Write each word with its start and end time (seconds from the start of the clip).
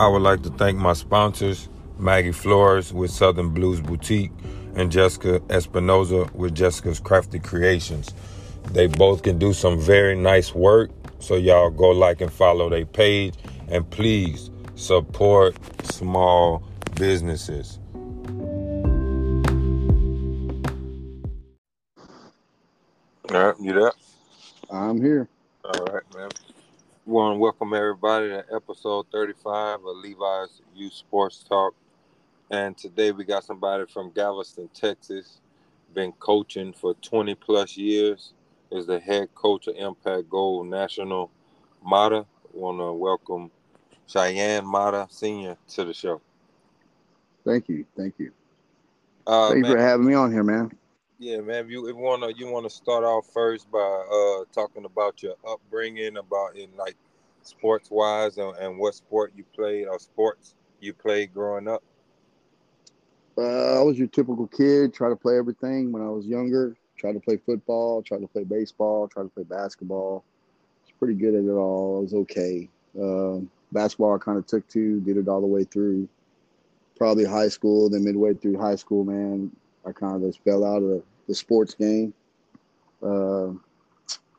I 0.00 0.06
would 0.06 0.22
like 0.22 0.42
to 0.44 0.50
thank 0.50 0.78
my 0.78 0.92
sponsors, 0.92 1.68
Maggie 1.98 2.30
Flores 2.30 2.92
with 2.92 3.10
Southern 3.10 3.48
Blues 3.48 3.80
Boutique 3.80 4.30
and 4.76 4.92
Jessica 4.92 5.40
Espinoza 5.48 6.32
with 6.34 6.54
Jessica's 6.54 7.00
Crafty 7.00 7.40
Creations. 7.40 8.14
They 8.70 8.86
both 8.86 9.24
can 9.24 9.40
do 9.40 9.52
some 9.52 9.76
very 9.80 10.14
nice 10.14 10.54
work, 10.54 10.90
so 11.18 11.34
y'all 11.34 11.70
go 11.70 11.88
like 11.90 12.20
and 12.20 12.32
follow 12.32 12.70
their 12.70 12.86
page 12.86 13.34
and 13.66 13.90
please 13.90 14.50
support 14.76 15.56
small 15.84 16.62
businesses. 16.94 17.80
All 23.30 23.46
right, 23.46 23.54
you 23.60 23.72
there? 23.72 23.92
I'm 24.70 25.00
here. 25.02 25.28
All 25.64 25.84
right, 25.86 26.04
man. 26.14 26.30
Want 27.08 27.36
to 27.36 27.38
welcome 27.38 27.72
everybody 27.72 28.28
to 28.28 28.44
episode 28.54 29.06
35 29.10 29.78
of 29.82 29.96
Levi's 29.96 30.60
Youth 30.74 30.92
Sports 30.92 31.42
Talk. 31.42 31.74
And 32.50 32.76
today 32.76 33.12
we 33.12 33.24
got 33.24 33.44
somebody 33.44 33.86
from 33.86 34.10
Galveston, 34.10 34.68
Texas, 34.74 35.40
been 35.94 36.12
coaching 36.12 36.74
for 36.74 36.92
20 37.00 37.34
plus 37.36 37.78
years, 37.78 38.34
is 38.70 38.84
the 38.84 39.00
head 39.00 39.34
coach 39.34 39.68
of 39.68 39.76
Impact 39.76 40.28
Gold 40.28 40.66
National 40.66 41.30
Mata. 41.82 42.26
Want 42.52 42.78
to 42.78 42.92
welcome 42.92 43.50
Cheyenne 44.06 44.66
Mata 44.66 45.06
Sr. 45.08 45.56
to 45.68 45.84
the 45.86 45.94
show. 45.94 46.20
Thank 47.42 47.70
you. 47.70 47.86
Thank 47.96 48.16
you. 48.18 48.32
Uh, 49.26 49.48
Thank 49.48 49.64
you 49.64 49.72
for 49.72 49.78
having 49.78 50.04
me 50.04 50.12
on 50.12 50.30
here, 50.30 50.44
man. 50.44 50.72
Yeah, 51.20 51.40
man. 51.40 51.68
You 51.68 51.82
want 51.96 52.22
to 52.22 52.32
you 52.38 52.48
want 52.48 52.64
to 52.64 52.70
start 52.70 53.02
off 53.02 53.26
first 53.32 53.68
by 53.72 53.78
uh 53.78 54.44
talking 54.52 54.84
about 54.84 55.20
your 55.20 55.34
upbringing, 55.46 56.16
about 56.16 56.56
in 56.56 56.70
like 56.76 56.96
sports 57.42 57.90
wise, 57.90 58.38
and, 58.38 58.56
and 58.58 58.78
what 58.78 58.94
sport 58.94 59.32
you 59.36 59.44
played 59.52 59.88
or 59.88 59.98
sports 59.98 60.54
you 60.80 60.92
played 60.92 61.34
growing 61.34 61.66
up. 61.66 61.82
Uh, 63.36 63.80
I 63.80 63.82
was 63.82 63.98
your 63.98 64.06
typical 64.06 64.46
kid, 64.46 64.94
try 64.94 65.08
to 65.08 65.16
play 65.16 65.36
everything 65.38 65.90
when 65.90 66.02
I 66.02 66.08
was 66.08 66.24
younger. 66.26 66.76
Tried 66.96 67.12
to 67.12 67.20
play 67.20 67.36
football, 67.36 68.02
tried 68.02 68.20
to 68.20 68.28
play 68.28 68.44
baseball, 68.44 69.08
tried 69.08 69.24
to 69.24 69.28
play 69.28 69.44
basketball. 69.44 70.24
Was 70.84 70.92
pretty 70.98 71.14
good 71.14 71.34
at 71.34 71.44
it 71.44 71.50
all. 71.50 71.98
I 71.98 72.02
was 72.02 72.14
okay. 72.14 72.68
Um, 73.00 73.50
basketball, 73.72 74.14
I 74.14 74.18
kind 74.18 74.38
of 74.38 74.46
took 74.46 74.66
to, 74.68 75.00
did 75.00 75.16
it 75.16 75.28
all 75.28 75.40
the 75.40 75.46
way 75.46 75.64
through. 75.64 76.08
Probably 76.96 77.24
high 77.24 77.48
school, 77.48 77.88
then 77.88 78.04
midway 78.04 78.34
through 78.34 78.58
high 78.58 78.74
school, 78.74 79.04
man, 79.04 79.52
I 79.88 79.92
kind 79.92 80.16
of 80.16 80.22
just 80.22 80.44
fell 80.44 80.64
out 80.64 80.82
of 80.82 81.02
the 81.26 81.34
sports 81.34 81.74
game. 81.74 82.12
Uh, 83.02 83.52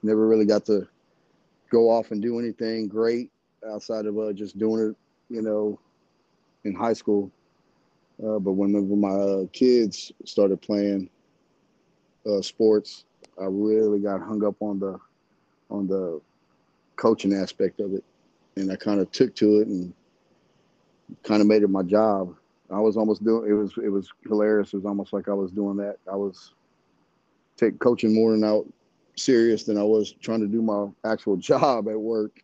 never 0.04 0.28
really 0.28 0.46
got 0.46 0.66
to 0.66 0.88
go 1.72 1.90
off 1.90 2.12
and 2.12 2.22
do 2.22 2.40
anything 2.40 2.88
great 2.88 3.32
outside 3.70 4.06
of 4.06 4.18
uh, 4.18 4.32
just 4.34 4.58
doing 4.60 4.90
it, 4.90 5.34
you 5.34 5.42
know, 5.42 5.80
in 6.64 6.74
high 6.74 6.94
school. 6.94 7.32
Uh, 8.24 8.38
but 8.38 8.54
whenever 8.54 8.96
my 8.96 9.10
uh, 9.10 9.46
kids 9.54 10.12
started 10.26 10.62
playing 10.62 11.10
uh, 12.30 12.42
sports, 12.42 13.06
I 13.42 13.46
really 13.46 14.00
got 14.00 14.22
hung 14.22 14.44
up 14.46 14.56
on 14.62 14.80
the 14.80 15.00
on 15.70 15.88
the 15.88 16.20
coaching 16.96 17.34
aspect 17.34 17.80
of 17.80 17.94
it, 17.94 18.04
and 18.58 18.72
I 18.72 18.76
kind 18.76 19.00
of 19.00 19.12
took 19.12 19.34
to 19.36 19.60
it 19.60 19.68
and 19.68 19.94
kind 21.24 21.42
of 21.42 21.48
made 21.48 21.64
it 21.64 21.70
my 21.70 21.84
job. 21.84 22.36
I 22.72 22.80
was 22.80 22.98
almost 22.98 23.24
doing 23.24 23.50
it 23.50 23.54
was 23.54 23.74
it 23.84 23.90
was 23.90 24.10
hilarious. 24.28 24.74
It 24.74 24.78
was 24.78 24.86
almost 24.86 25.14
like 25.14 25.28
I 25.28 25.34
was 25.34 25.52
doing 25.52 25.78
that. 25.78 25.98
I 26.12 26.16
was 26.16 26.54
take 27.58 27.80
coaching 27.80 28.14
more 28.14 28.32
than 28.32 28.44
out 28.44 28.66
serious 29.16 29.64
than 29.64 29.78
I 29.78 29.84
was 29.84 30.14
trying 30.14 30.40
to 30.42 30.48
do 30.48 30.62
my 30.62 30.88
actual 31.10 31.36
job 31.52 31.88
at 31.88 32.00
work. 32.00 32.42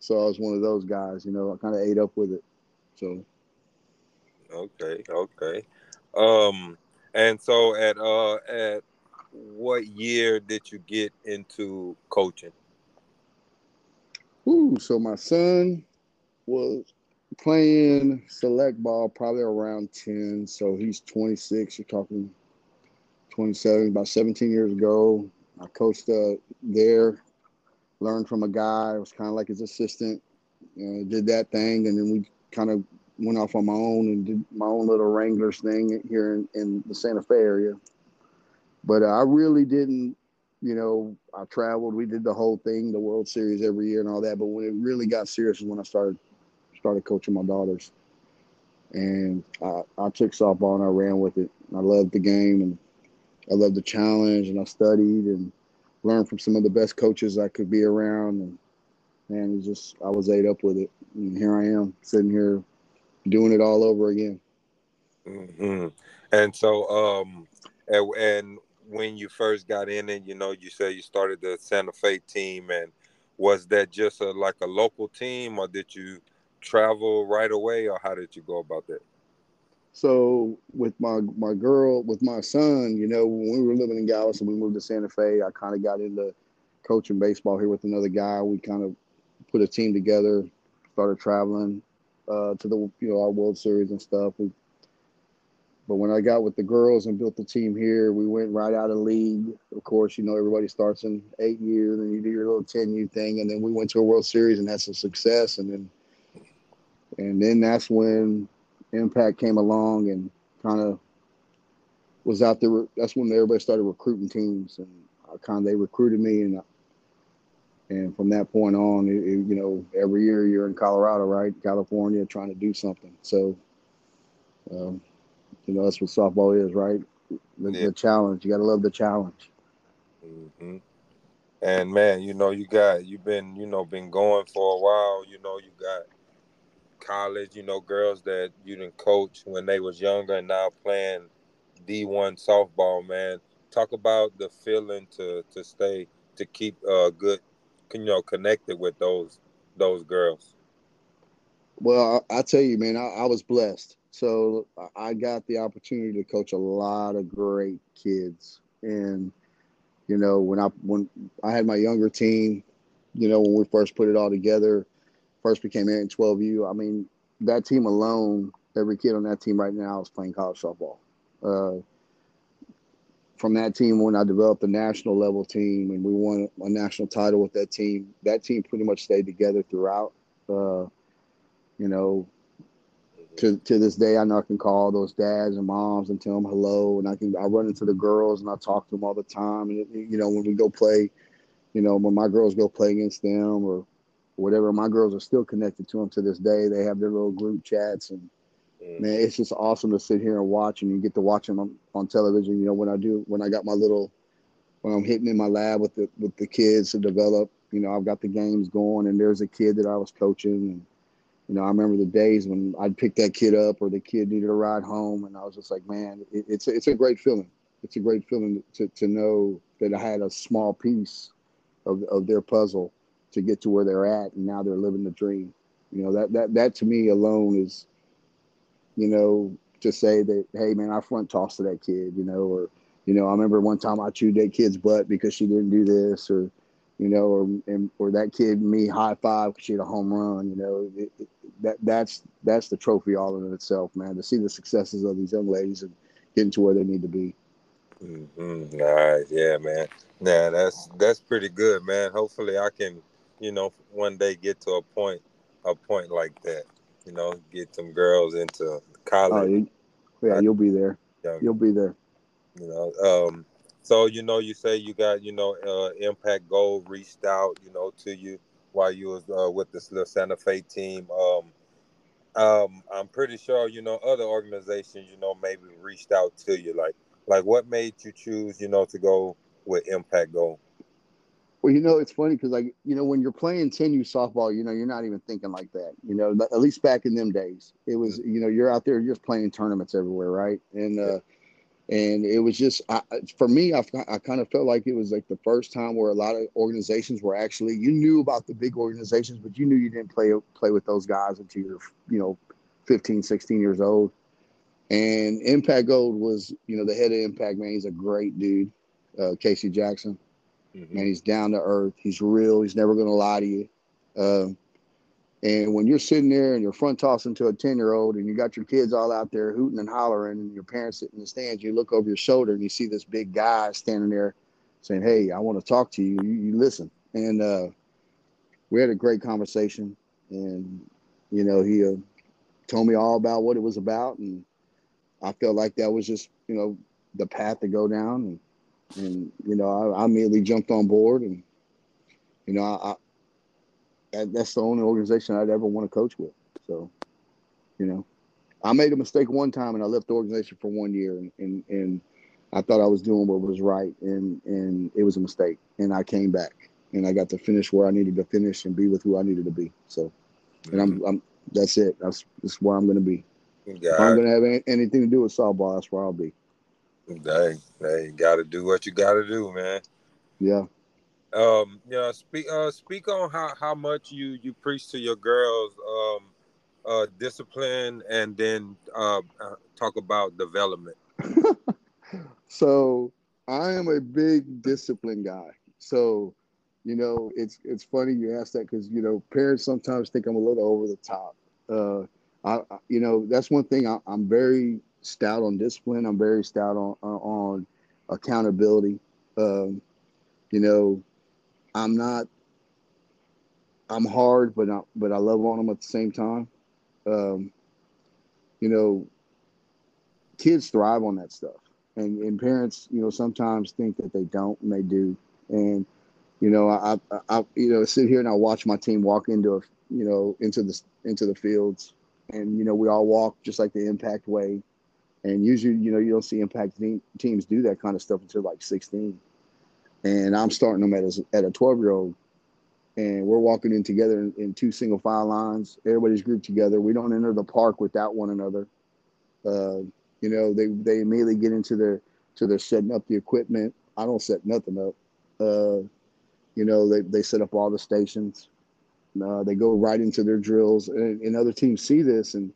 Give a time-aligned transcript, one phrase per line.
[0.00, 1.52] So I was one of those guys, you know.
[1.52, 2.44] I kind of ate up with it.
[2.96, 3.24] So
[4.52, 5.66] Okay, okay.
[6.16, 6.78] Um,
[7.14, 8.82] and so at uh at
[9.32, 12.52] what year did you get into coaching?
[14.46, 15.84] Ooh, so my son
[16.46, 16.92] was
[17.34, 20.46] playing select ball probably around 10.
[20.46, 21.78] So he's 26.
[21.78, 22.30] You're talking
[23.30, 25.28] 27, about 17 years ago.
[25.60, 27.22] I coached uh, there,
[28.00, 28.92] learned from a guy.
[28.94, 30.22] I was kind of like his assistant.
[30.76, 32.82] Did that thing, and then we kind of
[33.18, 36.82] went off on my own and did my own little Wranglers thing here in, in
[36.86, 37.74] the Santa Fe area.
[38.82, 40.16] But uh, I really didn't,
[40.60, 41.94] you know, I traveled.
[41.94, 44.38] We did the whole thing, the World Series every year and all that.
[44.38, 46.18] But when it really got serious is when I started
[46.84, 47.92] started coaching my daughters.
[48.92, 51.50] And I, I took softball and I ran with it.
[51.74, 52.78] I loved the game and
[53.50, 55.50] I loved the challenge and I studied and
[56.02, 58.42] learned from some of the best coaches I could be around.
[58.42, 58.58] And
[59.30, 60.90] man, it just I was ate up with it.
[61.14, 62.62] And here I am sitting here
[63.26, 64.38] doing it all over again.
[65.26, 65.86] hmm
[66.32, 67.48] And so, um,
[67.88, 68.58] and, and
[68.90, 72.18] when you first got in it, you know, you said you started the Santa Fe
[72.18, 72.92] team, and
[73.38, 76.20] was that just a, like a local team, or did you
[76.64, 79.00] travel right away, or how did you go about that?
[79.92, 84.06] So with my my girl, with my son, you know, when we were living in
[84.06, 85.40] Galveston, we moved to Santa Fe.
[85.40, 86.34] I kind of got into
[86.86, 88.42] coaching baseball here with another guy.
[88.42, 88.96] We kind of
[89.52, 90.44] put a team together,
[90.94, 91.80] started traveling
[92.28, 94.34] uh, to the you know our World Series and stuff.
[94.38, 94.50] We,
[95.86, 98.74] but when I got with the girls and built the team here, we went right
[98.74, 99.46] out of league.
[99.76, 102.92] Of course, you know everybody starts in eight years, and you do your little ten
[102.94, 105.72] U thing, and then we went to a World Series and had some success, and
[105.72, 105.88] then
[107.18, 108.48] and then that's when
[108.92, 110.30] Impact came along and
[110.62, 110.98] kind of
[112.24, 112.70] was out there.
[112.96, 114.88] That's when everybody started recruiting teams, and
[115.32, 116.62] I kind of they recruited me, and
[117.90, 121.52] and from that point on, it, it, you know, every year you're in Colorado, right,
[121.62, 123.12] California, trying to do something.
[123.22, 123.56] So,
[124.70, 125.00] um,
[125.66, 127.00] you know, that's what softball is, right?
[127.58, 127.86] The, Yeah.
[127.86, 128.44] the challenge.
[128.44, 129.50] You got to love the challenge.
[130.22, 130.76] hmm
[131.62, 135.24] And man, you know, you got you've been you know been going for a while.
[135.28, 136.02] You know, you got
[137.04, 137.56] college.
[137.56, 141.28] You know, girls that you didn't coach when they was younger and now playing
[141.86, 143.06] D one softball.
[143.06, 143.38] Man,
[143.70, 146.06] talk about the feeling to to stay
[146.36, 147.40] to keep uh good,
[147.92, 149.40] you know, connected with those
[149.76, 150.54] those girls.
[151.80, 153.96] Well, I, I tell you, man, I, I was blessed.
[154.10, 159.32] So I got the opportunity to coach a lot of great kids, and
[160.06, 161.08] you know, when I when
[161.42, 162.62] I had my younger team,
[163.14, 164.86] you know, when we first put it all together,
[165.44, 166.66] first became in 12U.
[166.68, 167.06] I mean,
[167.42, 170.98] that team alone, every kid on that team right now is playing college softball.
[171.44, 171.82] Uh,
[173.38, 177.08] from that team, when I developed the national level team and we won a national
[177.08, 180.12] title with that team, that team pretty much stayed together throughout.
[180.48, 180.86] Uh,
[181.78, 182.26] You know,
[183.36, 186.34] to to this day, I know I can call those dads and moms and tell
[186.34, 189.04] them hello, and I can I run into the girls and I talk to them
[189.04, 189.70] all the time.
[189.70, 191.10] And you know, when we go play,
[191.74, 193.86] you know, when my girls go play against them or
[194.36, 196.68] whatever, my girls are still connected to them to this day.
[196.68, 198.28] They have their little group chats, and
[198.82, 199.00] mm.
[199.00, 201.58] man, it's just awesome to sit here and watch, and you get to watch them
[201.58, 202.58] on, on television.
[202.58, 204.10] You know, when I do when I got my little
[204.82, 207.94] when I'm hitting in my lab with the with the kids to develop, you know,
[207.94, 210.86] I've got the games going, and there's a kid that I was coaching and
[211.48, 214.30] you know, I remember the days when I'd pick that kid up or the kid
[214.30, 216.94] needed a ride home, and I was just like, man, it, it's a, it's a
[216.94, 217.50] great feeling.
[217.82, 221.32] It's a great feeling to, to know that I had a small piece
[221.84, 222.92] of, of their puzzle
[223.34, 225.52] to get to where they're at, and now they're living the dream.
[225.92, 227.86] You know, that that that to me alone is,
[228.96, 232.42] you know, to say that, hey man, I front tossed to that kid, you know,
[232.42, 232.68] or
[233.06, 235.84] you know, I remember one time I chewed that kid's butt because she didn't do
[235.84, 236.50] this, or
[236.98, 240.12] you know, or and, or that kid me high five because she had a home
[240.12, 240.48] run.
[240.48, 241.28] You know, it, it,
[241.62, 244.16] that that's that's the trophy all in itself, man.
[244.16, 245.92] To see the successes of these young ladies and
[246.34, 247.34] getting to where they need to be.
[248.02, 248.80] Mm-hmm.
[248.80, 249.86] All right, yeah, man.
[250.20, 252.10] Yeah, that's that's pretty good, man.
[252.12, 253.02] Hopefully, I can,
[253.40, 255.20] you know, one day get to a point,
[255.64, 256.64] a point like that.
[257.06, 259.68] You know, get some girls into college.
[260.22, 260.98] Oh, yeah, you'll be there.
[261.42, 261.94] You'll be there.
[262.58, 263.44] You know, um,
[263.82, 267.72] so you know, you say you got you know uh, Impact Gold reached out you
[267.72, 268.38] know to you
[268.72, 271.06] while you was uh, with this little Santa Fe team.
[271.10, 271.52] Um,
[272.36, 276.74] um, I'm pretty sure you know other organizations you know maybe reached out to you.
[276.74, 276.94] Like
[277.26, 280.58] like what made you choose you know to go with Impact Gold?
[281.64, 284.62] Well, you know, it's funny because like you know when you're playing 10U softball, you
[284.62, 285.94] know you're not even thinking like that.
[286.06, 289.00] You know, at least back in them days, it was you know you're out there
[289.00, 290.60] you're just playing tournaments everywhere, right?
[290.74, 291.20] And uh,
[291.88, 293.00] and it was just I,
[293.38, 296.10] for me I, I kind of felt like it was like the first time where
[296.10, 299.76] a lot of organizations were actually you knew about the big organizations but you knew
[299.76, 302.38] you didn't play play with those guys until you're you know
[302.86, 304.10] 15 16 years old
[304.90, 308.72] and impact gold was you know the head of impact man he's a great dude
[309.18, 310.18] uh, casey jackson
[310.74, 310.94] mm-hmm.
[310.94, 313.68] man he's down to earth he's real he's never going to lie to you
[314.18, 314.46] uh,
[315.44, 318.26] and when you're sitting there and you're front tossing to a 10 year old and
[318.26, 321.20] you got your kids all out there hooting and hollering and your parents sitting in
[321.20, 324.34] the stands, you look over your shoulder and you see this big guy standing there
[324.80, 326.18] saying, Hey, I want to talk to you.
[326.22, 326.90] You, you listen.
[327.12, 327.66] And uh,
[328.70, 329.94] we had a great conversation.
[330.30, 330.80] And,
[331.30, 331.96] you know, he uh,
[332.66, 334.16] told me all about what it was about.
[334.18, 334.42] And
[335.22, 336.78] I felt like that was just, you know,
[337.16, 338.22] the path to go down.
[338.22, 338.40] And,
[338.96, 341.22] and you know, I, I immediately jumped on board.
[341.22, 341.42] And,
[342.46, 342.94] you know, I,
[344.12, 346.32] that, that's the only organization I'd ever want to coach with.
[346.66, 346.90] So,
[347.78, 348.04] you know,
[348.62, 351.32] I made a mistake one time and I left the organization for one year and,
[351.38, 352.00] and, and
[352.52, 355.58] I thought I was doing what was right and, and it was a mistake.
[355.78, 358.74] And I came back and I got to finish where I needed to finish and
[358.74, 359.72] be with who I needed to be.
[359.88, 360.12] So,
[360.72, 361.06] and I'm, mm-hmm.
[361.06, 361.96] I'm that's it.
[362.00, 363.24] That's, that's where I'm going to be.
[363.94, 366.32] if I'm going to have anything to do with softball, that's where I'll be.
[367.06, 369.80] Dang, hey, got to do what you got to do, man.
[370.40, 370.64] Yeah.
[371.34, 375.72] Um, yeah, speak uh speak on how how much you you preach to your girls
[375.88, 376.18] um
[376.86, 380.96] uh discipline and then uh, uh talk about development.
[382.48, 383.12] so
[383.48, 385.48] I am a big discipline guy.
[385.78, 386.34] So,
[386.84, 390.36] you know, it's it's funny you ask that because you know parents sometimes think I'm
[390.36, 391.34] a little over the top.
[391.68, 392.06] Uh,
[392.44, 396.06] I, you know that's one thing I, am very stout on discipline.
[396.06, 397.66] I'm very stout on on
[398.08, 398.98] accountability.
[399.36, 399.80] Um,
[400.50, 401.02] you know,
[401.74, 402.26] I'm not.
[403.90, 406.48] I'm hard, but not, but I love on them at the same time.
[407.06, 407.52] Um,
[408.60, 409.06] you know,
[410.38, 411.60] kids thrive on that stuff,
[411.96, 415.16] and and parents, you know, sometimes think that they don't, and they do.
[415.50, 415.84] And
[416.40, 419.28] you know, I, I, I you know, sit here and I watch my team walk
[419.28, 421.92] into a, you know, into the into the fields,
[422.32, 424.62] and you know, we all walk just like the impact way.
[425.24, 426.78] And usually, you know, you don't see impact
[427.18, 429.18] teams do that kind of stuff until like 16
[430.04, 432.14] and I'm starting them at a, at a 12 year old,
[432.96, 435.78] and we're walking in together in, in, two single file lines.
[435.86, 436.80] Everybody's grouped together.
[436.80, 438.66] We don't enter the park without one another.
[439.44, 439.78] Uh,
[440.20, 442.00] you know, they they immediately get into their
[442.36, 443.74] to their setting up the equipment.
[443.96, 444.94] I don't set nothing up.
[445.40, 445.82] Uh,
[446.54, 448.48] you know, they they set up all the stations.
[449.22, 452.52] Uh, they go right into their drills, and, and other teams see this and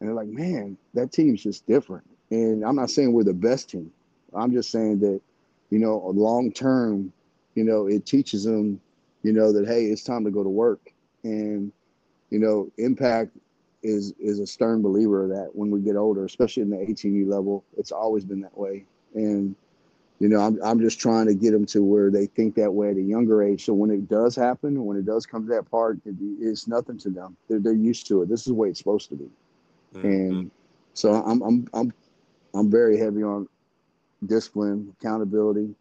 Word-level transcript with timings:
and 0.00 0.08
they're 0.08 0.16
like, 0.16 0.28
man, 0.28 0.76
that 0.94 1.12
team's 1.12 1.42
just 1.42 1.66
different. 1.66 2.04
And 2.30 2.64
I'm 2.64 2.76
not 2.76 2.90
saying 2.90 3.12
we're 3.12 3.24
the 3.24 3.32
best 3.32 3.70
team. 3.70 3.90
I'm 4.34 4.52
just 4.52 4.70
saying 4.70 5.00
that 5.00 5.20
you 5.70 5.78
know, 5.78 5.98
long 6.14 6.50
term, 6.52 7.12
you 7.54 7.64
know, 7.64 7.86
it 7.86 8.06
teaches 8.06 8.44
them, 8.44 8.80
you 9.22 9.32
know, 9.32 9.52
that 9.52 9.66
hey, 9.66 9.86
it's 9.86 10.02
time 10.02 10.24
to 10.24 10.30
go 10.30 10.42
to 10.42 10.48
work. 10.48 10.92
And, 11.24 11.72
you 12.30 12.38
know, 12.38 12.70
impact 12.78 13.36
is 13.82 14.12
is 14.18 14.40
a 14.40 14.46
stern 14.46 14.82
believer 14.82 15.24
of 15.24 15.30
that 15.30 15.50
when 15.54 15.70
we 15.70 15.80
get 15.80 15.96
older, 15.96 16.24
especially 16.24 16.62
in 16.62 16.70
the 16.70 16.76
18U 16.76 17.28
level. 17.28 17.64
It's 17.76 17.92
always 17.92 18.24
been 18.24 18.40
that 18.40 18.56
way. 18.56 18.84
And, 19.14 19.54
you 20.18 20.28
know, 20.28 20.40
I'm, 20.40 20.58
I'm 20.62 20.80
just 20.80 20.98
trying 20.98 21.26
to 21.26 21.34
get 21.34 21.52
them 21.52 21.66
to 21.66 21.82
where 21.82 22.10
they 22.10 22.26
think 22.26 22.54
that 22.56 22.72
way 22.72 22.90
at 22.90 22.96
a 22.96 23.02
younger 23.02 23.42
age. 23.42 23.64
So 23.64 23.72
when 23.72 23.90
it 23.90 24.08
does 24.08 24.34
happen, 24.34 24.84
when 24.84 24.96
it 24.96 25.06
does 25.06 25.26
come 25.26 25.46
to 25.46 25.54
that 25.54 25.70
part, 25.70 25.98
it, 26.04 26.16
it's 26.40 26.66
nothing 26.66 26.98
to 26.98 27.10
them. 27.10 27.36
They're, 27.48 27.60
they're 27.60 27.72
used 27.72 28.06
to 28.08 28.22
it. 28.22 28.28
This 28.28 28.40
is 28.40 28.46
the 28.46 28.54
way 28.54 28.68
it's 28.68 28.78
supposed 28.78 29.10
to 29.10 29.16
be. 29.16 29.30
Mm-hmm. 29.94 30.06
And 30.06 30.50
so 30.94 31.12
I'm, 31.12 31.42
I'm, 31.42 31.68
I'm, 31.72 31.92
I'm 32.54 32.70
very 32.70 32.98
heavy 32.98 33.22
on 33.22 33.48
discipline, 34.26 34.94
accountability, 35.00 35.74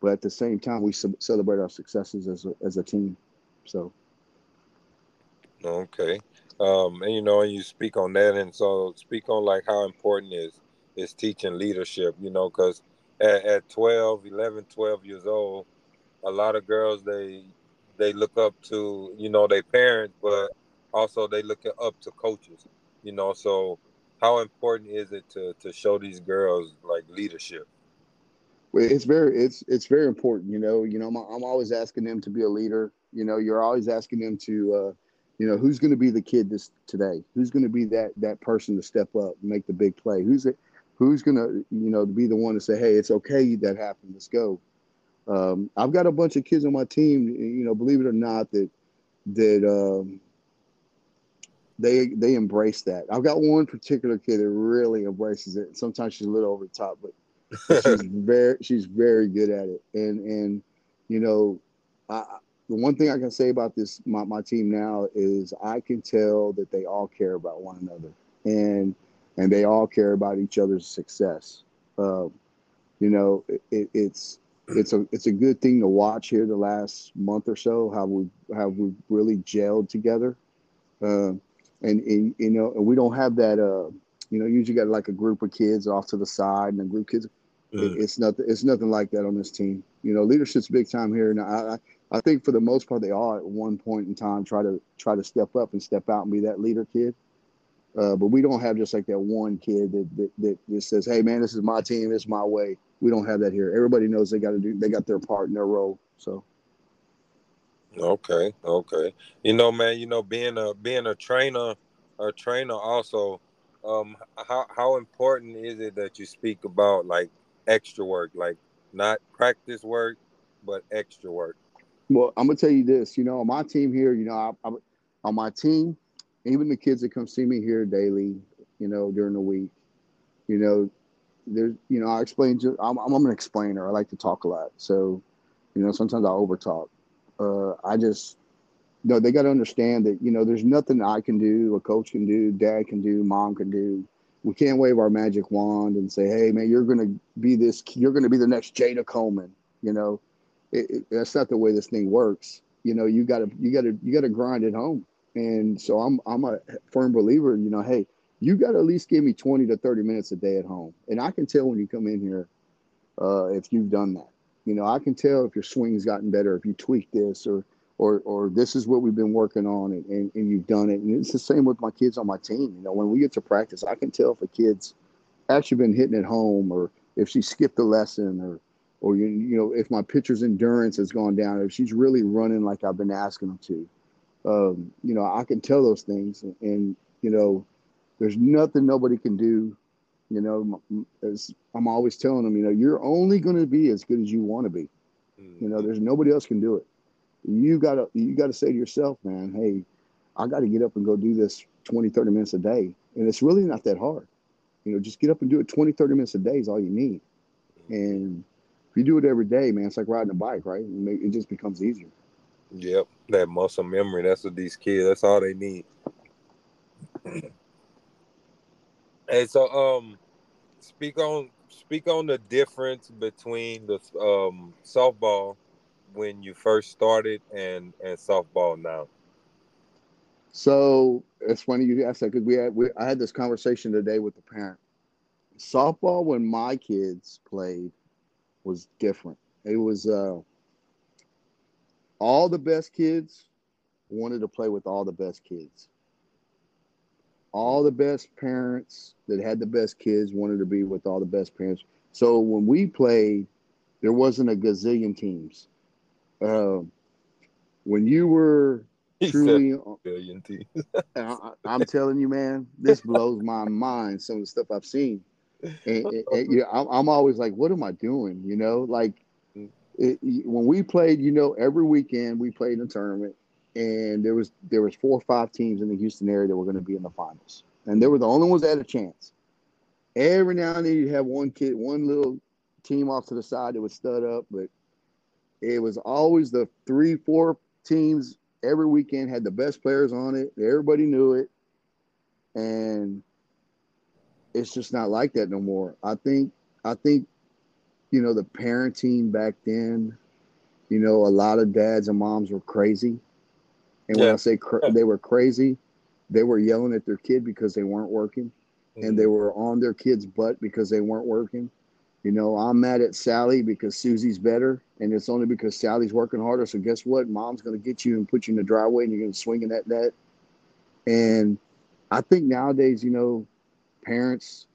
but 0.00 0.12
at 0.12 0.20
the 0.20 0.30
same 0.30 0.58
time, 0.58 0.82
we 0.82 0.92
celebrate 0.92 1.58
our 1.58 1.68
successes 1.68 2.28
as 2.28 2.44
a, 2.44 2.54
as 2.64 2.76
a 2.76 2.82
team. 2.82 3.16
So. 3.64 3.92
Okay. 5.64 6.20
Um, 6.60 7.02
and 7.02 7.14
you 7.14 7.22
know, 7.22 7.42
and 7.42 7.52
you 7.52 7.62
speak 7.62 7.96
on 7.96 8.12
that, 8.12 8.34
and 8.34 8.54
so 8.54 8.94
speak 8.96 9.28
on 9.28 9.44
like 9.44 9.64
how 9.66 9.84
important 9.84 10.32
is 10.32 10.52
is 10.96 11.12
teaching 11.12 11.58
leadership, 11.58 12.14
you 12.20 12.30
know, 12.30 12.50
because 12.50 12.82
at, 13.20 13.44
at 13.44 13.68
12, 13.68 14.26
11, 14.26 14.64
12 14.64 15.04
years 15.04 15.26
old, 15.26 15.66
a 16.24 16.30
lot 16.30 16.54
of 16.54 16.66
girls 16.66 17.02
they 17.02 17.44
they 17.96 18.12
look 18.12 18.36
up 18.36 18.54
to 18.62 19.14
you 19.16 19.28
know 19.28 19.46
their 19.46 19.62
parents, 19.62 20.14
but 20.22 20.50
also 20.92 21.26
they 21.26 21.42
look 21.42 21.64
up 21.80 21.98
to 22.00 22.10
coaches. 22.12 22.66
You 23.02 23.12
know, 23.12 23.32
so 23.32 23.78
how 24.20 24.40
important 24.40 24.90
is 24.90 25.12
it 25.12 25.28
to 25.30 25.54
to 25.60 25.72
show 25.72 25.98
these 25.98 26.20
girls 26.20 26.74
like 26.82 27.04
leadership? 27.08 27.66
Well, 28.72 28.84
it's 28.84 29.04
very 29.04 29.36
it's 29.36 29.64
it's 29.68 29.86
very 29.86 30.06
important. 30.06 30.50
You 30.50 30.58
know, 30.58 30.84
you 30.84 30.98
know, 30.98 31.08
I'm, 31.08 31.16
I'm 31.16 31.44
always 31.44 31.72
asking 31.72 32.04
them 32.04 32.20
to 32.22 32.30
be 32.30 32.42
a 32.42 32.48
leader. 32.48 32.92
You 33.12 33.24
know, 33.24 33.38
you're 33.38 33.62
always 33.62 33.88
asking 33.88 34.20
them 34.20 34.36
to. 34.38 34.74
Uh, 34.74 34.92
you 35.38 35.48
know 35.48 35.56
who's 35.56 35.80
going 35.80 35.90
to 35.90 35.96
be 35.96 36.10
the 36.10 36.22
kid 36.22 36.48
this 36.48 36.70
today 36.86 37.24
who's 37.34 37.50
going 37.50 37.64
to 37.64 37.68
be 37.68 37.84
that 37.84 38.12
that 38.16 38.40
person 38.40 38.76
to 38.76 38.82
step 38.82 39.08
up 39.16 39.32
make 39.42 39.66
the 39.66 39.72
big 39.72 39.96
play 39.96 40.22
who's 40.22 40.46
it 40.46 40.56
who's 40.94 41.20
going 41.20 41.36
to 41.36 41.64
you 41.74 41.90
know 41.90 42.06
be 42.06 42.28
the 42.28 42.36
one 42.36 42.54
to 42.54 42.60
say 42.60 42.78
hey 42.78 42.92
it's 42.92 43.10
okay 43.10 43.56
that 43.56 43.76
happened 43.76 44.12
let's 44.12 44.28
go 44.28 44.60
um, 45.26 45.68
i've 45.76 45.92
got 45.92 46.06
a 46.06 46.12
bunch 46.12 46.36
of 46.36 46.44
kids 46.44 46.64
on 46.64 46.72
my 46.72 46.84
team 46.84 47.28
you 47.28 47.64
know 47.64 47.74
believe 47.74 48.00
it 48.00 48.06
or 48.06 48.12
not 48.12 48.52
that 48.52 48.70
that 49.26 49.66
um, 49.68 50.20
they 51.82 52.06
they 52.08 52.34
embrace 52.34 52.82
that. 52.82 53.04
I've 53.10 53.24
got 53.24 53.40
one 53.40 53.66
particular 53.66 54.18
kid 54.18 54.40
that 54.40 54.48
really 54.48 55.04
embraces 55.04 55.56
it. 55.56 55.76
Sometimes 55.76 56.14
she's 56.14 56.26
a 56.26 56.30
little 56.30 56.52
over 56.52 56.64
the 56.64 56.70
top 56.70 56.98
but 57.02 57.12
she's 57.82 58.02
very 58.12 58.56
she's 58.62 58.84
very 58.86 59.28
good 59.28 59.50
at 59.50 59.68
it. 59.68 59.82
And 59.94 60.20
and 60.24 60.62
you 61.08 61.20
know 61.20 61.60
I, 62.08 62.24
the 62.68 62.76
one 62.76 62.94
thing 62.94 63.10
I 63.10 63.18
can 63.18 63.30
say 63.30 63.48
about 63.48 63.74
this 63.74 64.00
my, 64.06 64.24
my 64.24 64.40
team 64.40 64.70
now 64.70 65.08
is 65.14 65.52
I 65.62 65.80
can 65.80 66.00
tell 66.00 66.52
that 66.54 66.70
they 66.70 66.84
all 66.84 67.08
care 67.08 67.34
about 67.34 67.62
one 67.62 67.78
another 67.80 68.12
and 68.44 68.94
and 69.36 69.50
they 69.50 69.64
all 69.64 69.86
care 69.86 70.12
about 70.12 70.38
each 70.38 70.58
other's 70.58 70.86
success. 70.86 71.64
Um, 71.98 72.32
you 73.00 73.10
know, 73.10 73.44
it, 73.70 73.90
it's 73.92 74.38
it's 74.68 74.92
a 74.92 75.06
it's 75.10 75.26
a 75.26 75.32
good 75.32 75.60
thing 75.60 75.80
to 75.80 75.88
watch 75.88 76.28
here 76.28 76.46
the 76.46 76.56
last 76.56 77.12
month 77.16 77.48
or 77.48 77.56
so 77.56 77.90
how 77.90 78.06
we 78.06 78.28
how 78.54 78.68
we 78.68 78.92
really 79.08 79.38
gelled 79.38 79.88
together, 79.88 80.36
uh, 81.02 81.32
and, 81.82 82.00
and, 82.02 82.34
you 82.38 82.50
know 82.50 82.72
and 82.72 82.86
we 82.86 82.94
don't 82.94 83.14
have 83.14 83.36
that 83.36 83.58
uh 83.58 83.90
you 84.30 84.38
know 84.38 84.46
usually 84.46 84.74
got 84.74 84.86
like 84.86 85.08
a 85.08 85.12
group 85.12 85.42
of 85.42 85.52
kids 85.52 85.86
off 85.86 86.06
to 86.08 86.16
the 86.16 86.26
side 86.26 86.72
and 86.72 86.80
a 86.80 86.84
group 86.84 87.08
of 87.08 87.10
kids. 87.10 87.26
Mm. 87.74 87.96
It, 87.96 88.02
it's 88.02 88.18
nothing 88.18 88.44
it's 88.48 88.64
nothing 88.64 88.90
like 88.90 89.10
that 89.10 89.26
on 89.26 89.36
this 89.36 89.50
team. 89.50 89.82
You 90.02 90.14
know, 90.14 90.22
leadership's 90.22 90.68
big 90.68 90.90
time 90.90 91.14
here, 91.14 91.30
and 91.30 91.40
I, 91.40 91.74
I 91.74 91.78
I 92.16 92.20
think 92.20 92.44
for 92.44 92.52
the 92.52 92.60
most 92.60 92.88
part 92.88 93.02
they 93.02 93.10
all 93.10 93.36
at 93.36 93.44
one 93.44 93.78
point 93.78 94.08
in 94.08 94.14
time 94.14 94.44
try 94.44 94.62
to 94.62 94.80
try 94.98 95.14
to 95.14 95.24
step 95.24 95.54
up 95.56 95.72
and 95.72 95.82
step 95.82 96.08
out 96.08 96.24
and 96.24 96.32
be 96.32 96.40
that 96.40 96.60
leader 96.60 96.86
kid. 96.92 97.14
Uh, 97.96 98.16
but 98.16 98.26
we 98.26 98.40
don't 98.40 98.60
have 98.60 98.76
just 98.76 98.94
like 98.94 99.04
that 99.04 99.18
one 99.18 99.58
kid 99.58 99.92
that, 99.92 100.08
that, 100.16 100.30
that 100.38 100.58
just 100.68 100.88
says, 100.88 101.04
"Hey, 101.04 101.20
man, 101.20 101.42
this 101.42 101.54
is 101.54 101.62
my 101.62 101.80
team. 101.82 102.12
It's 102.12 102.26
my 102.26 102.42
way." 102.42 102.78
We 103.00 103.10
don't 103.10 103.26
have 103.26 103.40
that 103.40 103.52
here. 103.52 103.72
Everybody 103.74 104.06
knows 104.06 104.30
they 104.30 104.38
got 104.38 104.52
to 104.52 104.58
do. 104.58 104.78
They 104.78 104.88
got 104.88 105.06
their 105.06 105.18
part 105.18 105.48
in 105.48 105.54
their 105.54 105.66
role. 105.66 105.98
So. 106.18 106.44
Okay. 107.98 108.54
Okay. 108.64 109.14
You 109.42 109.52
know, 109.52 109.72
man. 109.72 109.98
You 109.98 110.06
know, 110.06 110.22
being 110.22 110.56
a 110.58 110.74
being 110.74 111.06
a 111.06 111.14
trainer, 111.14 111.74
a 112.18 112.32
trainer 112.32 112.74
also. 112.74 113.40
Um, 113.84 114.16
how 114.48 114.66
how 114.74 114.96
important 114.96 115.56
is 115.56 115.80
it 115.80 115.96
that 115.96 116.18
you 116.18 116.24
speak 116.24 116.64
about 116.64 117.06
like 117.06 117.30
extra 117.66 118.04
work, 118.04 118.30
like 118.34 118.56
not 118.92 119.18
practice 119.32 119.82
work, 119.82 120.18
but 120.64 120.84
extra 120.92 121.30
work? 121.32 121.56
Well, 122.08 122.32
I'm 122.36 122.46
gonna 122.46 122.56
tell 122.56 122.70
you 122.70 122.84
this. 122.84 123.18
You 123.18 123.24
know, 123.24 123.44
my 123.44 123.64
team 123.64 123.92
here, 123.92 124.12
you 124.14 124.24
know, 124.24 124.56
I, 124.64 124.68
I, 124.68 124.72
on 125.24 125.34
my 125.34 125.50
team, 125.50 125.96
even 126.44 126.68
the 126.68 126.76
kids 126.76 127.00
that 127.00 127.12
come 127.12 127.26
see 127.26 127.44
me 127.44 127.60
here 127.60 127.84
daily, 127.84 128.36
you 128.78 128.88
know, 128.88 129.10
during 129.10 129.32
the 129.32 129.40
week, 129.40 129.70
you 130.48 130.58
know, 130.58 130.90
there's, 131.46 131.74
you 131.88 132.00
know, 132.00 132.08
I 132.08 132.20
explain 132.20 132.58
to, 132.60 132.76
I'm, 132.78 132.98
I'm 132.98 133.26
an 133.26 133.32
explainer. 133.32 133.86
I 133.86 133.90
like 133.90 134.08
to 134.10 134.16
talk 134.16 134.44
a 134.44 134.48
lot. 134.48 134.70
So, 134.76 135.22
you 135.74 135.82
know, 135.82 135.92
sometimes 135.92 136.24
I 136.24 136.28
over 136.28 136.56
talk. 136.56 136.90
Uh, 137.42 137.74
I 137.84 137.96
just, 137.96 138.36
know, 139.04 139.20
they 139.20 139.32
got 139.32 139.42
to 139.42 139.50
understand 139.50 140.06
that, 140.06 140.18
you 140.22 140.30
know, 140.30 140.44
there's 140.44 140.64
nothing 140.64 141.02
I 141.02 141.20
can 141.20 141.38
do, 141.38 141.74
a 141.74 141.80
coach 141.80 142.12
can 142.12 142.26
do, 142.26 142.52
dad 142.52 142.86
can 142.86 143.02
do, 143.02 143.24
mom 143.24 143.54
can 143.54 143.70
do. 143.70 144.04
We 144.44 144.54
can't 144.54 144.78
wave 144.78 144.98
our 144.98 145.10
magic 145.10 145.50
wand 145.50 145.96
and 145.96 146.12
say, 146.12 146.26
hey, 146.26 146.50
man, 146.52 146.68
you're 146.68 146.82
going 146.82 146.98
to 146.98 147.40
be 147.40 147.56
this, 147.56 147.82
you're 147.94 148.12
going 148.12 148.24
to 148.24 148.28
be 148.28 148.38
the 148.38 148.46
next 148.46 148.74
Jayda 148.74 149.06
Coleman. 149.06 149.52
You 149.82 149.92
know, 149.92 150.20
it, 150.72 150.90
it, 150.90 151.06
that's 151.10 151.34
not 151.34 151.48
the 151.48 151.56
way 151.56 151.72
this 151.72 151.86
thing 151.86 152.10
works. 152.10 152.62
You 152.82 152.94
know, 152.94 153.06
you 153.06 153.24
got 153.24 153.38
to, 153.38 153.50
you 153.60 153.72
got 153.72 153.82
to, 153.82 153.96
you 154.02 154.12
got 154.12 154.22
to 154.22 154.28
grind 154.28 154.64
at 154.64 154.74
home 154.74 155.06
and 155.34 155.80
so 155.80 156.00
I'm 156.00 156.20
I'm 156.26 156.44
a 156.44 156.58
firm 156.90 157.12
believer, 157.12 157.56
you 157.56 157.70
know, 157.70 157.82
hey, 157.82 158.06
you 158.40 158.56
got 158.56 158.72
to 158.72 158.78
at 158.78 158.84
least 158.84 159.08
give 159.08 159.24
me 159.24 159.32
20 159.32 159.66
to 159.66 159.76
30 159.76 160.02
minutes 160.02 160.32
a 160.32 160.36
day 160.36 160.58
at 160.58 160.64
home. 160.64 160.92
And 161.08 161.20
I 161.20 161.30
can 161.30 161.46
tell 161.46 161.64
when 161.64 161.78
you 161.78 161.86
come 161.86 162.06
in 162.06 162.20
here 162.20 162.48
uh, 163.20 163.46
if 163.46 163.72
you've 163.72 163.90
done 163.90 164.14
that. 164.14 164.28
You 164.64 164.74
know, 164.74 164.86
I 164.86 164.98
can 164.98 165.14
tell 165.14 165.44
if 165.44 165.54
your 165.54 165.62
swing's 165.64 166.04
gotten 166.04 166.30
better, 166.30 166.56
if 166.56 166.64
you 166.64 166.72
tweak 166.74 167.08
this 167.12 167.46
or 167.46 167.64
or 167.98 168.20
or 168.24 168.48
this 168.48 168.74
is 168.74 168.86
what 168.86 169.02
we've 169.02 169.14
been 169.14 169.32
working 169.32 169.66
on 169.66 169.92
and, 169.92 170.04
and, 170.06 170.30
and 170.34 170.50
you've 170.50 170.66
done 170.66 170.90
it. 170.90 171.00
And 171.00 171.18
it's 171.18 171.32
the 171.32 171.38
same 171.38 171.64
with 171.64 171.80
my 171.80 171.90
kids 171.90 172.18
on 172.18 172.26
my 172.26 172.38
team. 172.38 172.74
You 172.76 172.82
know, 172.82 172.92
when 172.92 173.10
we 173.10 173.18
get 173.18 173.32
to 173.32 173.40
practice, 173.40 173.84
I 173.84 173.94
can 173.94 174.10
tell 174.10 174.32
if 174.32 174.42
a 174.42 174.46
kid's 174.46 174.94
actually 175.48 175.78
been 175.78 175.94
hitting 175.94 176.18
at 176.18 176.24
home 176.24 176.72
or 176.72 176.90
if 177.16 177.28
she 177.28 177.42
skipped 177.42 177.78
a 177.78 177.84
lesson 177.84 178.40
or 178.40 178.60
or 179.00 179.16
you, 179.16 179.26
you 179.26 179.56
know, 179.56 179.72
if 179.72 179.90
my 179.90 180.02
pitcher's 180.02 180.42
endurance 180.42 180.96
has 180.96 181.10
gone 181.10 181.34
down, 181.34 181.60
if 181.60 181.72
she's 181.72 181.92
really 181.92 182.22
running 182.22 182.62
like 182.62 182.84
I've 182.84 182.96
been 182.96 183.10
asking 183.10 183.48
them 183.48 183.58
to 183.62 183.88
um, 184.44 184.92
you 185.02 185.14
know, 185.14 185.24
I 185.24 185.44
can 185.44 185.60
tell 185.60 185.82
those 185.82 186.02
things, 186.02 186.42
and, 186.42 186.54
and, 186.60 186.96
you 187.20 187.30
know, 187.30 187.64
there's 188.18 188.36
nothing 188.36 188.86
nobody 188.86 189.16
can 189.16 189.36
do. 189.36 189.76
You 190.32 190.40
know, 190.40 190.80
as 191.22 191.54
I'm 191.74 191.86
always 191.86 192.16
telling 192.16 192.44
them, 192.44 192.56
you 192.56 192.62
know, 192.62 192.70
you're 192.70 193.02
only 193.02 193.38
going 193.38 193.56
to 193.56 193.66
be 193.66 193.88
as 193.90 194.02
good 194.02 194.18
as 194.18 194.32
you 194.32 194.40
want 194.40 194.64
to 194.64 194.70
be. 194.70 194.88
Mm-hmm. 195.38 195.64
You 195.64 195.70
know, 195.70 195.82
there's 195.82 196.00
nobody 196.00 196.32
else 196.32 196.46
can 196.46 196.58
do 196.58 196.76
it. 196.76 196.86
You 197.44 197.78
gotta, 197.78 198.08
you 198.14 198.34
gotta 198.34 198.52
say 198.52 198.68
to 198.68 198.72
yourself, 198.72 199.18
man, 199.24 199.52
hey, 199.52 199.84
I 200.36 200.46
got 200.46 200.60
to 200.60 200.68
get 200.68 200.82
up 200.82 200.96
and 200.96 201.04
go 201.04 201.16
do 201.16 201.34
this 201.34 201.66
20, 201.84 202.08
30 202.08 202.30
minutes 202.30 202.54
a 202.54 202.58
day, 202.58 202.94
and 203.14 203.28
it's 203.28 203.42
really 203.42 203.64
not 203.64 203.84
that 203.84 203.98
hard. 203.98 204.26
You 204.84 204.94
know, 204.94 205.00
just 205.00 205.20
get 205.20 205.28
up 205.28 205.42
and 205.42 205.50
do 205.50 205.60
it 205.60 205.68
20, 205.68 205.92
30 205.92 206.14
minutes 206.14 206.34
a 206.34 206.38
day 206.38 206.58
is 206.58 206.68
all 206.68 206.80
you 206.80 206.88
need. 206.88 207.20
Mm-hmm. 207.84 207.92
And 207.92 208.44
if 208.90 208.96
you 208.96 209.04
do 209.04 209.18
it 209.18 209.26
every 209.26 209.44
day, 209.44 209.70
man, 209.70 209.86
it's 209.86 209.98
like 209.98 210.08
riding 210.08 210.30
a 210.30 210.34
bike, 210.34 210.64
right? 210.64 210.82
It 210.82 211.30
just 211.30 211.50
becomes 211.50 211.84
easier. 211.84 212.08
Yep, 212.70 213.06
that 213.28 213.48
muscle 213.48 213.84
memory. 213.84 214.22
That's 214.22 214.44
what 214.44 214.56
these 214.56 214.76
kids. 214.76 215.06
That's 215.06 215.24
all 215.24 215.42
they 215.42 215.52
need. 215.52 215.84
hey, 219.28 219.46
so 219.46 219.68
um, 219.68 220.16
speak 220.82 221.18
on 221.18 221.50
speak 221.68 222.06
on 222.08 222.26
the 222.26 222.38
difference 222.38 223.10
between 223.10 223.86
the 223.86 224.00
um 224.20 224.74
softball 224.84 225.56
when 226.14 226.42
you 226.42 226.54
first 226.54 226.90
started 226.90 227.40
and 227.54 227.92
and 228.04 228.18
softball 228.18 228.80
now. 228.80 229.08
So 230.52 231.22
it's 231.40 231.62
funny 231.62 231.84
you 231.84 232.04
asked 232.04 232.20
that 232.20 232.32
because 232.32 232.44
we 232.46 232.54
had 232.54 232.74
we, 232.74 232.88
I 232.98 233.06
had 233.06 233.18
this 233.18 233.32
conversation 233.32 233.92
today 233.92 234.18
with 234.18 234.34
the 234.34 234.42
parent. 234.42 234.78
Softball 235.58 236.24
when 236.24 236.44
my 236.44 236.76
kids 236.76 237.40
played 237.48 237.92
was 238.64 238.88
different. 238.98 239.38
It 239.64 239.76
was 239.76 240.08
uh 240.08 240.40
all 242.18 242.48
the 242.48 242.58
best 242.58 242.92
kids 242.92 243.46
wanted 244.10 244.40
to 244.40 244.48
play 244.48 244.68
with 244.68 244.86
all 244.86 245.04
the 245.04 245.12
best 245.12 245.42
kids. 245.44 245.88
All 247.52 247.82
the 247.82 247.90
best 247.90 248.34
parents 248.36 249.14
that 249.28 249.40
had 249.40 249.60
the 249.60 249.66
best 249.66 249.98
kids 249.98 250.32
wanted 250.32 250.58
to 250.58 250.66
be 250.66 250.84
with 250.84 251.06
all 251.06 251.20
the 251.20 251.26
best 251.26 251.56
parents. 251.56 251.84
So 252.12 252.38
when 252.38 252.66
we 252.66 252.86
played, 252.86 253.46
there 254.00 254.12
wasn't 254.12 254.50
a 254.50 254.56
gazillion 254.56 255.16
teams. 255.16 255.68
Um, 256.42 256.90
when 257.84 258.06
you 258.06 258.26
were 258.26 258.84
truly 259.30 259.78
billion 260.02 260.40
teams, 260.42 260.66
I, 261.16 261.52
am 261.66 261.84
telling 261.84 262.18
you, 262.18 262.28
man, 262.28 262.66
this 262.78 263.00
blows 263.00 263.40
my 263.42 263.64
mind. 263.64 264.20
Some 264.20 264.36
of 264.36 264.42
the 264.42 264.46
stuff 264.46 264.70
I've 264.70 264.84
seen, 264.84 265.22
and, 265.62 265.76
and, 265.86 266.24
and 266.32 266.52
you 266.52 266.60
know, 266.60 266.66
I'm, 266.72 266.86
I'm 266.88 267.08
always 267.08 267.38
like, 267.38 267.54
what 267.54 267.70
am 267.70 267.82
I 267.82 267.92
doing? 267.92 268.42
You 268.44 268.56
know, 268.56 268.86
like 268.88 269.14
it, 269.98 270.18
when 270.22 270.66
we 270.66 270.82
played, 270.82 271.20
you 271.20 271.30
know, 271.30 271.52
every 271.54 271.84
weekend 271.84 272.38
we 272.38 272.50
played 272.50 272.74
in 272.74 272.80
a 272.80 272.86
tournament, 272.86 273.34
and 273.74 274.24
there 274.24 274.34
was 274.34 274.52
there 274.70 274.82
was 274.82 274.94
four 274.94 275.18
or 275.18 275.22
five 275.22 275.52
teams 275.52 275.80
in 275.80 275.88
the 275.88 275.96
Houston 275.96 276.28
area 276.28 276.48
that 276.48 276.56
were 276.56 276.64
going 276.64 276.76
to 276.76 276.82
be 276.82 276.96
in 276.96 277.02
the 277.02 277.10
finals, 277.10 277.64
and 277.86 278.02
they 278.02 278.06
were 278.06 278.18
the 278.18 278.28
only 278.28 278.48
ones 278.48 278.62
that 278.62 278.68
had 278.68 278.78
a 278.78 278.84
chance. 278.84 279.32
Every 280.14 280.54
now 280.54 280.74
and 280.74 280.86
then 280.86 280.92
you'd 280.94 281.10
have 281.10 281.24
one 281.24 281.50
kid, 281.50 281.74
one 281.74 282.06
little 282.06 282.38
team 282.82 283.08
off 283.08 283.26
to 283.26 283.34
the 283.34 283.42
side 283.42 283.74
that 283.74 283.80
would 283.80 283.92
stud 283.92 284.24
up, 284.24 284.44
but 284.50 284.68
it 285.62 285.78
was 285.78 285.96
always 285.98 286.50
the 286.50 286.68
three, 286.86 287.16
four 287.16 287.56
teams 287.84 288.36
every 288.62 288.86
weekend 288.86 289.30
had 289.30 289.44
the 289.44 289.50
best 289.50 289.82
players 289.82 290.12
on 290.12 290.34
it. 290.34 290.52
Everybody 290.58 291.04
knew 291.04 291.34
it. 291.34 291.48
And 292.54 293.22
it's 294.54 294.74
just 294.74 294.92
not 294.92 295.08
like 295.08 295.32
that 295.34 295.50
no 295.50 295.60
more. 295.60 295.94
I 296.02 296.14
think 296.16 296.52
I 296.84 296.94
think 296.94 297.26
you 298.10 298.20
know 298.20 298.34
the 298.34 298.44
parenting 298.44 299.32
back 299.32 299.54
then, 299.64 300.16
you 300.90 300.98
know, 300.98 301.26
a 301.26 301.28
lot 301.28 301.58
of 301.58 301.72
dads 301.72 302.08
and 302.08 302.18
moms 302.18 302.50
were 302.50 302.60
crazy. 302.60 303.18
And 304.08 304.18
when 304.18 304.28
Yeah. 304.28 304.32
I 304.32 304.36
say 304.36 304.56
cra- 304.56 304.90
they 304.92 305.04
were 305.04 305.18
crazy, 305.18 305.76
they 306.30 306.42
were 306.42 306.58
yelling 306.58 306.92
at 306.94 307.04
their 307.06 307.16
kid 307.16 307.44
because 307.44 307.74
they 307.74 307.84
weren't 307.84 308.10
working 308.10 308.50
Mm-hmm. 308.96 309.08
and 309.08 309.18
they 309.18 309.26
were 309.26 309.52
on 309.54 309.80
their 309.80 309.94
kid's 309.94 310.26
butt 310.26 310.60
because 310.60 310.90
they 310.90 311.00
weren't 311.00 311.26
working. 311.26 311.70
You 312.24 312.30
know, 312.32 312.56
I'm 312.56 312.80
mad 312.80 313.00
at 313.00 313.14
Sally 313.14 313.62
because 313.62 313.96
Susie's 313.96 314.38
better, 314.38 314.82
and 315.00 315.12
it's 315.12 315.28
only 315.28 315.46
because 315.46 315.76
Sally's 315.76 316.12
working 316.12 316.40
harder. 316.40 316.66
So 316.66 316.78
guess 316.78 317.04
what? 317.06 317.28
Mom's 317.28 317.62
gonna 317.62 317.78
get 317.78 318.04
you 318.04 318.16
and 318.16 318.28
put 318.28 318.46
you 318.46 318.52
in 318.52 318.56
the 318.56 318.62
driveway, 318.62 319.04
and 319.04 319.12
you're 319.12 319.22
gonna 319.22 319.32
swing 319.34 319.62
in 319.62 319.68
that 319.70 319.86
net. 319.86 320.12
And 321.06 321.58
I 322.10 322.20
think 322.20 322.44
nowadays, 322.44 323.02
you 323.02 323.10
know, 323.10 323.46
parents 324.04 324.66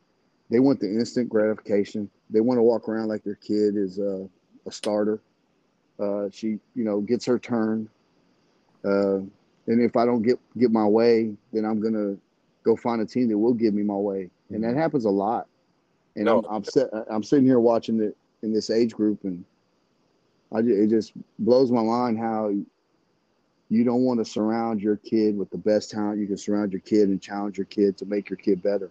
they 0.49 0.59
want 0.59 0.79
the 0.79 0.87
instant 0.87 1.29
gratification. 1.29 2.09
They 2.29 2.41
want 2.41 2.57
to 2.57 2.63
walk 2.63 2.87
around 2.89 3.07
like 3.07 3.23
their 3.23 3.35
kid 3.35 3.75
is 3.77 3.99
uh, 3.99 4.25
a 4.65 4.71
starter. 4.71 5.19
Uh, 5.99 6.29
she, 6.31 6.59
you 6.75 6.83
know, 6.83 7.01
gets 7.01 7.25
her 7.25 7.39
turn. 7.39 7.89
Uh, 8.83 9.17
and 9.67 9.81
if 9.81 9.95
I 9.95 10.05
don't 10.05 10.21
get 10.21 10.39
get 10.57 10.71
my 10.71 10.85
way, 10.85 11.33
then 11.53 11.65
I'm 11.65 11.81
gonna 11.81 12.15
go 12.63 12.75
find 12.75 13.01
a 13.01 13.05
team 13.05 13.27
that 13.29 13.37
will 13.37 13.53
give 13.53 13.73
me 13.73 13.83
my 13.83 13.95
way, 13.95 14.29
and 14.49 14.63
that 14.63 14.75
happens 14.75 15.05
a 15.05 15.09
lot. 15.09 15.47
And 16.15 16.25
No. 16.25 16.39
I'm 16.39 16.45
I'm, 16.55 16.63
sit, 16.63 16.89
I'm 17.09 17.23
sitting 17.23 17.45
here 17.45 17.59
watching 17.59 18.01
it 18.01 18.15
in 18.41 18.53
this 18.53 18.69
age 18.69 18.93
group, 18.93 19.23
and 19.23 19.43
I 20.53 20.59
it 20.59 20.89
just 20.89 21.13
blows 21.39 21.71
my 21.71 21.83
mind 21.83 22.17
how 22.17 22.53
you 23.69 23.83
don't 23.83 24.03
want 24.03 24.19
to 24.19 24.25
surround 24.25 24.81
your 24.81 24.95
kid 24.97 25.37
with 25.37 25.49
the 25.49 25.57
best 25.57 25.91
talent 25.91 26.19
you 26.19 26.27
can 26.27 26.37
surround 26.37 26.71
your 26.71 26.81
kid 26.81 27.09
and 27.09 27.21
challenge 27.21 27.57
your 27.57 27.65
kid 27.65 27.97
to 27.97 28.05
make 28.05 28.29
your 28.29 28.37
kid 28.37 28.63
better. 28.63 28.89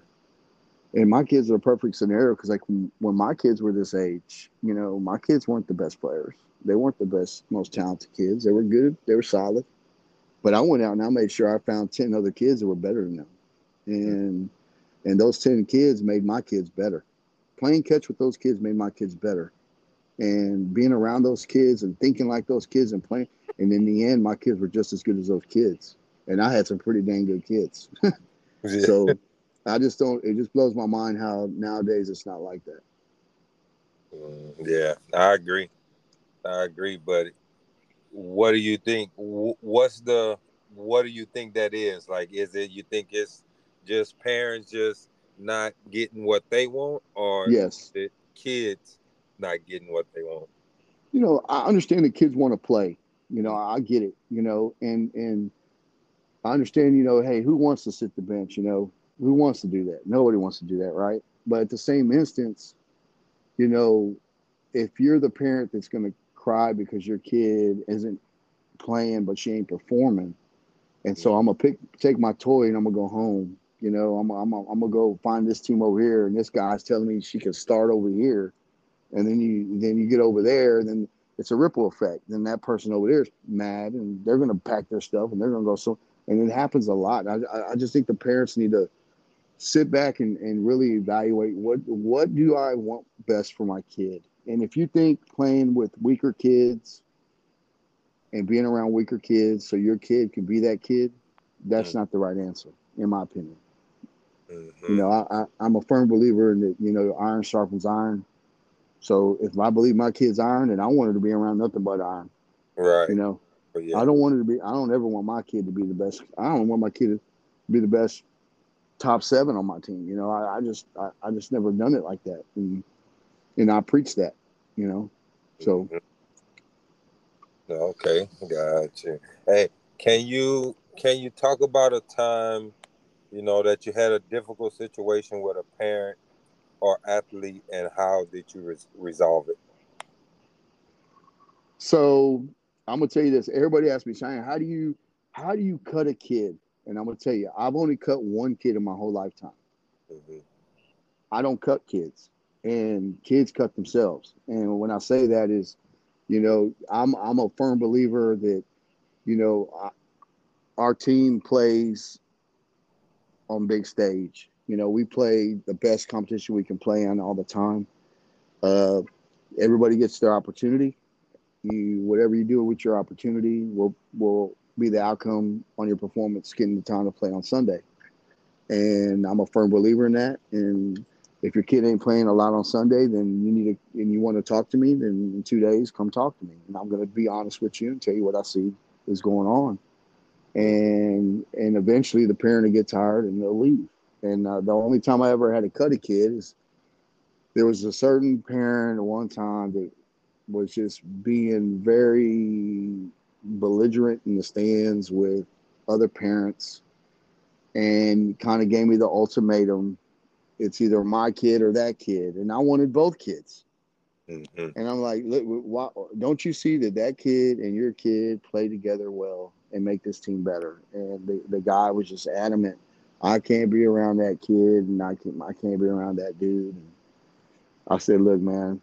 And 0.95 1.09
my 1.09 1.25
kids 1.25 1.51
are 1.51 1.57
a 1.57 1.61
perfect 1.61 1.97
scenario 1.97 2.35
because 2.35 2.51
like 2.51 2.69
when, 2.69 2.91
when 3.01 3.15
my 3.15 3.35
kids 3.35 3.63
were 3.63 3.73
this 3.73 3.95
age, 3.95 4.51
you 4.63 4.75
know, 4.75 4.99
my 4.99 5.19
kids 5.19 5.49
weren't 5.49 5.67
the 5.67 5.75
best 5.75 6.01
players. 6.01 6.35
They 6.65 6.75
weren't 6.75 6.99
the 6.99 7.07
best, 7.07 7.45
most 7.51 7.73
talented 7.73 8.13
kids. 8.17 8.45
They 8.45 8.53
were 8.53 8.63
good. 8.63 8.97
They 9.07 9.15
were 9.15 9.23
solid. 9.23 9.65
But 10.43 10.55
I 10.55 10.61
went 10.61 10.83
out 10.83 10.93
and 10.93 11.03
I 11.03 11.09
made 11.09 11.31
sure 11.33 11.55
I 11.55 11.59
found 11.59 11.93
10 11.93 12.15
other 12.15 12.31
kids 12.31 12.61
that 12.61 12.67
were 12.67 12.75
better 12.75 13.03
than 13.05 13.17
them. 13.17 13.27
And 13.87 14.51
and 15.05 15.21
those 15.21 15.39
10 15.39 15.67
kids 15.67 16.03
made 16.03 16.25
my 16.25 16.41
kids 16.41 16.69
better. 16.69 17.05
Playing 17.59 17.85
catch 17.85 18.09
with 18.09 18.19
those 18.19 18.37
kids 18.37 18.61
made 18.61 18.77
my 18.77 18.91
kids 18.91 19.15
better. 19.15 19.53
And 20.19 20.73
being 20.73 20.93
around 20.93 21.23
those 21.23 21.47
kids 21.47 21.83
and 21.83 21.99
thinking 22.01 22.29
like 22.29 22.47
those 22.47 22.67
kids 22.67 22.93
and 22.93 23.03
playing. 23.03 23.29
And 23.59 23.73
in 23.73 23.85
the 23.85 24.05
end, 24.05 24.23
my 24.23 24.35
kids 24.35 24.61
were 24.61 24.69
just 24.69 24.93
as 24.93 25.03
good 25.03 25.19
as 25.19 25.29
those 25.29 25.45
kids. 25.49 25.97
And 26.27 26.43
I 26.43 26.53
had 26.53 26.67
some 26.67 26.79
pretty 26.79 27.03
dang 27.03 27.27
good 27.27 27.45
kids. 27.47 27.89
So 28.85 29.17
I 29.65 29.79
just 29.79 29.99
don't, 29.99 30.25
it 30.25 30.37
just 30.37 30.53
blows 30.53 30.75
my 30.75 30.87
mind 30.87 31.19
how 31.19 31.49
nowadays 31.53 32.09
it's 32.09 32.27
not 32.27 32.41
like 32.41 32.65
that. 32.65 32.81
Mm, 34.15 34.55
Yeah, 34.67 34.95
I 35.15 35.35
agree. 35.35 35.71
I 36.45 36.65
agree. 36.65 36.97
But 36.97 37.29
what 38.17 38.53
do 38.53 38.59
you 38.59 38.79
think? 38.79 39.11
What's 39.17 40.01
the 40.01 40.39
what 40.75 41.03
do 41.03 41.09
you 41.09 41.27
think 41.27 41.55
that 41.55 41.75
is? 41.75 42.09
Like, 42.09 42.33
is 42.33 42.55
it 42.55 42.71
you 42.71 42.83
think 42.83 43.09
it's 43.11 43.45
just 43.87 44.19
parents 44.19 44.71
just 44.71 45.11
not 45.39 45.75
getting 45.91 46.25
what 46.25 46.43
they 46.49 46.67
want, 46.67 47.03
or 47.15 47.51
Yes. 47.51 47.93
kids 48.35 48.99
not 49.39 49.59
getting 49.67 49.93
what 49.93 50.07
they 50.15 50.23
want? 50.23 50.49
you 51.13 51.21
know, 51.21 51.41
I 51.49 51.65
understand 51.65 52.05
that 52.05 52.15
kids 52.15 52.35
want 52.35 52.53
to 52.53 52.59
play. 52.59 52.99
You 53.31 53.43
know, 53.43 53.55
I 53.55 53.81
get 53.81 54.03
it. 54.03 54.15
You 54.31 54.43
know, 54.43 54.75
and 54.81 55.13
and 55.15 55.51
I 56.45 56.53
understand. 56.53 56.97
You 56.97 57.05
know, 57.05 57.21
hey, 57.21 57.43
who 57.43 57.57
wants 57.57 57.85
to 57.85 57.93
sit 57.93 58.15
the 58.17 58.23
bench? 58.23 58.57
You 58.57 58.63
know, 58.63 58.91
who 59.21 59.35
wants 59.35 59.61
to 59.61 59.67
do 59.67 59.85
that? 59.85 60.07
Nobody 60.07 60.39
wants 60.39 60.59
to 60.61 60.65
do 60.65 60.79
that, 60.79 60.93
right? 60.93 61.23
But 61.47 61.61
at 61.61 61.71
the 61.71 61.79
same 61.79 62.13
instance, 62.13 62.75
you 63.59 63.69
know, 63.69 64.17
if 64.75 64.99
you're 64.99 65.21
the 65.21 65.31
parent 65.31 65.71
that's 65.73 65.89
going 65.89 66.05
to 66.05 66.15
cry 66.47 66.73
because 66.73 67.05
your 67.05 67.19
kid 67.19 67.83
isn't 67.89 68.21
playing 68.79 69.25
but 69.25 69.37
she 69.37 69.51
ain't 69.53 69.67
performing, 69.67 70.33
and 71.05 71.19
so 71.19 71.35
I'm 71.35 71.47
gonna 71.47 71.59
pick 71.59 71.77
take 71.99 72.21
my 72.21 72.33
toy 72.35 72.69
and 72.69 72.77
I'm 72.77 72.85
gonna 72.85 72.95
go 72.95 73.09
home. 73.09 73.57
You 73.81 73.91
know, 73.91 74.19
I'm 74.19 74.31
I'm 74.31 74.53
I'm 74.53 74.79
gonna 74.81 74.93
go 74.93 75.19
find 75.25 75.49
this 75.49 75.61
team 75.61 75.83
over 75.83 76.01
here, 76.01 76.29
and 76.29 76.37
this 76.37 76.49
guy's 76.49 76.85
telling 76.85 77.09
me 77.09 77.21
she 77.21 77.41
can 77.41 77.53
start 77.53 77.91
over 77.91 78.09
here, 78.09 78.53
and 79.13 79.27
then 79.27 79.41
you 79.41 79.81
then 79.81 79.99
you 79.99 80.07
get 80.07 80.21
over 80.21 80.41
there, 80.41 80.79
and 80.79 80.89
then 80.89 81.09
it's 81.37 81.51
a 81.51 81.57
ripple 81.57 81.89
effect. 81.89 82.21
Then 82.29 82.45
that 82.45 82.63
person 82.63 82.93
over 82.93 83.09
there 83.09 83.23
is 83.23 83.31
mad, 83.49 83.95
and 83.95 84.25
they're 84.25 84.39
gonna 84.39 84.55
pack 84.55 84.89
their 84.89 85.01
stuff, 85.01 85.33
and 85.33 85.43
they're 85.43 85.51
gonna 85.51 85.65
go 85.65 85.75
so, 85.75 85.99
and 86.29 86.49
it 86.49 86.53
happens 86.55 86.87
a 86.87 86.95
lot. 86.95 87.27
I 87.27 87.39
I- 87.53 87.71
I 87.73 87.75
just 87.75 87.93
think 87.93 88.07
the 88.07 88.15
parents 88.15 88.57
need 88.57 88.71
to 88.71 88.89
sit 89.59 89.91
back 89.91 90.21
and, 90.21 90.37
and 90.37 90.65
really 90.65 90.93
evaluate 90.93 91.57
what 91.57 91.81
what 91.87 92.35
do 92.37 92.55
I 92.55 92.75
want 92.75 93.05
best 93.27 93.55
for 93.55 93.67
my 93.67 93.81
kid, 93.83 94.23
and 94.47 94.63
if 94.63 94.77
you 94.77 94.87
think 94.87 95.21
playing 95.35 95.75
with 95.75 95.91
weaker 96.01 96.33
kids 96.33 97.03
and 98.33 98.47
being 98.47 98.65
around 98.65 98.93
weaker 98.93 99.19
kids 99.19 99.69
so 99.69 99.77
your 99.77 99.97
kid 99.97 100.33
can 100.33 100.45
be 100.45 100.61
that 100.61 100.83
kid, 100.83 101.13
that's 101.65 101.95
not 101.95 102.11
the 102.13 102.19
right 102.19 102.37
answer, 102.37 102.69
in 102.99 103.09
my 103.09 103.23
opinion. 103.23 103.57
Mhm. 104.51 104.89
You 104.89 104.97
know, 104.97 105.11
I, 105.11 105.27
I, 105.35 105.45
I'm 105.61 105.77
a 105.77 105.83
firm 105.83 106.09
believer 106.09 106.53
in 106.53 106.61
that, 106.61 106.77
you 106.79 106.93
know, 106.93 107.15
iron 107.15 107.43
sharpens 107.43 107.85
iron. 107.85 108.25
So 109.01 109.39
if 109.41 109.59
I 109.59 109.71
believe 109.71 109.97
my 109.97 110.11
kid's 110.11 110.39
iron, 110.39 110.71
and 110.71 110.81
I 110.81 110.87
want 110.87 111.09
her 111.09 111.15
to 111.15 111.21
be 111.21 111.33
around 111.33 111.59
nothing 111.59 111.83
but 111.83 112.01
iron. 112.01 112.31
right. 112.77 113.09
You 113.09 113.15
know, 113.17 113.41
yeah. 113.77 113.99
I 113.99 114.05
don't 114.05 114.19
want 114.19 114.33
her 114.33 114.39
to 114.39 114.45
be, 114.45 114.61
I 114.61 114.71
don't 114.71 114.93
ever 114.93 115.07
want 115.07 115.27
my 115.27 115.43
kid 115.43 115.67
to 115.67 115.73
be 115.73 115.83
the 115.83 115.95
best. 115.95 116.23
I 116.39 116.45
don't 116.45 116.69
want 116.69 116.81
my 116.81 116.91
kid 116.91 117.09
to 117.09 117.21
be 117.71 117.81
the 117.81 117.87
best 117.87 118.23
top 118.99 119.23
seven 119.23 119.57
on 119.57 119.67
my 119.67 119.79
team. 119.81 120.09
You 120.09 120.17
know, 120.17 120.31
I, 120.31 120.57
I 120.57 120.61
just, 120.61 120.87
I, 120.99 121.11
I 121.23 121.31
just 121.31 121.53
never 121.53 121.73
done 121.73 121.95
it 121.95 122.05
like 122.05 122.23
that. 122.25 122.43
And, 122.57 122.83
and 123.57 123.71
I 123.71 123.81
preach 123.81 124.15
that, 124.17 124.35
you 124.77 124.87
know, 124.87 125.11
so 125.61 125.85
Mhm. 125.85 126.01
Okay, 127.69 128.29
gotcha. 128.49 129.19
Hey, 129.47 129.69
can 129.99 130.25
you 130.27 130.77
can 130.97 131.19
you 131.19 131.31
talk 131.31 131.61
about 131.61 131.93
a 131.93 132.01
time, 132.01 132.73
you 133.31 133.43
know, 133.43 133.63
that 133.63 133.85
you 133.87 133.93
had 133.93 134.13
a 134.13 134.19
difficult 134.21 134.73
situation 134.75 135.41
with 135.43 135.57
a 135.57 135.65
parent 135.79 136.17
or 136.81 136.99
athlete, 137.07 137.65
and 137.73 137.91
how 137.97 138.25
did 138.27 138.45
you 138.55 138.63
res- 138.63 138.87
resolve 138.95 139.49
it? 139.49 139.59
So 141.79 142.45
I'm 142.87 143.01
gonna 143.01 143.09
tell 143.09 143.25
you 143.25 143.31
this. 143.31 143.49
Everybody 143.49 143.91
asks 143.91 144.07
me, 144.07 144.15
Cheyenne, 144.15 144.45
how 144.45 144.59
do 144.59 144.65
you 144.65 144.97
how 145.33 145.55
do 145.55 145.61
you 145.63 145.79
cut 145.79 146.07
a 146.07 146.15
kid? 146.15 146.57
And 146.87 146.97
I'm 146.99 147.05
gonna 147.05 147.17
tell 147.17 147.35
you, 147.35 147.51
I've 147.59 147.75
only 147.75 147.97
cut 147.97 148.23
one 148.23 148.57
kid 148.57 148.77
in 148.77 148.85
my 148.85 148.95
whole 148.95 149.13
lifetime. 149.13 149.51
Mhm. 150.11 150.43
I 151.33 151.43
don't 151.43 151.61
cut 151.61 151.85
kids, 151.87 152.31
and 152.67 153.17
kids 153.23 153.53
cut 153.53 153.77
themselves. 153.77 154.35
And 154.49 154.81
when 154.81 154.91
I 154.91 154.99
say 154.99 155.29
that 155.29 155.51
is, 155.51 155.77
you 156.27 156.41
know, 156.41 156.75
I'm 156.91 157.15
I'm 157.15 157.39
a 157.39 157.49
firm 157.57 157.79
believer 157.79 158.37
that, 158.41 158.65
you 159.25 159.37
know, 159.37 159.93
our 160.77 160.93
team 160.93 161.41
plays 161.41 162.19
on 163.49 163.69
big 163.69 163.87
stage. 163.87 164.51
You 164.67 164.77
know, 164.77 164.89
we 164.89 165.05
play 165.05 165.57
the 165.67 165.75
best 165.75 166.09
competition 166.09 166.57
we 166.57 166.65
can 166.65 166.77
play 166.77 167.07
on 167.07 167.21
all 167.21 167.35
the 167.35 167.45
time. 167.45 167.87
Uh, 168.65 169.03
everybody 169.61 169.97
gets 169.97 170.19
their 170.19 170.35
opportunity. 170.35 170.97
You 171.63 172.01
whatever 172.03 172.35
you 172.35 172.43
do 172.43 172.65
with 172.65 172.85
your 172.85 172.99
opportunity 172.99 173.63
will 173.63 173.95
will 174.19 174.57
be 174.77 174.89
the 174.89 175.01
outcome 175.01 175.65
on 175.79 175.87
your 175.87 175.97
performance 175.97 176.53
getting 176.53 176.75
the 176.75 176.83
time 176.83 177.05
to 177.05 177.13
play 177.13 177.31
on 177.31 177.45
Sunday. 177.45 177.79
And 178.69 179.25
I'm 179.25 179.39
a 179.39 179.47
firm 179.47 179.71
believer 179.71 180.07
in 180.07 180.13
that. 180.15 180.41
And 180.51 181.05
if 181.43 181.55
your 181.55 181.65
kid 181.65 181.85
ain't 181.85 182.03
playing 182.03 182.27
a 182.27 182.33
lot 182.33 182.55
on 182.55 182.65
Sunday, 182.65 183.07
then 183.07 183.45
you 183.45 183.53
need 183.53 183.65
to 183.65 184.01
and 184.01 184.13
you 184.13 184.21
want 184.21 184.37
to 184.37 184.43
talk 184.43 184.69
to 184.71 184.77
me, 184.77 184.95
then 184.95 185.33
in 185.35 185.43
two 185.43 185.61
days 185.61 185.91
come 185.91 186.11
talk 186.11 186.39
to 186.39 186.45
me. 186.45 186.55
And 186.67 186.77
I'm 186.77 186.89
gonna 186.89 187.07
be 187.07 187.29
honest 187.29 187.61
with 187.61 187.81
you 187.81 187.93
and 187.93 188.03
tell 188.03 188.15
you 188.15 188.25
what 188.25 188.35
I 188.35 188.43
see 188.43 188.73
is 189.07 189.21
going 189.21 189.47
on. 189.47 189.79
And 190.55 191.45
and 191.55 191.77
eventually 191.77 192.27
the 192.27 192.35
parent 192.35 192.67
will 192.67 192.73
get 192.73 192.89
tired 192.89 193.27
and 193.27 193.41
they'll 193.41 193.59
leave. 193.59 193.87
And 194.23 194.47
uh, 194.47 194.61
the 194.61 194.73
only 194.73 194.99
time 194.99 195.23
I 195.23 195.31
ever 195.31 195.53
had 195.53 195.63
to 195.65 195.71
cut 195.71 195.93
a 195.93 195.99
kid 195.99 196.33
is 196.33 196.55
there 197.55 197.67
was 197.67 197.85
a 197.85 197.93
certain 197.93 198.43
parent 198.43 198.99
at 198.99 199.05
one 199.05 199.29
time 199.29 199.73
that 199.73 199.91
was 200.49 200.75
just 200.75 201.03
being 201.23 201.79
very 201.79 203.09
belligerent 203.43 204.21
in 204.27 204.37
the 204.37 204.43
stands 204.43 205.11
with 205.11 205.47
other 205.89 206.09
parents 206.09 206.83
and 207.75 208.39
kind 208.39 208.63
of 208.63 208.69
gave 208.69 208.87
me 208.87 208.97
the 208.97 209.07
ultimatum 209.07 209.97
it's 210.59 210.81
either 210.81 211.03
my 211.05 211.31
kid 211.31 211.63
or 211.63 211.73
that 211.73 211.99
kid 211.99 212.35
and 212.37 212.53
i 212.53 212.59
wanted 212.59 212.93
both 212.93 213.19
kids 213.19 213.65
Mhm. 214.29 214.75
and 214.77 214.89
i'm 214.89 215.01
like 215.01 215.23
look 215.25 215.45
why, 215.45 215.89
don't 216.19 216.45
you 216.45 216.53
see 216.53 216.77
that 216.77 216.95
that 216.95 217.19
kid 217.19 217.59
and 217.59 217.75
your 217.75 217.93
kid 217.93 218.43
play 218.43 218.69
together 218.69 219.11
well 219.11 219.53
and 219.73 219.85
make 219.85 220.03
this 220.03 220.21
team 220.21 220.43
better 220.43 220.81
and 220.93 221.27
the, 221.27 221.41
the 221.49 221.61
guy 221.61 221.91
was 221.91 222.09
just 222.09 222.27
adamant 222.27 222.79
i 223.23 223.39
can't 223.39 223.71
be 223.71 223.85
around 223.85 224.17
that 224.17 224.41
kid 224.41 224.87
and 224.89 225.03
i 225.03 225.15
can't 225.15 225.41
i 225.43 225.53
can't 225.53 225.81
be 225.81 225.87
around 225.87 226.17
that 226.17 226.39
dude 226.39 226.75
and 226.75 226.91
i 227.89 227.99
said 227.99 228.21
look 228.21 228.41
man 228.41 228.81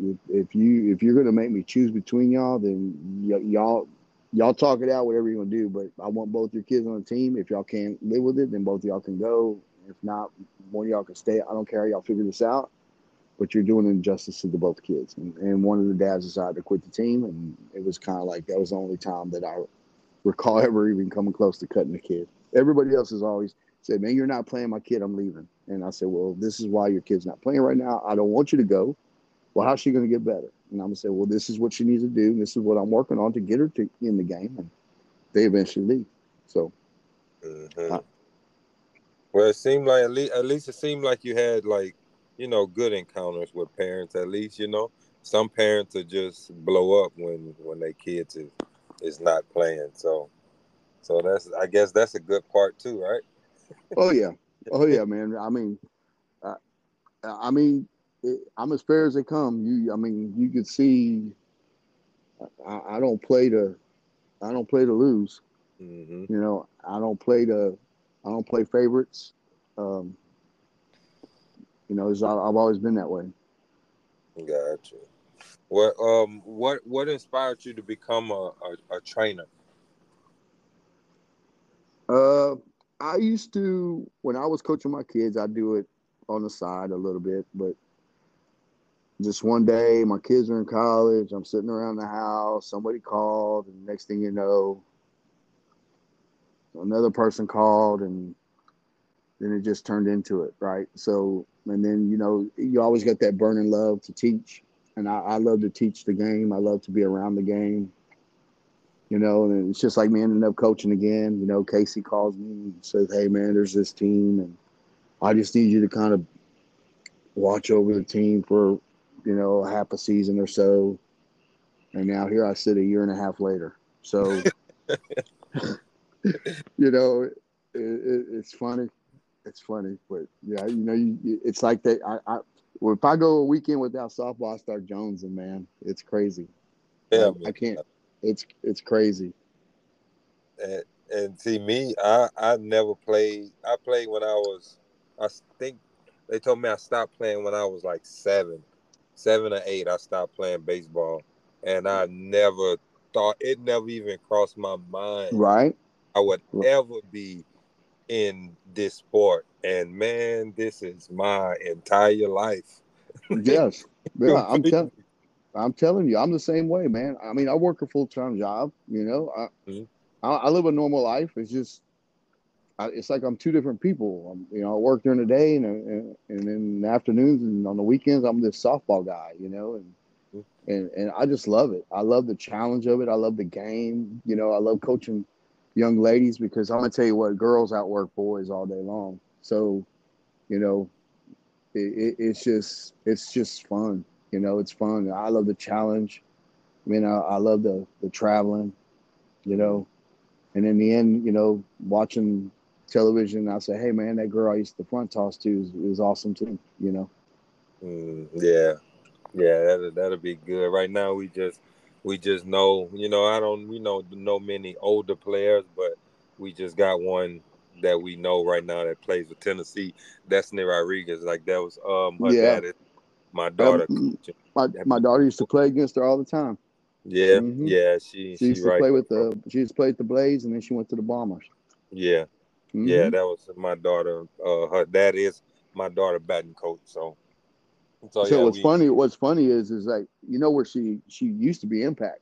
if, 0.00 0.16
if 0.28 0.54
you 0.54 0.92
if 0.92 1.02
you're 1.02 1.14
gonna 1.14 1.32
make 1.32 1.50
me 1.50 1.62
choose 1.62 1.90
between 1.90 2.30
y'all, 2.30 2.58
then 2.58 2.96
y- 3.26 3.38
y'all 3.38 3.88
y'all 4.32 4.54
talk 4.54 4.80
it 4.82 4.90
out, 4.90 5.06
whatever 5.06 5.28
you're 5.28 5.44
gonna 5.44 5.50
do. 5.56 5.68
But 5.68 5.88
I 6.02 6.08
want 6.08 6.32
both 6.32 6.54
your 6.54 6.62
kids 6.62 6.86
on 6.86 6.94
the 7.00 7.04
team. 7.04 7.36
If 7.36 7.50
y'all 7.50 7.64
can't 7.64 8.00
live 8.02 8.22
with 8.22 8.38
it, 8.38 8.50
then 8.50 8.62
both 8.64 8.84
y'all 8.84 9.00
can 9.00 9.18
go. 9.18 9.58
If 9.88 9.96
not, 10.02 10.30
one 10.70 10.86
of 10.86 10.90
y'all 10.90 11.04
can 11.04 11.14
stay. 11.14 11.40
I 11.40 11.52
don't 11.52 11.68
care 11.68 11.88
y'all 11.88 12.02
figure 12.02 12.24
this 12.24 12.42
out. 12.42 12.70
But 13.38 13.54
you're 13.54 13.62
doing 13.62 13.86
injustice 13.86 14.40
to 14.40 14.48
the 14.48 14.58
both 14.58 14.82
kids. 14.82 15.16
And, 15.16 15.36
and 15.36 15.62
one 15.62 15.78
of 15.78 15.86
the 15.86 15.94
dads 15.94 16.26
decided 16.26 16.56
to 16.56 16.62
quit 16.62 16.82
the 16.82 16.90
team, 16.90 17.24
and 17.24 17.56
it 17.72 17.84
was 17.84 17.96
kind 17.96 18.18
of 18.18 18.24
like 18.24 18.46
that 18.46 18.58
was 18.58 18.70
the 18.70 18.76
only 18.76 18.96
time 18.96 19.30
that 19.30 19.44
I 19.44 19.58
recall 20.24 20.58
ever 20.62 20.90
even 20.90 21.08
coming 21.08 21.32
close 21.32 21.58
to 21.58 21.66
cutting 21.66 21.92
the 21.92 22.00
kid. 22.00 22.28
Everybody 22.56 22.94
else 22.94 23.10
has 23.10 23.22
always 23.22 23.54
said, 23.82 24.00
"Man, 24.02 24.16
you're 24.16 24.26
not 24.26 24.46
playing 24.46 24.70
my 24.70 24.80
kid. 24.80 25.02
I'm 25.02 25.16
leaving." 25.16 25.48
And 25.68 25.84
I 25.84 25.90
said, 25.90 26.08
"Well, 26.08 26.34
this 26.38 26.58
is 26.58 26.66
why 26.66 26.88
your 26.88 27.00
kid's 27.00 27.26
not 27.26 27.40
playing 27.40 27.60
right 27.60 27.76
now. 27.76 28.02
I 28.06 28.16
don't 28.16 28.30
want 28.30 28.52
you 28.52 28.58
to 28.58 28.64
go. 28.64 28.96
Well, 29.54 29.66
how's 29.66 29.80
she 29.80 29.92
going 29.92 30.04
to 30.04 30.10
get 30.10 30.24
better?" 30.24 30.50
And 30.70 30.80
I'm 30.80 30.88
gonna 30.88 30.96
say, 30.96 31.08
"Well, 31.08 31.26
this 31.26 31.48
is 31.48 31.60
what 31.60 31.72
she 31.72 31.84
needs 31.84 32.02
to 32.02 32.08
do. 32.08 32.26
And 32.32 32.42
this 32.42 32.56
is 32.56 32.62
what 32.62 32.76
I'm 32.76 32.90
working 32.90 33.18
on 33.18 33.32
to 33.34 33.40
get 33.40 33.60
her 33.60 33.68
to 33.68 33.88
in 34.02 34.16
the 34.16 34.24
game." 34.24 34.54
And 34.58 34.68
they 35.32 35.44
eventually 35.44 35.84
leave. 35.86 36.06
So, 36.46 36.72
Mhm. 37.88 38.02
Well, 39.32 39.46
it 39.46 39.56
seemed 39.56 39.86
like 39.86 40.04
at 40.04 40.10
least, 40.10 40.32
at 40.32 40.44
least 40.44 40.68
it 40.68 40.74
seemed 40.74 41.02
like 41.04 41.24
you 41.24 41.34
had 41.36 41.64
like 41.64 41.94
you 42.36 42.48
know 42.48 42.66
good 42.66 42.92
encounters 42.92 43.52
with 43.54 43.74
parents. 43.76 44.14
At 44.14 44.28
least 44.28 44.58
you 44.58 44.68
know 44.68 44.90
some 45.22 45.48
parents 45.48 45.96
are 45.96 46.04
just 46.04 46.52
blow 46.64 47.04
up 47.04 47.12
when 47.16 47.54
when 47.58 47.80
their 47.80 47.92
kids 47.92 48.36
is 48.36 48.50
is 49.02 49.20
not 49.20 49.48
playing. 49.50 49.90
So 49.92 50.28
so 51.02 51.20
that's 51.22 51.50
I 51.52 51.66
guess 51.66 51.92
that's 51.92 52.14
a 52.14 52.20
good 52.20 52.42
part 52.48 52.78
too, 52.78 53.00
right? 53.00 53.22
oh 53.96 54.10
yeah, 54.10 54.30
oh 54.72 54.86
yeah, 54.86 55.04
man. 55.04 55.36
I 55.38 55.48
mean, 55.50 55.78
uh, 56.42 56.54
I 57.24 57.50
mean, 57.50 57.88
it, 58.22 58.40
I'm 58.56 58.72
as 58.72 58.82
fair 58.82 59.06
as 59.06 59.14
they 59.14 59.24
come. 59.24 59.64
You, 59.64 59.92
I 59.92 59.96
mean, 59.96 60.34
you 60.36 60.50
could 60.50 60.66
see. 60.66 61.30
I, 62.66 62.80
I 62.90 63.00
don't 63.00 63.20
play 63.20 63.48
to, 63.48 63.74
I 64.42 64.52
don't 64.52 64.68
play 64.68 64.84
to 64.84 64.92
lose. 64.92 65.40
hmm 65.78 66.24
You 66.28 66.40
know, 66.40 66.68
I 66.88 66.98
don't 67.00 67.18
play 67.18 67.44
to, 67.46 67.76
I 68.24 68.30
don't 68.30 68.46
play 68.46 68.64
favorites. 68.64 69.32
Um, 69.76 70.16
you 71.88 71.96
know, 71.96 72.10
I've 72.10 72.56
always 72.56 72.78
been 72.78 72.94
that 72.94 73.08
way. 73.08 73.30
Gotcha. 74.36 74.96
What 75.68 75.94
um 76.00 76.40
what 76.44 76.80
what 76.86 77.08
inspired 77.08 77.64
you 77.64 77.74
to 77.74 77.82
become 77.82 78.30
a, 78.30 78.52
a, 78.90 78.96
a 78.96 79.00
trainer? 79.00 79.46
Uh, 82.08 82.54
I 83.00 83.16
used 83.16 83.52
to 83.54 84.08
when 84.22 84.36
I 84.36 84.46
was 84.46 84.62
coaching 84.62 84.90
my 84.90 85.02
kids, 85.02 85.36
I 85.36 85.46
do 85.46 85.74
it 85.76 85.86
on 86.28 86.42
the 86.42 86.50
side 86.50 86.90
a 86.90 86.96
little 86.96 87.20
bit, 87.20 87.46
but 87.54 87.74
just 89.20 89.42
one 89.42 89.64
day, 89.64 90.04
my 90.04 90.18
kids 90.18 90.48
are 90.48 90.58
in 90.58 90.64
college. 90.64 91.32
I'm 91.32 91.44
sitting 91.44 91.70
around 91.70 91.96
the 91.96 92.06
house. 92.06 92.70
Somebody 92.70 93.00
called, 93.00 93.66
and 93.66 93.84
next 93.84 94.06
thing 94.06 94.20
you 94.20 94.30
know, 94.30 94.80
another 96.74 97.10
person 97.10 97.46
called, 97.46 98.00
and 98.02 98.34
then 99.40 99.52
it 99.52 99.62
just 99.62 99.86
turned 99.86 100.08
into 100.08 100.42
it, 100.42 100.54
right? 100.60 100.86
So, 100.94 101.46
and 101.66 101.84
then 101.84 102.10
you 102.10 102.16
know, 102.16 102.48
you 102.56 102.80
always 102.80 103.04
got 103.04 103.20
that 103.20 103.36
burning 103.36 103.70
love 103.70 104.02
to 104.02 104.12
teach, 104.12 104.62
and 104.96 105.08
I, 105.08 105.18
I 105.18 105.36
love 105.38 105.60
to 105.60 105.70
teach 105.70 106.04
the 106.04 106.12
game. 106.12 106.52
I 106.52 106.58
love 106.58 106.82
to 106.82 106.90
be 106.90 107.02
around 107.02 107.36
the 107.36 107.42
game. 107.42 107.92
You 109.10 109.18
know, 109.18 109.44
and 109.44 109.70
it's 109.70 109.80
just 109.80 109.96
like 109.96 110.10
me 110.10 110.22
ending 110.22 110.44
up 110.44 110.56
coaching 110.56 110.92
again. 110.92 111.40
You 111.40 111.46
know, 111.46 111.64
Casey 111.64 112.02
calls 112.02 112.36
me 112.36 112.50
and 112.50 112.74
says, 112.82 113.08
"Hey, 113.12 113.28
man, 113.28 113.54
there's 113.54 113.72
this 113.72 113.92
team, 113.92 114.40
and 114.40 114.56
I 115.22 115.34
just 115.34 115.54
need 115.54 115.70
you 115.70 115.80
to 115.80 115.88
kind 115.88 116.12
of 116.12 116.24
watch 117.34 117.70
over 117.70 117.94
the 117.94 118.02
team 118.02 118.42
for, 118.42 118.78
you 119.24 119.34
know, 119.34 119.64
half 119.64 119.92
a 119.92 119.98
season 119.98 120.38
or 120.38 120.46
so." 120.46 120.98
And 121.94 122.06
now 122.06 122.26
here 122.26 122.44
I 122.44 122.54
sit 122.54 122.76
a 122.76 122.82
year 122.82 123.02
and 123.02 123.10
a 123.10 123.16
half 123.16 123.40
later. 123.40 123.76
So, 124.02 124.42
you 126.78 126.90
know, 126.90 127.22
it, 127.22 127.32
it, 127.74 128.26
it's 128.32 128.54
funny. 128.54 128.88
It's 129.44 129.60
funny, 129.60 129.96
but 130.10 130.22
yeah, 130.46 130.66
you 130.66 130.76
know, 130.76 130.92
you, 130.92 131.18
you- 131.24 131.40
it's 131.44 131.62
like 131.62 131.82
that. 131.84 132.00
I, 132.06 132.18
I, 132.34 132.38
well, 132.80 132.94
if 132.94 133.04
I 133.04 133.16
go 133.16 133.38
a 133.38 133.44
weekend 133.44 133.80
without 133.80 134.10
softball, 134.10 134.54
I 134.54 134.58
start 134.58 134.86
jonesing, 134.86 135.34
man. 135.34 135.66
It's 135.84 136.02
crazy. 136.02 136.48
Yeah, 137.10 137.26
Like, 137.26 137.36
I 137.46 137.52
can't. 137.52 137.80
It's 138.22 138.46
it's 138.62 138.80
crazy. 138.80 139.32
and, 140.62 140.82
and 141.10 141.40
see 141.40 141.58
me, 141.58 141.94
I 142.02 142.28
I 142.36 142.56
never 142.56 142.94
played. 142.94 143.50
I 143.64 143.76
played 143.82 144.08
when 144.08 144.22
I 144.22 144.34
was. 144.34 144.78
I 145.20 145.28
think 145.58 145.78
they 146.28 146.38
told 146.38 146.60
me 146.60 146.68
I 146.68 146.76
stopped 146.76 147.16
playing 147.16 147.44
when 147.44 147.54
I 147.54 147.64
was 147.64 147.84
like 147.84 148.04
seven, 148.04 148.62
seven 149.14 149.52
or 149.52 149.60
eight. 149.64 149.88
I 149.88 149.96
stopped 149.96 150.36
playing 150.36 150.62
baseball, 150.62 151.22
and 151.62 151.88
I 151.88 152.06
never 152.06 152.76
thought 153.12 153.36
it 153.40 153.58
never 153.60 153.88
even 153.88 154.18
crossed 154.28 154.56
my 154.58 154.76
mind 154.90 155.38
Right? 155.38 155.76
I 156.14 156.20
would 156.20 156.42
ever 156.62 157.00
be 157.10 157.44
in 158.08 158.56
this 158.74 158.94
sport. 158.94 159.46
And 159.64 159.92
man, 159.92 160.52
this 160.56 160.82
is 160.82 161.10
my 161.10 161.54
entire 161.64 162.28
life. 162.28 162.82
Yes. 163.34 163.84
Yeah, 164.18 164.44
I'm 164.48 164.64
telling. 164.64 164.90
I'm 165.54 165.72
telling 165.72 166.08
you, 166.08 166.18
I'm 166.18 166.32
the 166.32 166.38
same 166.38 166.68
way, 166.68 166.86
man. 166.88 167.16
I 167.22 167.32
mean, 167.32 167.48
I 167.48 167.54
work 167.54 167.82
a 167.82 167.86
full 167.86 168.06
time 168.06 168.38
job. 168.38 168.72
You 168.88 169.04
know, 169.04 169.32
I, 169.36 169.46
Mhm. 169.66 169.88
I 170.26 170.30
I 170.46 170.48
live 170.50 170.66
a 170.66 170.72
normal 170.72 171.02
life. 171.02 171.32
It's 171.36 171.50
just, 171.50 171.82
I, 172.78 172.86
it's 172.88 173.10
like 173.10 173.22
I'm 173.22 173.36
two 173.36 173.52
different 173.52 173.80
people. 173.80 174.30
I'm, 174.32 174.46
you 174.56 174.62
know, 174.62 174.74
I 174.74 174.76
work 174.78 175.02
during 175.02 175.18
the 175.20 175.26
day 175.26 175.56
and 175.56 175.64
and, 175.66 176.16
and 176.28 176.48
in 176.48 176.80
the 176.82 176.88
afternoons 176.88 177.42
and 177.42 177.66
on 177.66 177.76
the 177.76 177.82
weekends, 177.82 178.24
I'm 178.24 178.40
this 178.40 178.62
softball 178.62 179.04
guy. 179.04 179.32
You 179.38 179.48
know, 179.48 179.74
and 179.74 179.94
Mhm. 180.32 180.44
and 180.66 180.90
and 180.96 181.10
I 181.16 181.26
just 181.26 181.48
love 181.48 181.72
it. 181.72 181.84
I 181.92 182.00
love 182.02 182.26
the 182.26 182.34
challenge 182.36 182.86
of 182.86 183.00
it. 183.00 183.08
I 183.08 183.14
love 183.14 183.36
the 183.36 183.44
game. 183.44 184.22
You 184.24 184.36
know, 184.36 184.52
I 184.52 184.58
love 184.58 184.80
coaching 184.80 185.24
young 185.78 185.98
ladies 186.00 186.38
because 186.38 186.70
I'm 186.70 186.78
gonna 186.78 186.90
tell 186.90 187.04
you 187.04 187.14
what, 187.14 187.36
girls 187.36 187.72
outwork 187.72 188.14
boys 188.16 188.50
all 188.50 188.66
day 188.66 188.74
long. 188.74 189.20
So, 189.42 189.84
you 190.48 190.58
know, 190.58 190.90
it, 191.74 191.78
it, 191.78 192.16
it's 192.18 192.42
just 192.42 192.94
it's 193.06 193.32
just 193.32 193.66
fun. 193.68 194.04
You 194.32 194.40
know, 194.40 194.58
it's 194.58 194.72
fun. 194.72 195.10
I 195.14 195.28
love 195.28 195.46
the 195.46 195.54
challenge. 195.54 196.22
I 196.84 196.90
mean, 196.90 197.04
I, 197.04 197.16
I 197.16 197.36
love 197.36 197.62
the 197.62 197.86
the 198.02 198.10
traveling. 198.10 198.72
You 199.44 199.56
know, 199.56 199.86
and 200.54 200.66
in 200.66 200.78
the 200.78 200.92
end, 200.92 201.24
you 201.24 201.32
know, 201.32 201.62
watching 201.86 202.50
television, 202.88 203.48
I 203.48 203.60
say, 203.60 203.78
hey 203.78 203.92
man, 203.92 204.16
that 204.16 204.28
girl 204.28 204.52
I 204.52 204.56
used 204.56 204.76
to 204.78 204.84
front 204.84 205.12
toss 205.12 205.36
to 205.38 205.62
is, 205.62 205.70
is 205.92 206.00
awesome 206.00 206.34
too. 206.34 206.58
You 206.80 206.92
know. 206.92 207.10
Mm, 207.84 208.26
yeah, 208.34 208.72
yeah, 209.32 209.60
that'll 209.64 209.90
that'll 209.92 210.18
be 210.18 210.34
good. 210.34 210.68
Right 210.70 210.90
now, 210.90 211.14
we 211.14 211.28
just 211.28 211.60
we 212.02 212.18
just 212.18 212.46
know, 212.46 212.88
you 212.92 213.08
know, 213.08 213.26
I 213.26 213.40
don't 213.40 213.68
we 213.68 213.78
know 213.78 214.02
know 214.10 214.38
many 214.38 214.76
older 214.80 215.16
players, 215.16 215.64
but 215.76 215.92
we 216.38 216.52
just 216.52 216.76
got 216.76 217.00
one 217.00 217.42
that 217.82 218.00
we 218.00 218.16
know 218.16 218.44
right 218.44 218.64
now 218.64 218.84
that 218.84 219.00
plays 219.02 219.28
with 219.28 219.40
Tennessee, 219.40 219.94
Destiny 220.28 220.62
Rodriguez. 220.62 221.22
Like 221.22 221.44
that 221.46 221.58
was 221.60 221.78
um 221.86 222.20
her 222.20 222.32
Yeah. 222.32 222.60
dad 222.60 222.74
my 223.32 223.50
daughter. 223.50 223.88
Um. 223.90 224.18
My 224.54 224.68
my 224.84 224.98
daughter 224.98 225.24
used 225.24 225.38
to 225.38 225.46
play 225.46 225.66
against 225.66 225.96
her 225.96 226.04
all 226.04 226.18
the 226.18 226.24
time. 226.24 226.58
Yeah, 227.04 227.40
Mhm. 227.40 227.64
yeah, 227.64 227.98
she 227.98 228.36
She 228.36 228.46
she 228.46 228.46
used 228.46 228.64
to 228.64 228.70
right. 228.70 228.78
play 228.78 228.90
with 228.90 229.08
the 229.08 229.38
she 229.48 229.58
used 229.58 229.70
to 229.70 229.74
play 229.74 229.88
with 229.88 229.98
the 229.98 230.04
Blades, 230.04 230.44
and 230.44 230.54
then 230.54 230.60
she 230.60 230.74
went 230.74 230.88
to 230.90 230.96
the 230.96 231.02
Bombers. 231.02 231.44
Yeah, 231.90 232.24
Mhm. 232.74 232.86
yeah, 232.86 233.10
that 233.10 233.22
was 233.24 233.48
my 233.56 233.74
daughter. 233.74 234.26
Uh, 234.44 234.66
her 234.68 234.84
dad 234.84 235.14
is 235.14 235.42
my 235.74 235.88
daughter 235.88 236.18
batting 236.18 236.54
coach. 236.54 236.80
So, 236.84 237.16
so, 238.10 238.24
so 238.24 238.38
yeah, 238.38 238.44
what's 238.44 238.56
we, 238.56 238.62
funny? 238.62 238.90
What's 238.90 239.14
funny 239.14 239.46
is 239.46 239.70
is 239.70 239.86
like 239.86 240.06
you 240.28 240.38
know 240.38 240.50
where 240.50 240.64
she 240.64 240.98
she 241.08 241.26
used 241.26 241.60
to 241.62 241.66
be 241.66 241.82
Impact. 241.82 242.20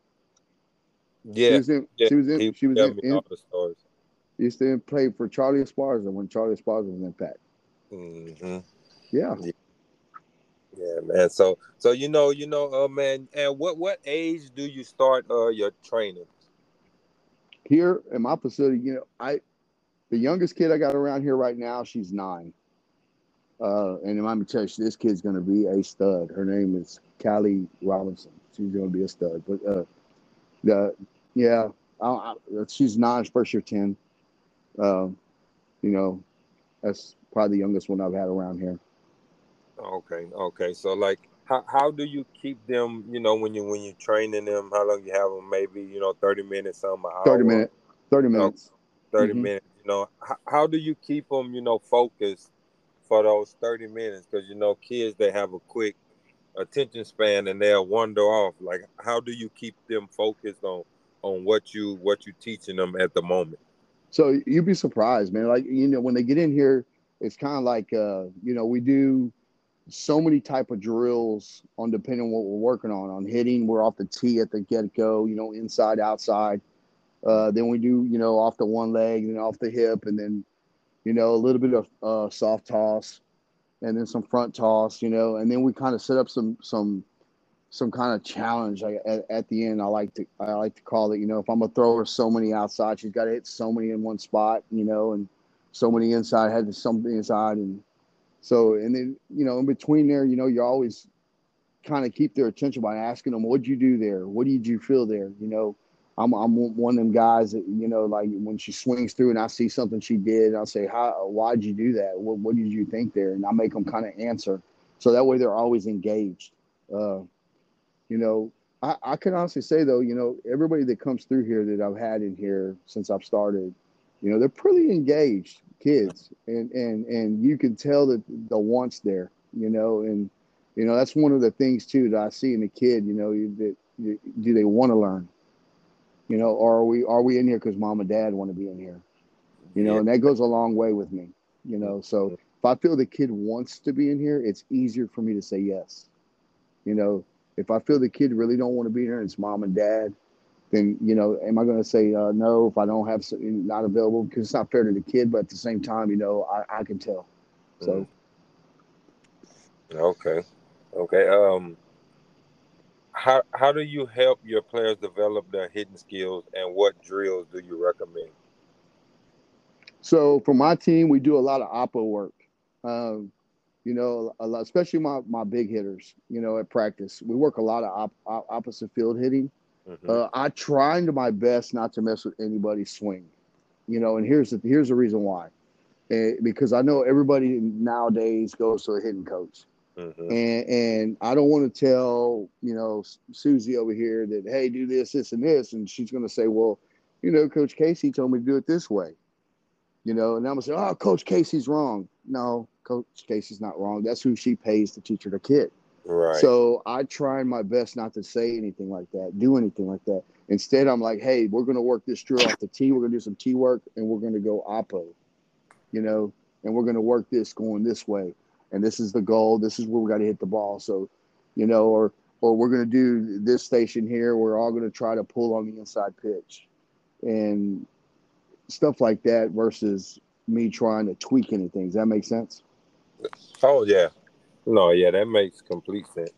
She 1.35 1.43
yeah, 1.43 1.57
was 1.57 1.69
in. 1.69 1.87
yeah. 1.97 2.09
She 2.09 2.15
was 2.15 2.29
in. 2.29 2.41
he 2.41 2.53
She 2.53 2.67
was 2.67 2.79
in, 2.79 2.99
in. 3.03 3.21
stories. 3.37 3.77
Used 4.39 4.59
to 4.59 4.79
play 4.79 5.11
for 5.11 5.29
Charlie 5.29 5.61
Esparza 5.63 6.11
when 6.13 6.29
Charlie 6.29 6.57
Esparza 6.57 6.93
was 6.93 7.03
Impact. 7.03 7.39
Mm-hmm. 7.93 8.59
Yeah. 9.11 9.35
Yeah, 10.77 11.01
man. 11.03 11.31
So, 11.31 11.59
so 11.79 11.93
you 11.93 12.09
know, 12.09 12.31
you 12.31 12.47
know, 12.47 12.85
uh, 12.85 12.89
man. 12.89 13.29
And 13.33 13.59
what 13.59 13.79
what 13.79 13.99
age 14.05 14.51
do 14.55 14.63
you 14.63 14.85
start 14.85 15.27
uh 15.31 15.49
your 15.49 15.73
training? 15.83 16.27
Here 17.65 18.03
in 18.13 18.23
my 18.23 18.37
facility, 18.37 18.79
you 18.79 18.95
know, 18.95 19.07
I 19.19 19.41
the 20.11 20.19
youngest 20.19 20.55
kid 20.55 20.71
I 20.71 20.79
got 20.79 20.95
around 20.95 21.23
here 21.23 21.37
right 21.37 21.57
now, 21.57 21.83
she's 21.83 22.13
nine. 22.13 22.53
Uh, 23.61 23.99
and 24.01 24.19
I'm 24.19 24.25
gonna 24.27 24.45
tell 24.45 24.63
you, 24.63 24.69
this 24.79 24.97
kid's 24.97 25.23
gonna 25.23 25.41
be 25.41 25.67
a 25.67 25.83
stud. 25.83 26.31
Her 26.35 26.45
name 26.45 26.77
is 26.81 27.01
Callie 27.23 27.67
Robinson. 27.83 28.33
She's 28.57 28.71
gonna 28.71 28.89
be 28.89 29.05
a 29.05 29.09
stud. 29.09 29.43
But 29.49 29.67
uh, 29.67 29.85
the 30.65 30.95
yeah, 31.35 31.69
I, 32.01 32.09
I, 32.09 32.35
she's 32.69 32.99
nine, 32.99 33.25
first 33.27 33.55
year 33.55 33.63
ten. 33.63 33.97
Um, 34.79 35.17
you 35.83 35.91
know, 35.91 36.23
that's 36.83 37.17
probably 37.33 37.59
the 37.59 37.61
youngest 37.63 37.89
one 37.89 38.01
I've 38.01 38.15
had 38.15 38.29
around 38.29 38.61
here. 38.61 38.79
Okay, 39.79 40.27
okay. 40.35 40.75
So, 40.75 40.95
like, 40.95 41.21
how 41.45 41.65
how 41.69 41.91
do 41.93 42.05
you 42.05 42.27
keep 42.41 42.67
them? 42.67 43.05
You 43.11 43.21
know, 43.21 43.37
when 43.37 43.55
you 43.55 43.65
when 43.65 43.83
you're 43.83 43.95
training 44.01 44.47
them, 44.47 44.71
how 44.73 44.89
long 44.89 45.05
you 45.05 45.13
have 45.13 45.31
them? 45.31 45.51
Maybe 45.51 45.83
you 45.83 46.01
know, 46.01 46.15
thirty 46.21 46.43
minutes, 46.45 46.81
some 46.81 47.05
an 47.05 47.13
hour. 47.15 47.25
Thirty 47.25 47.45
minute, 47.45 47.73
thirty 48.11 48.29
minutes. 48.29 48.71
30 49.13 49.35
Mhm. 49.35 49.35
minutes 49.35 49.67
you 49.79 49.89
know 49.89 50.09
how, 50.27 50.37
how 50.49 50.67
do 50.67 50.77
you 50.79 50.95
keep 50.97 51.29
them 51.29 51.55
you 51.55 51.61
know 51.61 51.79
focused 51.79 52.51
for 53.07 53.23
those 53.23 53.57
30 53.61 53.89
minutes 53.89 54.27
because 54.31 54.49
you 54.49 54.55
know 54.55 54.75
kids 54.77 55.17
they 55.17 55.31
have 55.31 55.53
a 55.53 55.59
quick 55.61 55.97
attention 56.57 57.05
span 57.05 57.49
and 57.49 57.61
they'll 57.61 57.87
wander 57.87 58.23
off. 58.23 58.55
Like, 58.61 58.83
how 58.99 59.21
do 59.21 59.33
you 59.33 59.49
keep 59.51 59.75
them 59.89 60.09
focused 60.09 60.65
on 60.65 60.85
on 61.23 61.45
what 61.45 61.75
you 61.75 61.99
what 62.03 62.27
you 62.27 62.33
teaching 62.41 62.77
them 62.77 62.97
at 63.01 63.15
the 63.15 63.23
moment? 63.23 63.59
So 64.11 64.39
you'd 64.47 64.67
be 64.67 64.75
surprised, 64.75 65.33
man. 65.33 65.49
Like 65.49 65.65
you 65.65 65.89
know, 65.89 66.01
when 66.01 66.15
they 66.15 66.23
get 66.23 66.39
in 66.39 66.53
here, 66.53 66.85
it's 67.21 67.37
kind 67.37 67.57
of 67.57 67.65
like 67.65 67.93
uh, 67.93 68.25
you 68.43 68.55
know, 68.55 68.65
we 68.65 68.81
do 68.81 69.33
so 69.89 70.21
many 70.21 70.41
type 70.41 70.71
of 70.71 70.81
drills 70.81 71.63
on 71.79 71.91
depending 71.91 72.27
on 72.27 72.31
what 72.31 72.45
we're 72.45 72.59
working 72.59 72.91
on. 72.91 73.11
On 73.11 73.25
hitting, 73.25 73.67
we're 73.67 73.85
off 73.85 73.97
the 73.97 74.05
tee 74.05 74.41
at 74.41 74.51
the 74.51 74.61
get 74.61 74.95
go, 74.95 75.27
you 75.27 75.37
know, 75.37 75.53
inside, 75.53 76.01
outside. 76.01 76.61
Uh, 77.25 77.51
then 77.51 77.69
we 77.69 77.79
do, 77.79 78.07
you 78.09 78.19
know, 78.19 78.39
off 78.39 78.57
the 78.57 78.67
one 78.67 78.93
leg 78.93 79.25
and 79.25 79.39
off 79.39 79.59
the 79.59 79.71
hip, 79.71 80.07
and 80.07 80.19
then, 80.19 80.45
you 81.07 81.13
know, 81.13 81.31
a 81.31 81.37
little 81.37 81.61
bit 81.61 81.73
of 81.73 81.87
uh, 82.03 82.29
soft 82.31 82.67
toss, 82.67 83.21
and 83.81 83.97
then 83.97 84.07
some 84.07 84.25
front 84.25 84.53
toss, 84.53 85.01
you 85.01 85.09
know, 85.09 85.37
and 85.37 85.49
then 85.49 85.63
we 85.63 85.73
kind 85.73 85.95
of 85.95 86.03
set 86.03 86.17
up 86.17 86.29
some 86.29 86.59
some 86.61 87.05
some 87.71 87.93
kind 87.93 88.13
of 88.13 88.25
challenge 88.25 88.83
like 88.83 88.97
at, 89.07 89.25
at, 89.31 89.49
the 89.49 89.67
end. 89.67 89.81
I 89.81 89.85
like 89.85 90.13
to 90.15 90.27
I 90.41 90.55
like 90.55 90.75
to 90.75 90.83
call 90.83 91.13
it, 91.13 91.21
you 91.21 91.27
know, 91.27 91.39
if 91.39 91.49
I'm 91.49 91.61
gonna 91.61 91.71
throw 91.73 91.97
her 91.99 92.05
so 92.05 92.29
many 92.29 92.53
outside, 92.53 92.99
she's 92.99 93.13
got 93.13 93.27
to 93.27 93.31
hit 93.31 93.47
so 93.47 93.73
many 93.73 93.91
in 93.91 94.03
one 94.03 94.19
spot, 94.19 94.65
you 94.73 94.83
know, 94.83 95.13
and 95.13 95.29
so 95.71 95.93
many 95.93 96.13
inside, 96.13 96.51
had 96.51 96.67
to 96.67 96.73
something 96.73 97.13
inside, 97.13 97.59
and 97.59 97.81
so 98.41 98.75
and 98.75 98.93
then 98.93 99.17
you 99.31 99.45
know 99.45 99.61
in 99.61 99.67
between 99.67 100.09
there, 100.09 100.25
you 100.25 100.35
know, 100.35 100.49
you 100.49 100.61
always 100.61 101.07
kind 101.85 102.05
of 102.05 102.13
keep 102.13 102.35
their 102.35 102.49
attention 102.49 102.83
by 102.83 102.97
asking 102.97 103.33
them, 103.33 103.45
"What'd 103.45 103.69
you 103.69 103.77
do 103.77 103.97
there? 103.97 104.27
What 104.27 104.49
did 104.49 104.67
you 104.67 104.81
feel 104.81 105.07
there?" 105.07 105.31
You 105.39 105.47
know, 105.47 105.77
I'm 106.19 106.33
I'm 106.33 106.55
one 106.77 106.95
of 106.95 107.05
them 107.05 107.13
guys 107.13 107.53
that 107.53 107.65
you 107.69 107.89
know, 107.89 108.07
like 108.07 108.29
when 108.31 108.57
she 108.57 108.73
swings 108.73 109.13
through 109.13 109.31
and 109.31 109.39
I 109.39 109.49
see 109.49 109.69
something 109.69 110.01
she 110.01 110.17
did, 110.17 110.55
I'll 110.55 110.67
say, 110.67 110.87
"How? 110.87 111.27
Why'd 111.29 111.63
you 111.63 111.75
do 111.75 111.93
that? 111.95 112.13
What, 112.19 112.39
what 112.39 112.57
did 112.57 112.69
you 112.69 112.87
think 112.87 113.13
there?" 113.13 113.33
And 113.33 113.45
I 113.45 113.53
make 113.53 113.75
them 113.75 113.85
kind 113.85 114.07
of 114.07 114.13
answer, 114.19 114.63
so 114.99 115.13
that 115.13 115.25
way 115.25 115.37
they're 115.37 115.55
always 115.55 115.87
engaged. 115.87 116.53
Uh, 116.93 117.21
you 118.09 118.19
know, 118.19 118.51
I, 118.83 118.97
I 119.03 119.17
can 119.17 119.35
honestly 119.35 119.63
say 119.63 119.85
though, 119.85 120.01
you 120.01 120.15
know, 120.15 120.37
everybody 120.51 120.85
that 120.85 121.01
comes 121.01 121.25
through 121.25 121.45
here 121.45 121.65
that 121.65 121.81
I've 121.81 121.99
had 121.99 122.23
in 122.23 122.37
here 122.37 122.77
since 122.87 123.11
I've 123.11 123.25
started, 123.25 123.75
you 124.23 124.31
know, 124.31 124.39
they're 124.39 124.49
pretty 124.49 124.91
engaged 124.91 125.61
kids, 125.81 126.31
and 126.47 126.71
and 126.73 127.07
and 127.07 127.43
you 127.43 127.59
can 127.59 127.77
tell 127.77 128.07
that 128.07 128.23
the 128.49 128.59
wants 128.59 129.01
there, 129.01 129.31
you 129.53 129.69
know, 129.69 130.01
and 130.01 130.31
you 130.77 130.85
know 130.85 130.97
that's 130.97 131.15
one 131.15 131.33
of 131.33 131.41
the 131.41 131.51
things 131.51 131.87
too 131.87 132.09
that 132.11 132.21
I 132.21 132.29
see 132.31 132.55
in 132.55 132.63
a 132.63 132.69
kid, 132.69 133.07
you 133.07 133.13
know, 133.13 133.33
that 133.59 133.77
do 134.41 134.55
they 134.55 134.65
want 134.65 134.91
to 134.91 134.97
learn, 134.97 135.29
you 136.29 136.37
know, 136.37 136.51
or 136.51 136.77
are 136.77 136.85
we 136.85 137.05
are 137.05 137.23
we 137.23 137.39
in 137.39 137.47
here 137.47 137.59
because 137.59 137.77
mom 137.77 138.01
and 138.01 138.09
dad 138.09 138.33
want 138.33 138.51
to 138.51 138.55
be 138.55 138.69
in 138.69 138.79
here, 138.79 139.01
you 139.75 139.83
know, 139.85 139.95
yeah. 139.95 139.99
and 140.01 140.09
that 140.09 140.19
goes 140.19 140.41
a 140.41 140.45
long 140.45 140.75
way 140.75 140.93
with 140.93 141.13
me, 141.13 141.29
you 141.65 141.79
know. 141.79 142.01
So 142.01 142.39
if 142.59 142.65
I 142.65 142.75
feel 142.75 142.97
the 142.97 143.07
kid 143.07 143.31
wants 143.31 143.79
to 143.81 143.93
be 143.93 144.11
in 144.11 144.19
here, 144.19 144.41
it's 144.45 144.65
easier 144.71 145.07
for 145.07 145.23
me 145.23 145.35
to 145.35 145.43
say 145.43 145.59
yes, 145.59 146.09
you 146.85 146.95
know 146.95 147.25
if 147.57 147.71
I 147.71 147.79
feel 147.81 147.99
the 147.99 148.09
kid 148.09 148.33
really 148.33 148.57
don't 148.57 148.75
want 148.75 148.87
to 148.87 148.93
be 148.93 149.03
here 149.03 149.21
and 149.21 149.25
it's 149.25 149.39
mom 149.39 149.63
and 149.63 149.75
dad, 149.75 150.13
then 150.71 150.99
you 151.03 151.15
know, 151.15 151.39
am 151.45 151.59
I 151.59 151.65
going 151.65 151.79
to 151.79 151.85
say 151.85 152.15
uh, 152.15 152.33
no 152.33 152.67
if 152.67 152.79
I 152.79 152.87
don't 152.87 153.07
have 153.09 153.25
something 153.25 153.67
not 153.67 153.85
available 153.85 154.25
because 154.25 154.45
it's 154.45 154.55
not 154.55 154.71
fair 154.71 154.85
to 154.85 154.93
the 154.93 155.01
kid, 155.01 155.31
but 155.31 155.39
at 155.39 155.49
the 155.49 155.57
same 155.57 155.81
time, 155.81 156.11
you 156.11 156.17
know, 156.17 156.47
I, 156.53 156.81
I 156.81 156.85
can 156.85 156.99
tell. 156.99 157.27
So. 157.81 158.07
Mm. 159.91 159.97
Okay. 159.97 160.43
Okay. 160.95 161.29
Um. 161.29 161.77
How 163.27 163.43
how 163.55 163.73
do 163.73 163.81
you 163.81 164.07
help 164.07 164.39
your 164.45 164.63
players 164.63 164.99
develop 164.99 165.51
their 165.51 165.69
hidden 165.69 165.97
skills, 165.97 166.45
and 166.55 166.73
what 166.77 167.03
drills 167.03 167.49
do 167.53 167.59
you 167.59 167.85
recommend? 167.85 168.31
So 170.01 170.39
for 170.45 170.55
my 170.55 170.77
team, 170.77 171.09
we 171.09 171.19
do 171.19 171.37
a 171.37 171.41
lot 171.41 171.61
of 171.61 171.69
oppo 171.69 172.05
work. 172.05 172.35
Um, 172.85 173.33
you 173.83 173.95
know, 173.95 174.33
a 174.39 174.47
lot, 174.47 174.63
especially 174.63 175.01
my, 175.01 175.23
my 175.29 175.43
big 175.43 175.69
hitters, 175.69 176.15
you 176.31 176.41
know, 176.41 176.59
at 176.59 176.71
practice. 176.71 177.21
We 177.21 177.35
work 177.35 177.57
a 177.57 177.63
lot 177.63 177.83
of 177.83 177.91
op, 177.91 178.13
op, 178.29 178.47
opposite 178.49 178.93
field 178.95 179.19
hitting. 179.19 179.51
Mm-hmm. 179.91 180.09
Uh, 180.09 180.29
I 180.33 180.49
try 180.51 181.05
to 181.05 181.11
my 181.11 181.33
best 181.33 181.75
not 181.75 181.93
to 181.95 182.03
mess 182.03 182.25
with 182.25 182.35
anybody's 182.39 182.93
swing, 182.93 183.27
you 183.89 183.99
know, 183.99 184.19
and 184.19 184.27
here's 184.27 184.51
the, 184.51 184.61
here's 184.63 184.87
the 184.89 184.95
reason 184.95 185.23
why. 185.23 185.49
And 186.11 186.35
eh, 186.35 186.37
because 186.45 186.73
I 186.73 186.81
know 186.81 187.03
everybody 187.03 187.59
nowadays 187.61 188.55
goes 188.55 188.85
to 188.85 188.93
a 188.93 189.01
hitting 189.01 189.25
coach. 189.25 189.65
Mm-hmm. 189.97 190.31
And 190.31 190.69
and 190.69 191.17
I 191.21 191.35
don't 191.35 191.49
want 191.49 191.73
to 191.73 191.87
tell, 191.87 192.49
you 192.63 192.75
know, 192.75 193.03
Susie 193.33 193.77
over 193.77 193.95
here 193.95 194.27
that, 194.27 194.45
hey, 194.47 194.69
do 194.69 194.87
this, 194.87 195.13
this, 195.13 195.33
and 195.33 195.43
this. 195.43 195.73
And 195.73 195.89
she's 195.89 196.11
gonna 196.11 196.29
say, 196.29 196.49
Well, 196.49 196.79
you 197.23 197.31
know, 197.31 197.49
Coach 197.49 197.77
Casey 197.77 198.13
told 198.13 198.33
me 198.33 198.39
to 198.39 198.45
do 198.45 198.57
it 198.57 198.67
this 198.67 198.91
way. 198.91 199.13
You 200.05 200.15
know, 200.15 200.37
and 200.37 200.47
I'm 200.47 200.53
gonna 200.53 200.63
say, 200.63 200.73
Oh, 200.73 200.95
Coach 200.95 201.25
Casey's 201.25 201.67
wrong. 201.67 202.09
No, 202.27 202.69
Coach 202.85 203.07
Casey's 203.27 203.61
not 203.61 203.79
wrong. 203.81 204.03
That's 204.03 204.21
who 204.21 204.37
she 204.37 204.55
pays 204.55 204.91
to 204.93 205.01
teach 205.01 205.25
her 205.25 205.31
the 205.31 205.39
kid. 205.39 205.71
Right. 206.05 206.37
So 206.37 206.83
I 206.87 207.03
try 207.03 207.43
my 207.43 207.63
best 207.63 207.97
not 207.97 208.13
to 208.15 208.23
say 208.23 208.57
anything 208.57 208.91
like 208.91 209.11
that, 209.13 209.33
do 209.39 209.57
anything 209.57 209.89
like 209.89 210.05
that. 210.05 210.23
Instead, 210.49 210.87
I'm 210.87 211.01
like, 211.01 211.21
hey, 211.21 211.47
we're 211.47 211.65
gonna 211.65 211.83
work 211.83 212.05
this 212.07 212.23
drill 212.23 212.47
off 212.47 212.59
the 212.59 212.69
tee. 212.69 212.93
We're 212.93 213.01
gonna 213.01 213.13
do 213.13 213.21
some 213.21 213.35
tee 213.35 213.55
work, 213.55 213.83
and 213.97 214.07
we're 214.07 214.21
gonna 214.21 214.41
go 214.41 214.63
oppo, 214.69 215.07
you 215.91 216.03
know, 216.03 216.33
and 216.63 216.75
we're 216.75 216.85
gonna 216.85 217.01
work 217.01 217.27
this 217.31 217.53
going 217.53 217.83
this 217.83 218.07
way, 218.07 218.35
and 218.73 218.83
this 218.83 219.01
is 219.01 219.13
the 219.13 219.21
goal. 219.21 219.59
This 219.59 219.79
is 219.79 219.87
where 219.87 220.01
we 220.01 220.11
got 220.11 220.19
to 220.19 220.25
hit 220.25 220.39
the 220.39 220.47
ball. 220.47 220.81
So, 220.81 221.09
you 221.55 221.67
know, 221.67 221.87
or 221.87 222.13
or 222.41 222.57
we're 222.57 222.69
gonna 222.69 222.87
do 222.87 223.39
this 223.41 223.63
station 223.63 224.07
here. 224.07 224.37
We're 224.37 224.59
all 224.59 224.73
gonna 224.73 224.91
try 224.91 225.15
to 225.15 225.25
pull 225.25 225.55
on 225.55 225.67
the 225.67 225.79
inside 225.79 226.15
pitch, 226.21 226.67
and 227.23 227.87
stuff 228.69 229.01
like 229.01 229.23
that. 229.23 229.51
Versus 229.51 230.21
me 230.49 230.69
trying 230.69 231.07
to 231.07 231.15
tweak 231.15 231.53
anything. 231.53 231.87
Does 231.87 231.95
that 231.95 232.07
make 232.07 232.25
sense? 232.25 232.63
Oh 233.63 233.85
yeah, 233.85 234.09
no, 234.67 234.91
yeah, 234.91 235.11
that 235.11 235.27
makes 235.27 235.61
complete 235.61 236.07
sense. 236.15 236.33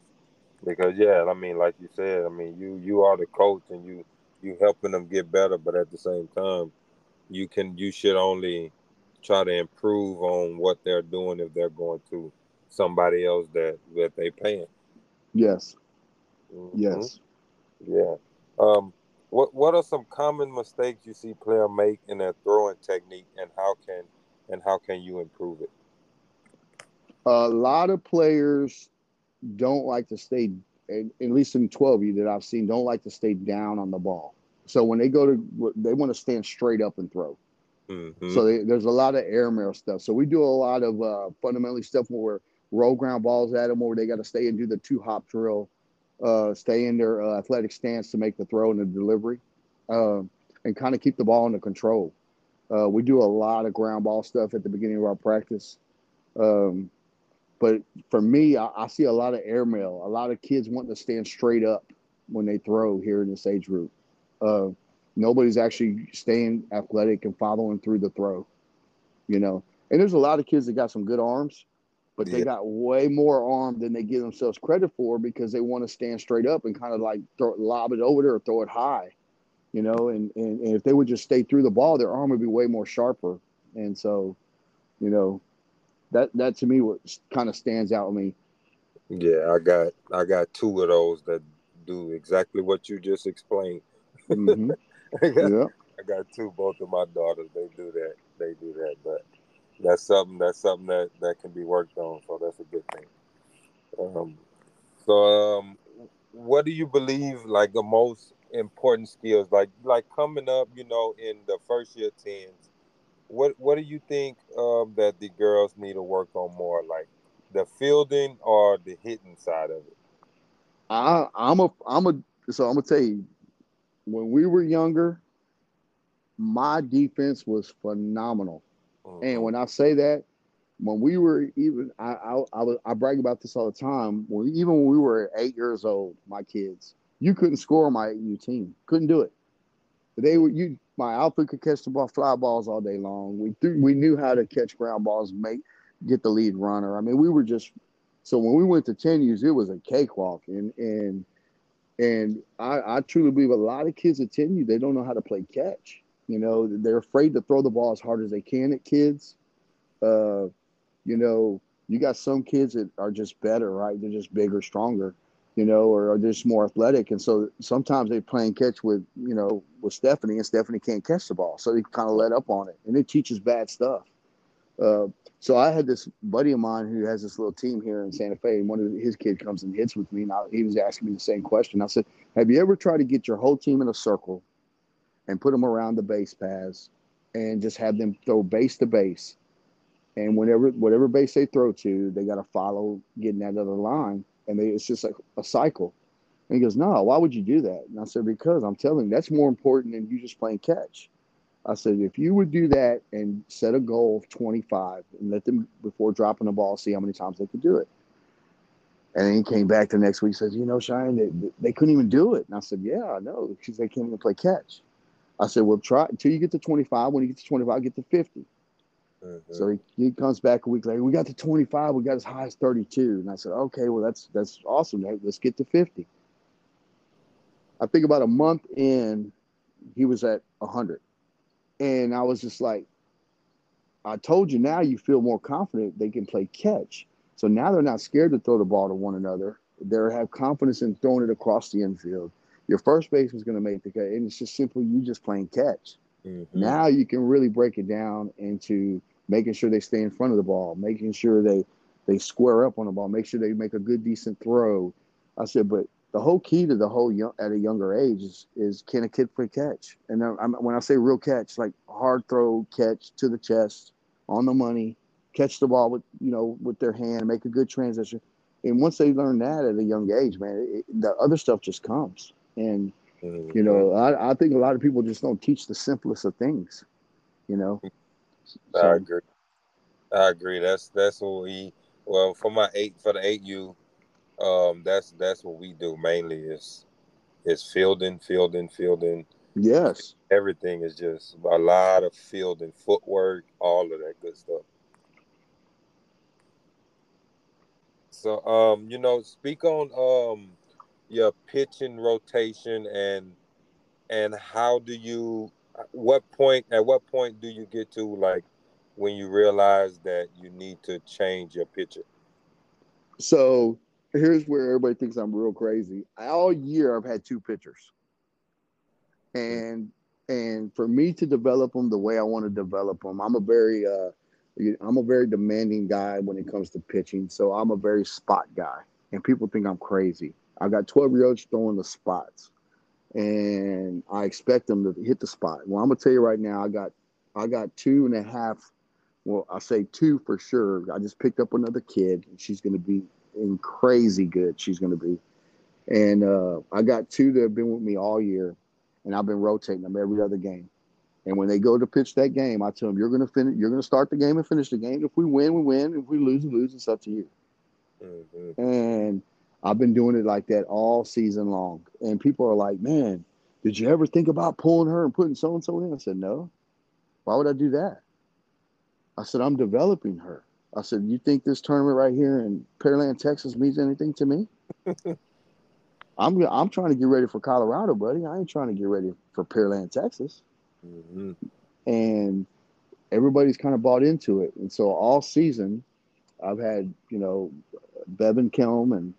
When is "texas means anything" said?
373.18-374.14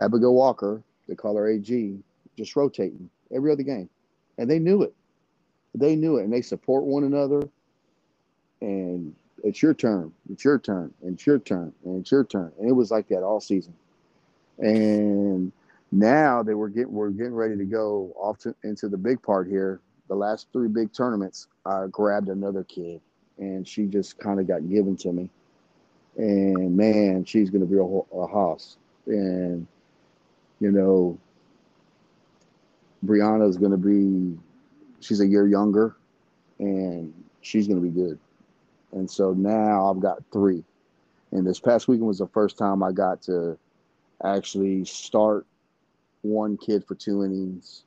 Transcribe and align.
Abigail 0.00 0.34
Walker, 0.34 0.82
they 1.08 1.14
call 1.14 1.36
her 1.36 1.48
AG, 1.48 1.98
just 2.36 2.56
rotating 2.56 3.08
every 3.34 3.52
other 3.52 3.62
game, 3.62 3.88
and 4.36 4.50
they 4.50 4.58
knew 4.58 4.82
it. 4.82 4.94
They 5.74 5.96
knew 5.96 6.18
it, 6.18 6.24
and 6.24 6.32
they 6.32 6.42
support 6.42 6.84
one 6.84 7.04
another, 7.04 7.48
and 8.60 9.14
it's 9.44 9.62
your 9.62 9.74
turn, 9.74 10.10
it's 10.32 10.42
your 10.42 10.58
turn, 10.58 10.92
and 11.02 11.14
it's 11.14 11.26
your 11.26 11.38
turn, 11.38 11.72
and 11.84 12.00
it's 12.00 12.10
your 12.10 12.24
turn. 12.24 12.50
And 12.58 12.68
it 12.68 12.72
was 12.72 12.90
like 12.90 13.06
that 13.08 13.22
all 13.22 13.40
season. 13.40 13.74
And 14.58 15.52
now 15.92 16.42
they 16.42 16.54
were 16.54 16.70
getting 16.70 16.92
we're 16.92 17.10
getting 17.10 17.34
ready 17.34 17.56
to 17.58 17.64
go 17.64 18.12
off 18.18 18.38
to, 18.38 18.54
into 18.64 18.88
the 18.88 18.96
big 18.96 19.22
part 19.22 19.46
here. 19.46 19.80
The 20.08 20.14
last 20.14 20.48
three 20.52 20.68
big 20.68 20.92
tournaments, 20.92 21.48
I 21.66 21.86
grabbed 21.90 22.28
another 22.28 22.64
kid, 22.64 23.02
and 23.38 23.68
she 23.68 23.84
just 23.84 24.18
kind 24.18 24.40
of 24.40 24.48
got 24.48 24.68
given 24.68 24.96
to 24.98 25.12
me. 25.12 25.30
And 26.16 26.74
man, 26.74 27.24
she's 27.26 27.50
going 27.50 27.60
to 27.60 27.66
be 27.66 27.76
a, 27.76 28.18
a 28.18 28.26
hoss. 28.26 28.78
And 29.06 29.66
you 30.58 30.72
know, 30.72 31.18
Brianna 33.04 33.46
is 33.46 33.58
going 33.58 33.72
to 33.72 33.76
be, 33.76 34.38
she's 35.00 35.20
a 35.20 35.26
year 35.26 35.46
younger, 35.46 35.96
and 36.58 37.12
she's 37.42 37.68
going 37.68 37.82
to 37.82 37.86
be 37.86 37.92
good. 37.92 38.18
And 38.94 39.10
so 39.10 39.32
now 39.32 39.90
I've 39.90 40.00
got 40.00 40.22
three. 40.32 40.64
And 41.32 41.46
this 41.46 41.58
past 41.58 41.88
weekend 41.88 42.06
was 42.06 42.18
the 42.18 42.28
first 42.28 42.56
time 42.56 42.82
I 42.82 42.92
got 42.92 43.22
to 43.22 43.58
actually 44.24 44.84
start 44.84 45.46
one 46.22 46.56
kid 46.56 46.84
for 46.86 46.94
two 46.94 47.24
innings 47.24 47.84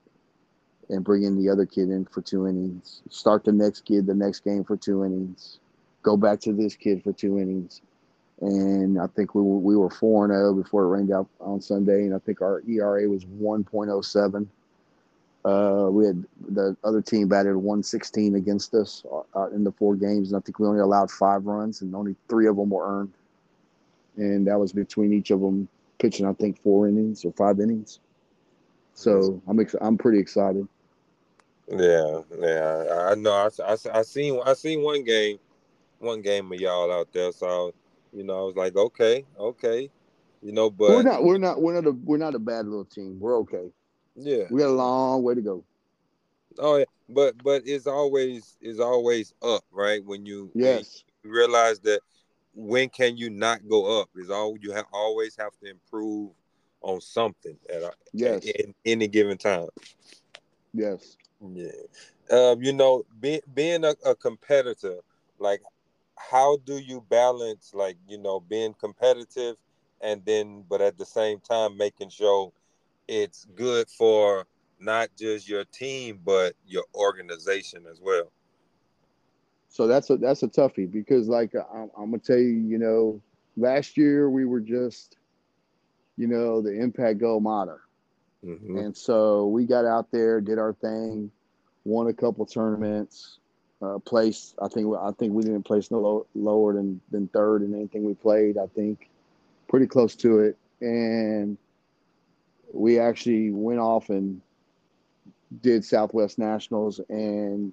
and 0.90 1.04
bring 1.04 1.24
in 1.24 1.42
the 1.42 1.50
other 1.50 1.66
kid 1.66 1.90
in 1.90 2.06
for 2.06 2.22
two 2.22 2.48
innings, 2.48 3.02
start 3.10 3.44
the 3.44 3.52
next 3.52 3.86
kid 3.86 4.06
the 4.06 4.14
next 4.14 4.42
game 4.42 4.64
for 4.64 4.78
two 4.78 5.04
innings, 5.04 5.60
go 6.04 6.16
back 6.16 6.40
to 6.42 6.54
this 6.54 6.76
kid 6.76 7.04
for 7.04 7.12
two 7.14 7.40
innings. 7.40 7.82
And 8.42 9.00
I 9.02 9.08
think 9.08 9.34
we 9.34 9.42
were, 9.42 9.58
we 9.58 9.76
were 9.76 9.90
4 9.90 10.28
0 10.28 10.54
before 10.54 10.84
it 10.84 10.88
rained 10.90 11.12
out 11.12 11.28
on 11.40 11.60
Sunday. 11.60 12.04
And 12.04 12.14
I 12.14 12.20
think 12.20 12.42
our 12.42 12.62
ERA 12.68 13.10
was 13.10 13.26
1.07. 13.26 14.48
Uh, 15.48 15.88
we 15.90 16.06
had 16.06 16.26
the 16.50 16.76
other 16.84 17.02
team 17.02 17.30
batted 17.30 17.56
116 17.56 18.36
against 18.36 18.74
us 18.74 19.06
uh, 19.34 19.48
in 19.52 19.64
the 19.64 19.72
four 19.72 19.96
games, 19.96 20.30
and 20.30 20.38
I 20.38 20.42
think 20.42 20.60
we 20.60 20.68
only 20.68 20.82
allowed 20.82 21.10
five 21.10 21.46
runs, 21.46 21.82
and 21.82 21.96
only 21.96 22.18
three 22.28 22.48
of 22.48 22.58
them 22.58 22.70
were 22.70 22.86
earned. 22.86 23.14
And 24.18 24.46
that 24.48 24.60
was 24.60 24.74
between 24.74 25.14
each 25.14 25.32
of 25.32 25.40
them 25.40 25.70
pitching, 26.00 26.26
I 26.26 26.34
think, 26.34 26.62
four 26.62 26.90
innings 26.90 27.24
or 27.24 27.32
five 27.32 27.62
innings. 27.62 28.00
So 28.94 29.42
I'm 29.48 29.58
ex- 29.62 29.76
I'm 29.80 29.98
pretty 29.98 30.20
excited. 30.20 30.68
Yeah, 31.70 32.24
yeah, 32.38 33.08
I 33.10 33.16
know. 33.16 33.32
I, 33.32 33.50
I, 33.64 33.78
I 33.94 34.02
seen 34.02 34.42
I 34.46 34.54
seen 34.54 34.82
one 34.82 35.06
game, 35.06 35.40
one 36.00 36.22
game 36.22 36.52
of 36.52 36.60
y'all 36.60 36.92
out 36.92 37.14
there. 37.14 37.32
So 37.32 37.74
you 38.12 38.26
know, 38.26 38.38
I 38.38 38.42
was 38.42 38.56
like, 38.58 38.76
okay, 38.76 39.24
okay, 39.40 39.90
you 40.42 40.52
know, 40.52 40.70
but 40.70 40.90
we're 40.90 41.04
not 41.04 41.24
we're 41.24 41.38
not 41.38 41.62
we're 41.62 41.80
not 41.80 41.88
a 41.88 41.92
we're 41.92 42.18
not 42.18 42.36
a 42.36 42.40
bad 42.40 42.66
little 42.66 42.86
team. 42.86 43.18
We're 43.18 43.38
okay. 43.40 43.72
Yeah, 44.18 44.44
we 44.50 44.62
got 44.62 44.70
a 44.70 44.72
long 44.72 45.24
way 45.24 45.36
to 45.36 45.42
go. 45.42 45.64
Oh 46.58 46.78
yeah, 46.78 46.86
but 47.08 47.42
but 47.44 47.62
it's 47.66 47.88
always 47.88 48.58
it's 48.62 48.80
always 48.80 49.34
up, 49.42 49.64
right? 49.72 50.04
When 50.04 50.26
you 50.26 50.52
yes 50.54 51.04
when 51.22 51.32
you 51.32 51.38
realize 51.40 51.80
that 51.82 52.02
when 52.56 52.90
can 52.90 53.16
you 53.16 53.30
not 53.30 53.68
go 53.68 54.02
up? 54.02 54.10
Is 54.16 54.32
all 54.32 54.58
you 54.60 54.72
have 54.72 54.86
always 54.92 55.36
have 55.38 55.58
to 55.64 55.70
improve 55.70 56.32
on 56.82 57.02
something 57.02 57.58
at, 57.70 57.82
yes. 58.14 58.48
at, 58.48 58.66
any 58.86 59.08
given 59.08 59.38
time. 59.38 59.68
Yes. 60.74 61.18
Yeah. 61.42 61.72
Um, 62.32 62.62
you 62.62 62.74
know, 62.74 63.06
be, 63.20 63.42
being 63.54 63.84
a, 63.84 63.96
a 64.06 64.16
competitor, 64.16 64.98
like 65.40 65.62
how 66.16 66.58
do 66.66 66.78
you 66.78 67.04
balance 67.10 67.72
like, 67.74 67.98
you 68.08 68.18
know, 68.18 68.40
being 68.40 68.74
competitive 68.74 69.56
and 70.02 70.24
then 70.26 70.64
but 70.70 70.82
at 70.82 70.98
the 70.98 71.06
same 71.06 71.40
time 71.40 71.78
making 71.78 72.10
sure 72.10 72.52
it's 73.08 73.46
good 73.56 73.90
for 73.90 74.46
not 74.80 75.10
just 75.18 75.50
your 75.50 75.66
team 75.66 76.20
but 76.24 76.54
your 76.66 76.84
organization 76.96 77.86
as 77.90 78.00
well. 78.02 78.32
So 79.70 79.86
that's 79.86 80.10
a 80.10 80.18
that's 80.18 80.44
a 80.44 80.48
toughie 80.48 80.92
because 80.92 81.28
like 81.28 81.54
I'm, 81.56 81.92
I'm 81.98 82.12
gonna 82.12 82.20
tell 82.20 82.38
you, 82.38 82.48
you 82.48 82.78
know, 82.78 83.22
last 83.56 83.98
year 83.98 84.30
we 84.30 84.46
were 84.46 84.60
just, 84.60 85.18
you 86.18 86.28
know, 86.28 86.62
the 86.62 86.80
Impact 86.80 87.20
Gold 87.20 87.44
Mata, 87.44 87.78
mm-hmm. 88.44 88.78
and 88.78 88.98
so 88.98 89.48
we 89.48 89.66
got 89.66 89.86
out 89.86 90.12
there, 90.12 90.42
did 90.42 90.58
our 90.58 90.74
thing, 90.74 91.30
won 91.86 92.08
a 92.08 92.14
couple 92.14 92.46
tournaments, 92.46 93.38
uh, 93.82 94.00
placed. 94.00 94.56
I 94.62 94.68
think 94.68 94.96
I 95.00 95.12
think 95.12 95.34
we 95.34 95.44
didn't 95.44 95.64
place 95.64 95.92
no 95.92 96.00
low, 96.00 96.28
lower 96.34 96.74
than 96.74 97.00
than 97.12 97.28
third 97.28 97.62
in 97.62 97.76
anything 97.76 98.04
we 98.04 98.16
played. 98.16 98.58
I 98.58 98.68
think 98.68 99.10
pretty 99.68 99.86
close 99.86 100.16
to 100.16 100.40
it, 100.40 100.58
and 100.82 101.58
we 102.74 103.00
actually 103.00 103.52
went 103.52 103.80
off 103.80 104.10
and 104.10 104.42
did 105.62 105.84
Southwest 105.84 106.38
Nationals 106.38 107.00
and 107.10 107.72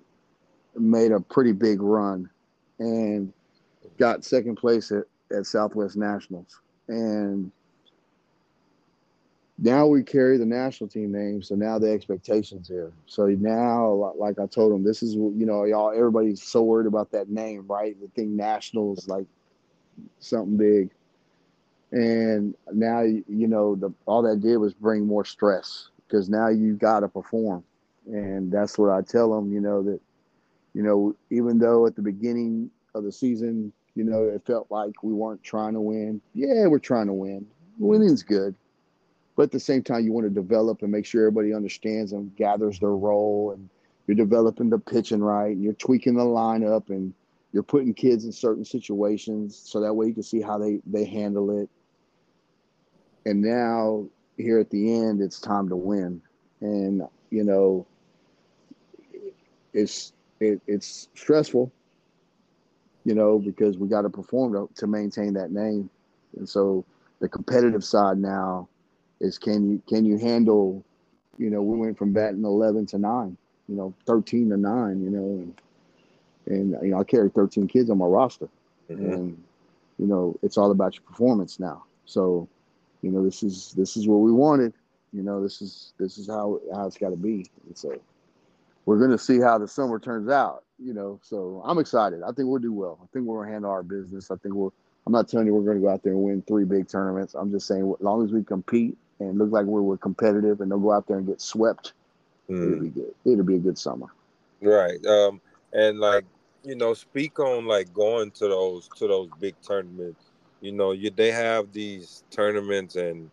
made 0.76 1.12
a 1.12 1.20
pretty 1.20 1.53
big 1.53 1.80
run 1.80 2.28
and 2.78 3.32
got 3.99 4.24
second 4.24 4.57
place 4.57 4.90
at, 4.92 5.05
at 5.36 5.47
Southwest 5.47 5.97
Nationals. 5.97 6.61
And 6.88 7.51
now 9.59 9.86
we 9.86 10.03
carry 10.03 10.36
the 10.36 10.47
national 10.47 10.88
team 10.88 11.12
name, 11.12 11.42
so 11.42 11.55
now 11.55 11.78
the 11.78 11.90
expectations 11.90 12.66
here. 12.66 12.92
So 13.07 13.26
now, 13.26 14.12
like 14.16 14.38
I 14.38 14.47
told 14.47 14.72
them, 14.72 14.82
this 14.82 15.03
is 15.03 15.14
you 15.14 15.47
know, 15.47 15.64
y'all, 15.64 15.92
everybody's 15.92 16.42
so 16.42 16.62
worried 16.62 16.88
about 16.88 17.12
that 17.12 17.30
name, 17.30 17.64
right? 17.68 17.97
The 18.01 18.09
thing 18.09 18.36
national 18.36 18.95
is 18.95 19.09
like 19.09 19.26
something 20.18 20.57
big, 20.57 20.90
and 21.95 22.55
now 22.72 23.01
you 23.03 23.49
know, 23.49 23.74
the 23.74 23.92
all 24.07 24.22
that 24.22 24.40
did 24.40 24.59
was 24.59 24.74
bring 24.74 25.07
more 25.07 25.24
stress 25.24 25.88
because 26.07 26.28
now 26.28 26.49
you 26.49 26.74
got 26.74 27.01
to 27.01 27.09
perform, 27.09 27.64
and 28.07 28.53
that's 28.53 28.78
what 28.78 28.90
I 28.90 29.01
tell 29.03 29.34
them. 29.34 29.53
You 29.53 29.61
know 29.61 29.82
that, 29.82 30.01
you 30.74 30.82
know, 30.82 31.16
even 31.30 31.59
though 31.59 31.86
at 31.86 31.97
the 31.97 32.03
beginning 32.03 32.70
of 32.95 33.05
the 33.05 33.12
season, 33.12 33.72
you 33.95 34.05
know, 34.05 34.24
it 34.24 34.42
felt 34.47 34.66
like 34.70 35.03
we 35.03 35.12
weren't 35.12 35.42
trying 35.42 35.74
to 35.74 35.80
win. 35.80 36.20
Yeah, 36.34 36.66
we're 36.66 36.78
trying 36.78 37.07
to 37.07 37.12
win. 37.14 37.47
Winning's 37.78 38.22
good 38.22 38.55
but 39.36 39.45
at 39.45 39.51
the 39.51 39.61
same 39.61 39.82
time, 39.82 40.05
you 40.05 40.12
want 40.12 40.26
to 40.26 40.30
develop 40.30 40.82
and 40.82 40.92
make 40.92 41.07
sure 41.07 41.22
everybody 41.22 41.53
understands 41.53 42.12
and 42.12 42.34
gathers 42.36 42.78
their 42.78 42.90
role. 42.90 43.53
And 43.53 43.68
you're 44.07 44.16
developing 44.16 44.70
the 44.70 44.78
pitching 44.78 45.22
right, 45.22 45.55
and 45.55 45.62
you're 45.62 45.72
tweaking 45.72 46.14
the 46.14 46.24
lineup, 46.24 46.88
and 46.90 47.12
you're 47.53 47.62
putting 47.62 47.95
kids 47.95 48.24
in 48.24 48.32
certain 48.32 48.64
situations 48.64 49.61
so 49.64 49.80
that 49.80 49.95
way 49.95 50.07
you 50.07 50.14
can 50.14 50.22
see 50.22 50.40
how 50.40 50.59
they 50.59 50.80
they 50.86 51.05
handle 51.05 51.51
it. 51.59 51.68
And 53.26 53.42
now 53.42 54.06
here 54.36 54.58
at 54.58 54.70
the 54.70 54.94
end, 54.94 55.20
it's 55.20 55.40
time 55.40 55.68
to 55.68 55.76
win, 55.76 56.20
and 56.60 57.02
you 57.30 57.44
know, 57.44 57.86
it's 59.72 60.12
it, 60.40 60.60
it's 60.66 61.08
stressful, 61.14 61.72
you 63.04 63.14
know, 63.14 63.38
because 63.38 63.78
we 63.78 63.88
got 63.88 64.02
to 64.02 64.10
perform 64.10 64.52
to, 64.52 64.68
to 64.74 64.86
maintain 64.86 65.32
that 65.34 65.52
name, 65.52 65.88
and 66.36 66.48
so 66.48 66.84
the 67.20 67.28
competitive 67.28 67.84
side 67.84 68.18
now 68.18 68.68
is 69.20 69.38
can 69.38 69.70
you 69.70 69.82
can 69.88 70.04
you 70.04 70.18
handle 70.18 70.84
you 71.38 71.50
know 71.50 71.62
we 71.62 71.78
went 71.78 71.96
from 71.96 72.12
batting 72.12 72.44
11 72.44 72.86
to 72.86 72.98
9 72.98 73.36
you 73.68 73.74
know 73.74 73.94
13 74.06 74.50
to 74.50 74.56
9 74.56 75.02
you 75.02 75.10
know 75.10 75.18
and 75.18 75.60
and 76.46 76.76
you 76.82 76.90
know 76.90 77.00
I 77.00 77.04
carry 77.04 77.30
13 77.30 77.66
kids 77.68 77.90
on 77.90 77.98
my 77.98 78.06
roster. 78.06 78.48
Mm-hmm. 78.90 79.12
and 79.12 79.42
you 79.98 80.06
know 80.06 80.36
it's 80.42 80.58
all 80.58 80.70
about 80.70 80.94
your 80.94 81.02
performance 81.04 81.58
now. 81.58 81.84
So 82.04 82.48
you 83.05 83.11
know 83.11 83.24
this 83.24 83.42
is 83.42 83.74
this 83.76 83.96
is 83.96 84.09
what 84.09 84.16
we 84.16 84.32
wanted 84.32 84.72
you 85.12 85.22
know 85.22 85.42
this 85.42 85.61
is 85.62 85.92
this 85.98 86.18
is 86.18 86.28
how 86.28 86.61
how 86.72 86.86
it's 86.86 86.96
got 86.96 87.11
to 87.11 87.16
be 87.16 87.50
and 87.66 87.76
so 87.76 88.00
we're 88.86 88.98
going 88.98 89.11
to 89.11 89.18
see 89.18 89.40
how 89.40 89.59
the 89.59 89.68
summer 89.68 89.98
turns 89.98 90.28
out 90.28 90.64
you 90.78 90.94
know 90.94 91.18
so 91.22 91.62
i'm 91.64 91.78
excited 91.78 92.22
i 92.22 92.32
think 92.32 92.48
we'll 92.48 92.59
do 92.59 92.72
well 92.72 92.98
i 93.02 93.07
think 93.12 93.26
we'll 93.26 93.42
handle 93.42 93.70
our 93.70 93.82
business 93.82 94.30
i 94.30 94.36
think 94.36 94.55
we'll 94.55 94.72
i'm 95.07 95.12
not 95.12 95.28
telling 95.28 95.46
you 95.46 95.55
we're 95.55 95.62
going 95.62 95.76
to 95.76 95.82
go 95.82 95.92
out 95.92 96.02
there 96.02 96.12
and 96.12 96.22
win 96.22 96.42
three 96.42 96.64
big 96.64 96.88
tournaments 96.88 97.34
i'm 97.34 97.50
just 97.50 97.66
saying 97.66 97.82
as 97.82 98.05
long 98.05 98.24
as 98.24 98.32
we 98.32 98.42
compete 98.42 98.96
and 99.20 99.38
look 99.38 99.50
like 99.50 99.66
we're 99.66 99.96
competitive 99.96 100.61
and 100.61 100.70
they'll 100.70 100.78
go 100.78 100.92
out 100.92 101.07
there 101.07 101.18
and 101.18 101.26
get 101.26 101.40
swept, 101.40 101.92
mm. 102.48 102.66
it'll 102.66 102.82
be 102.82 102.88
good. 102.88 103.14
It'll 103.24 103.44
be 103.44 103.57
a 103.57 103.61
good 103.61 103.78
summer. 103.78 104.07
Right. 104.61 105.05
Um, 105.07 105.40
and 105.72 105.98
like, 106.00 106.24
you 106.64 106.74
know, 106.74 106.94
speak 106.94 107.38
on 107.38 107.66
like 107.66 107.92
going 107.92 108.30
to 108.32 108.48
those 108.48 108.88
to 108.96 109.07
those 109.07 109.28
big 109.38 109.55
tournaments. 109.66 110.24
You 110.64 110.72
know, 110.72 110.92
you 110.92 111.10
they 111.10 111.30
have 111.30 111.72
these 111.74 112.24
tournaments 112.30 112.96
and 112.96 113.30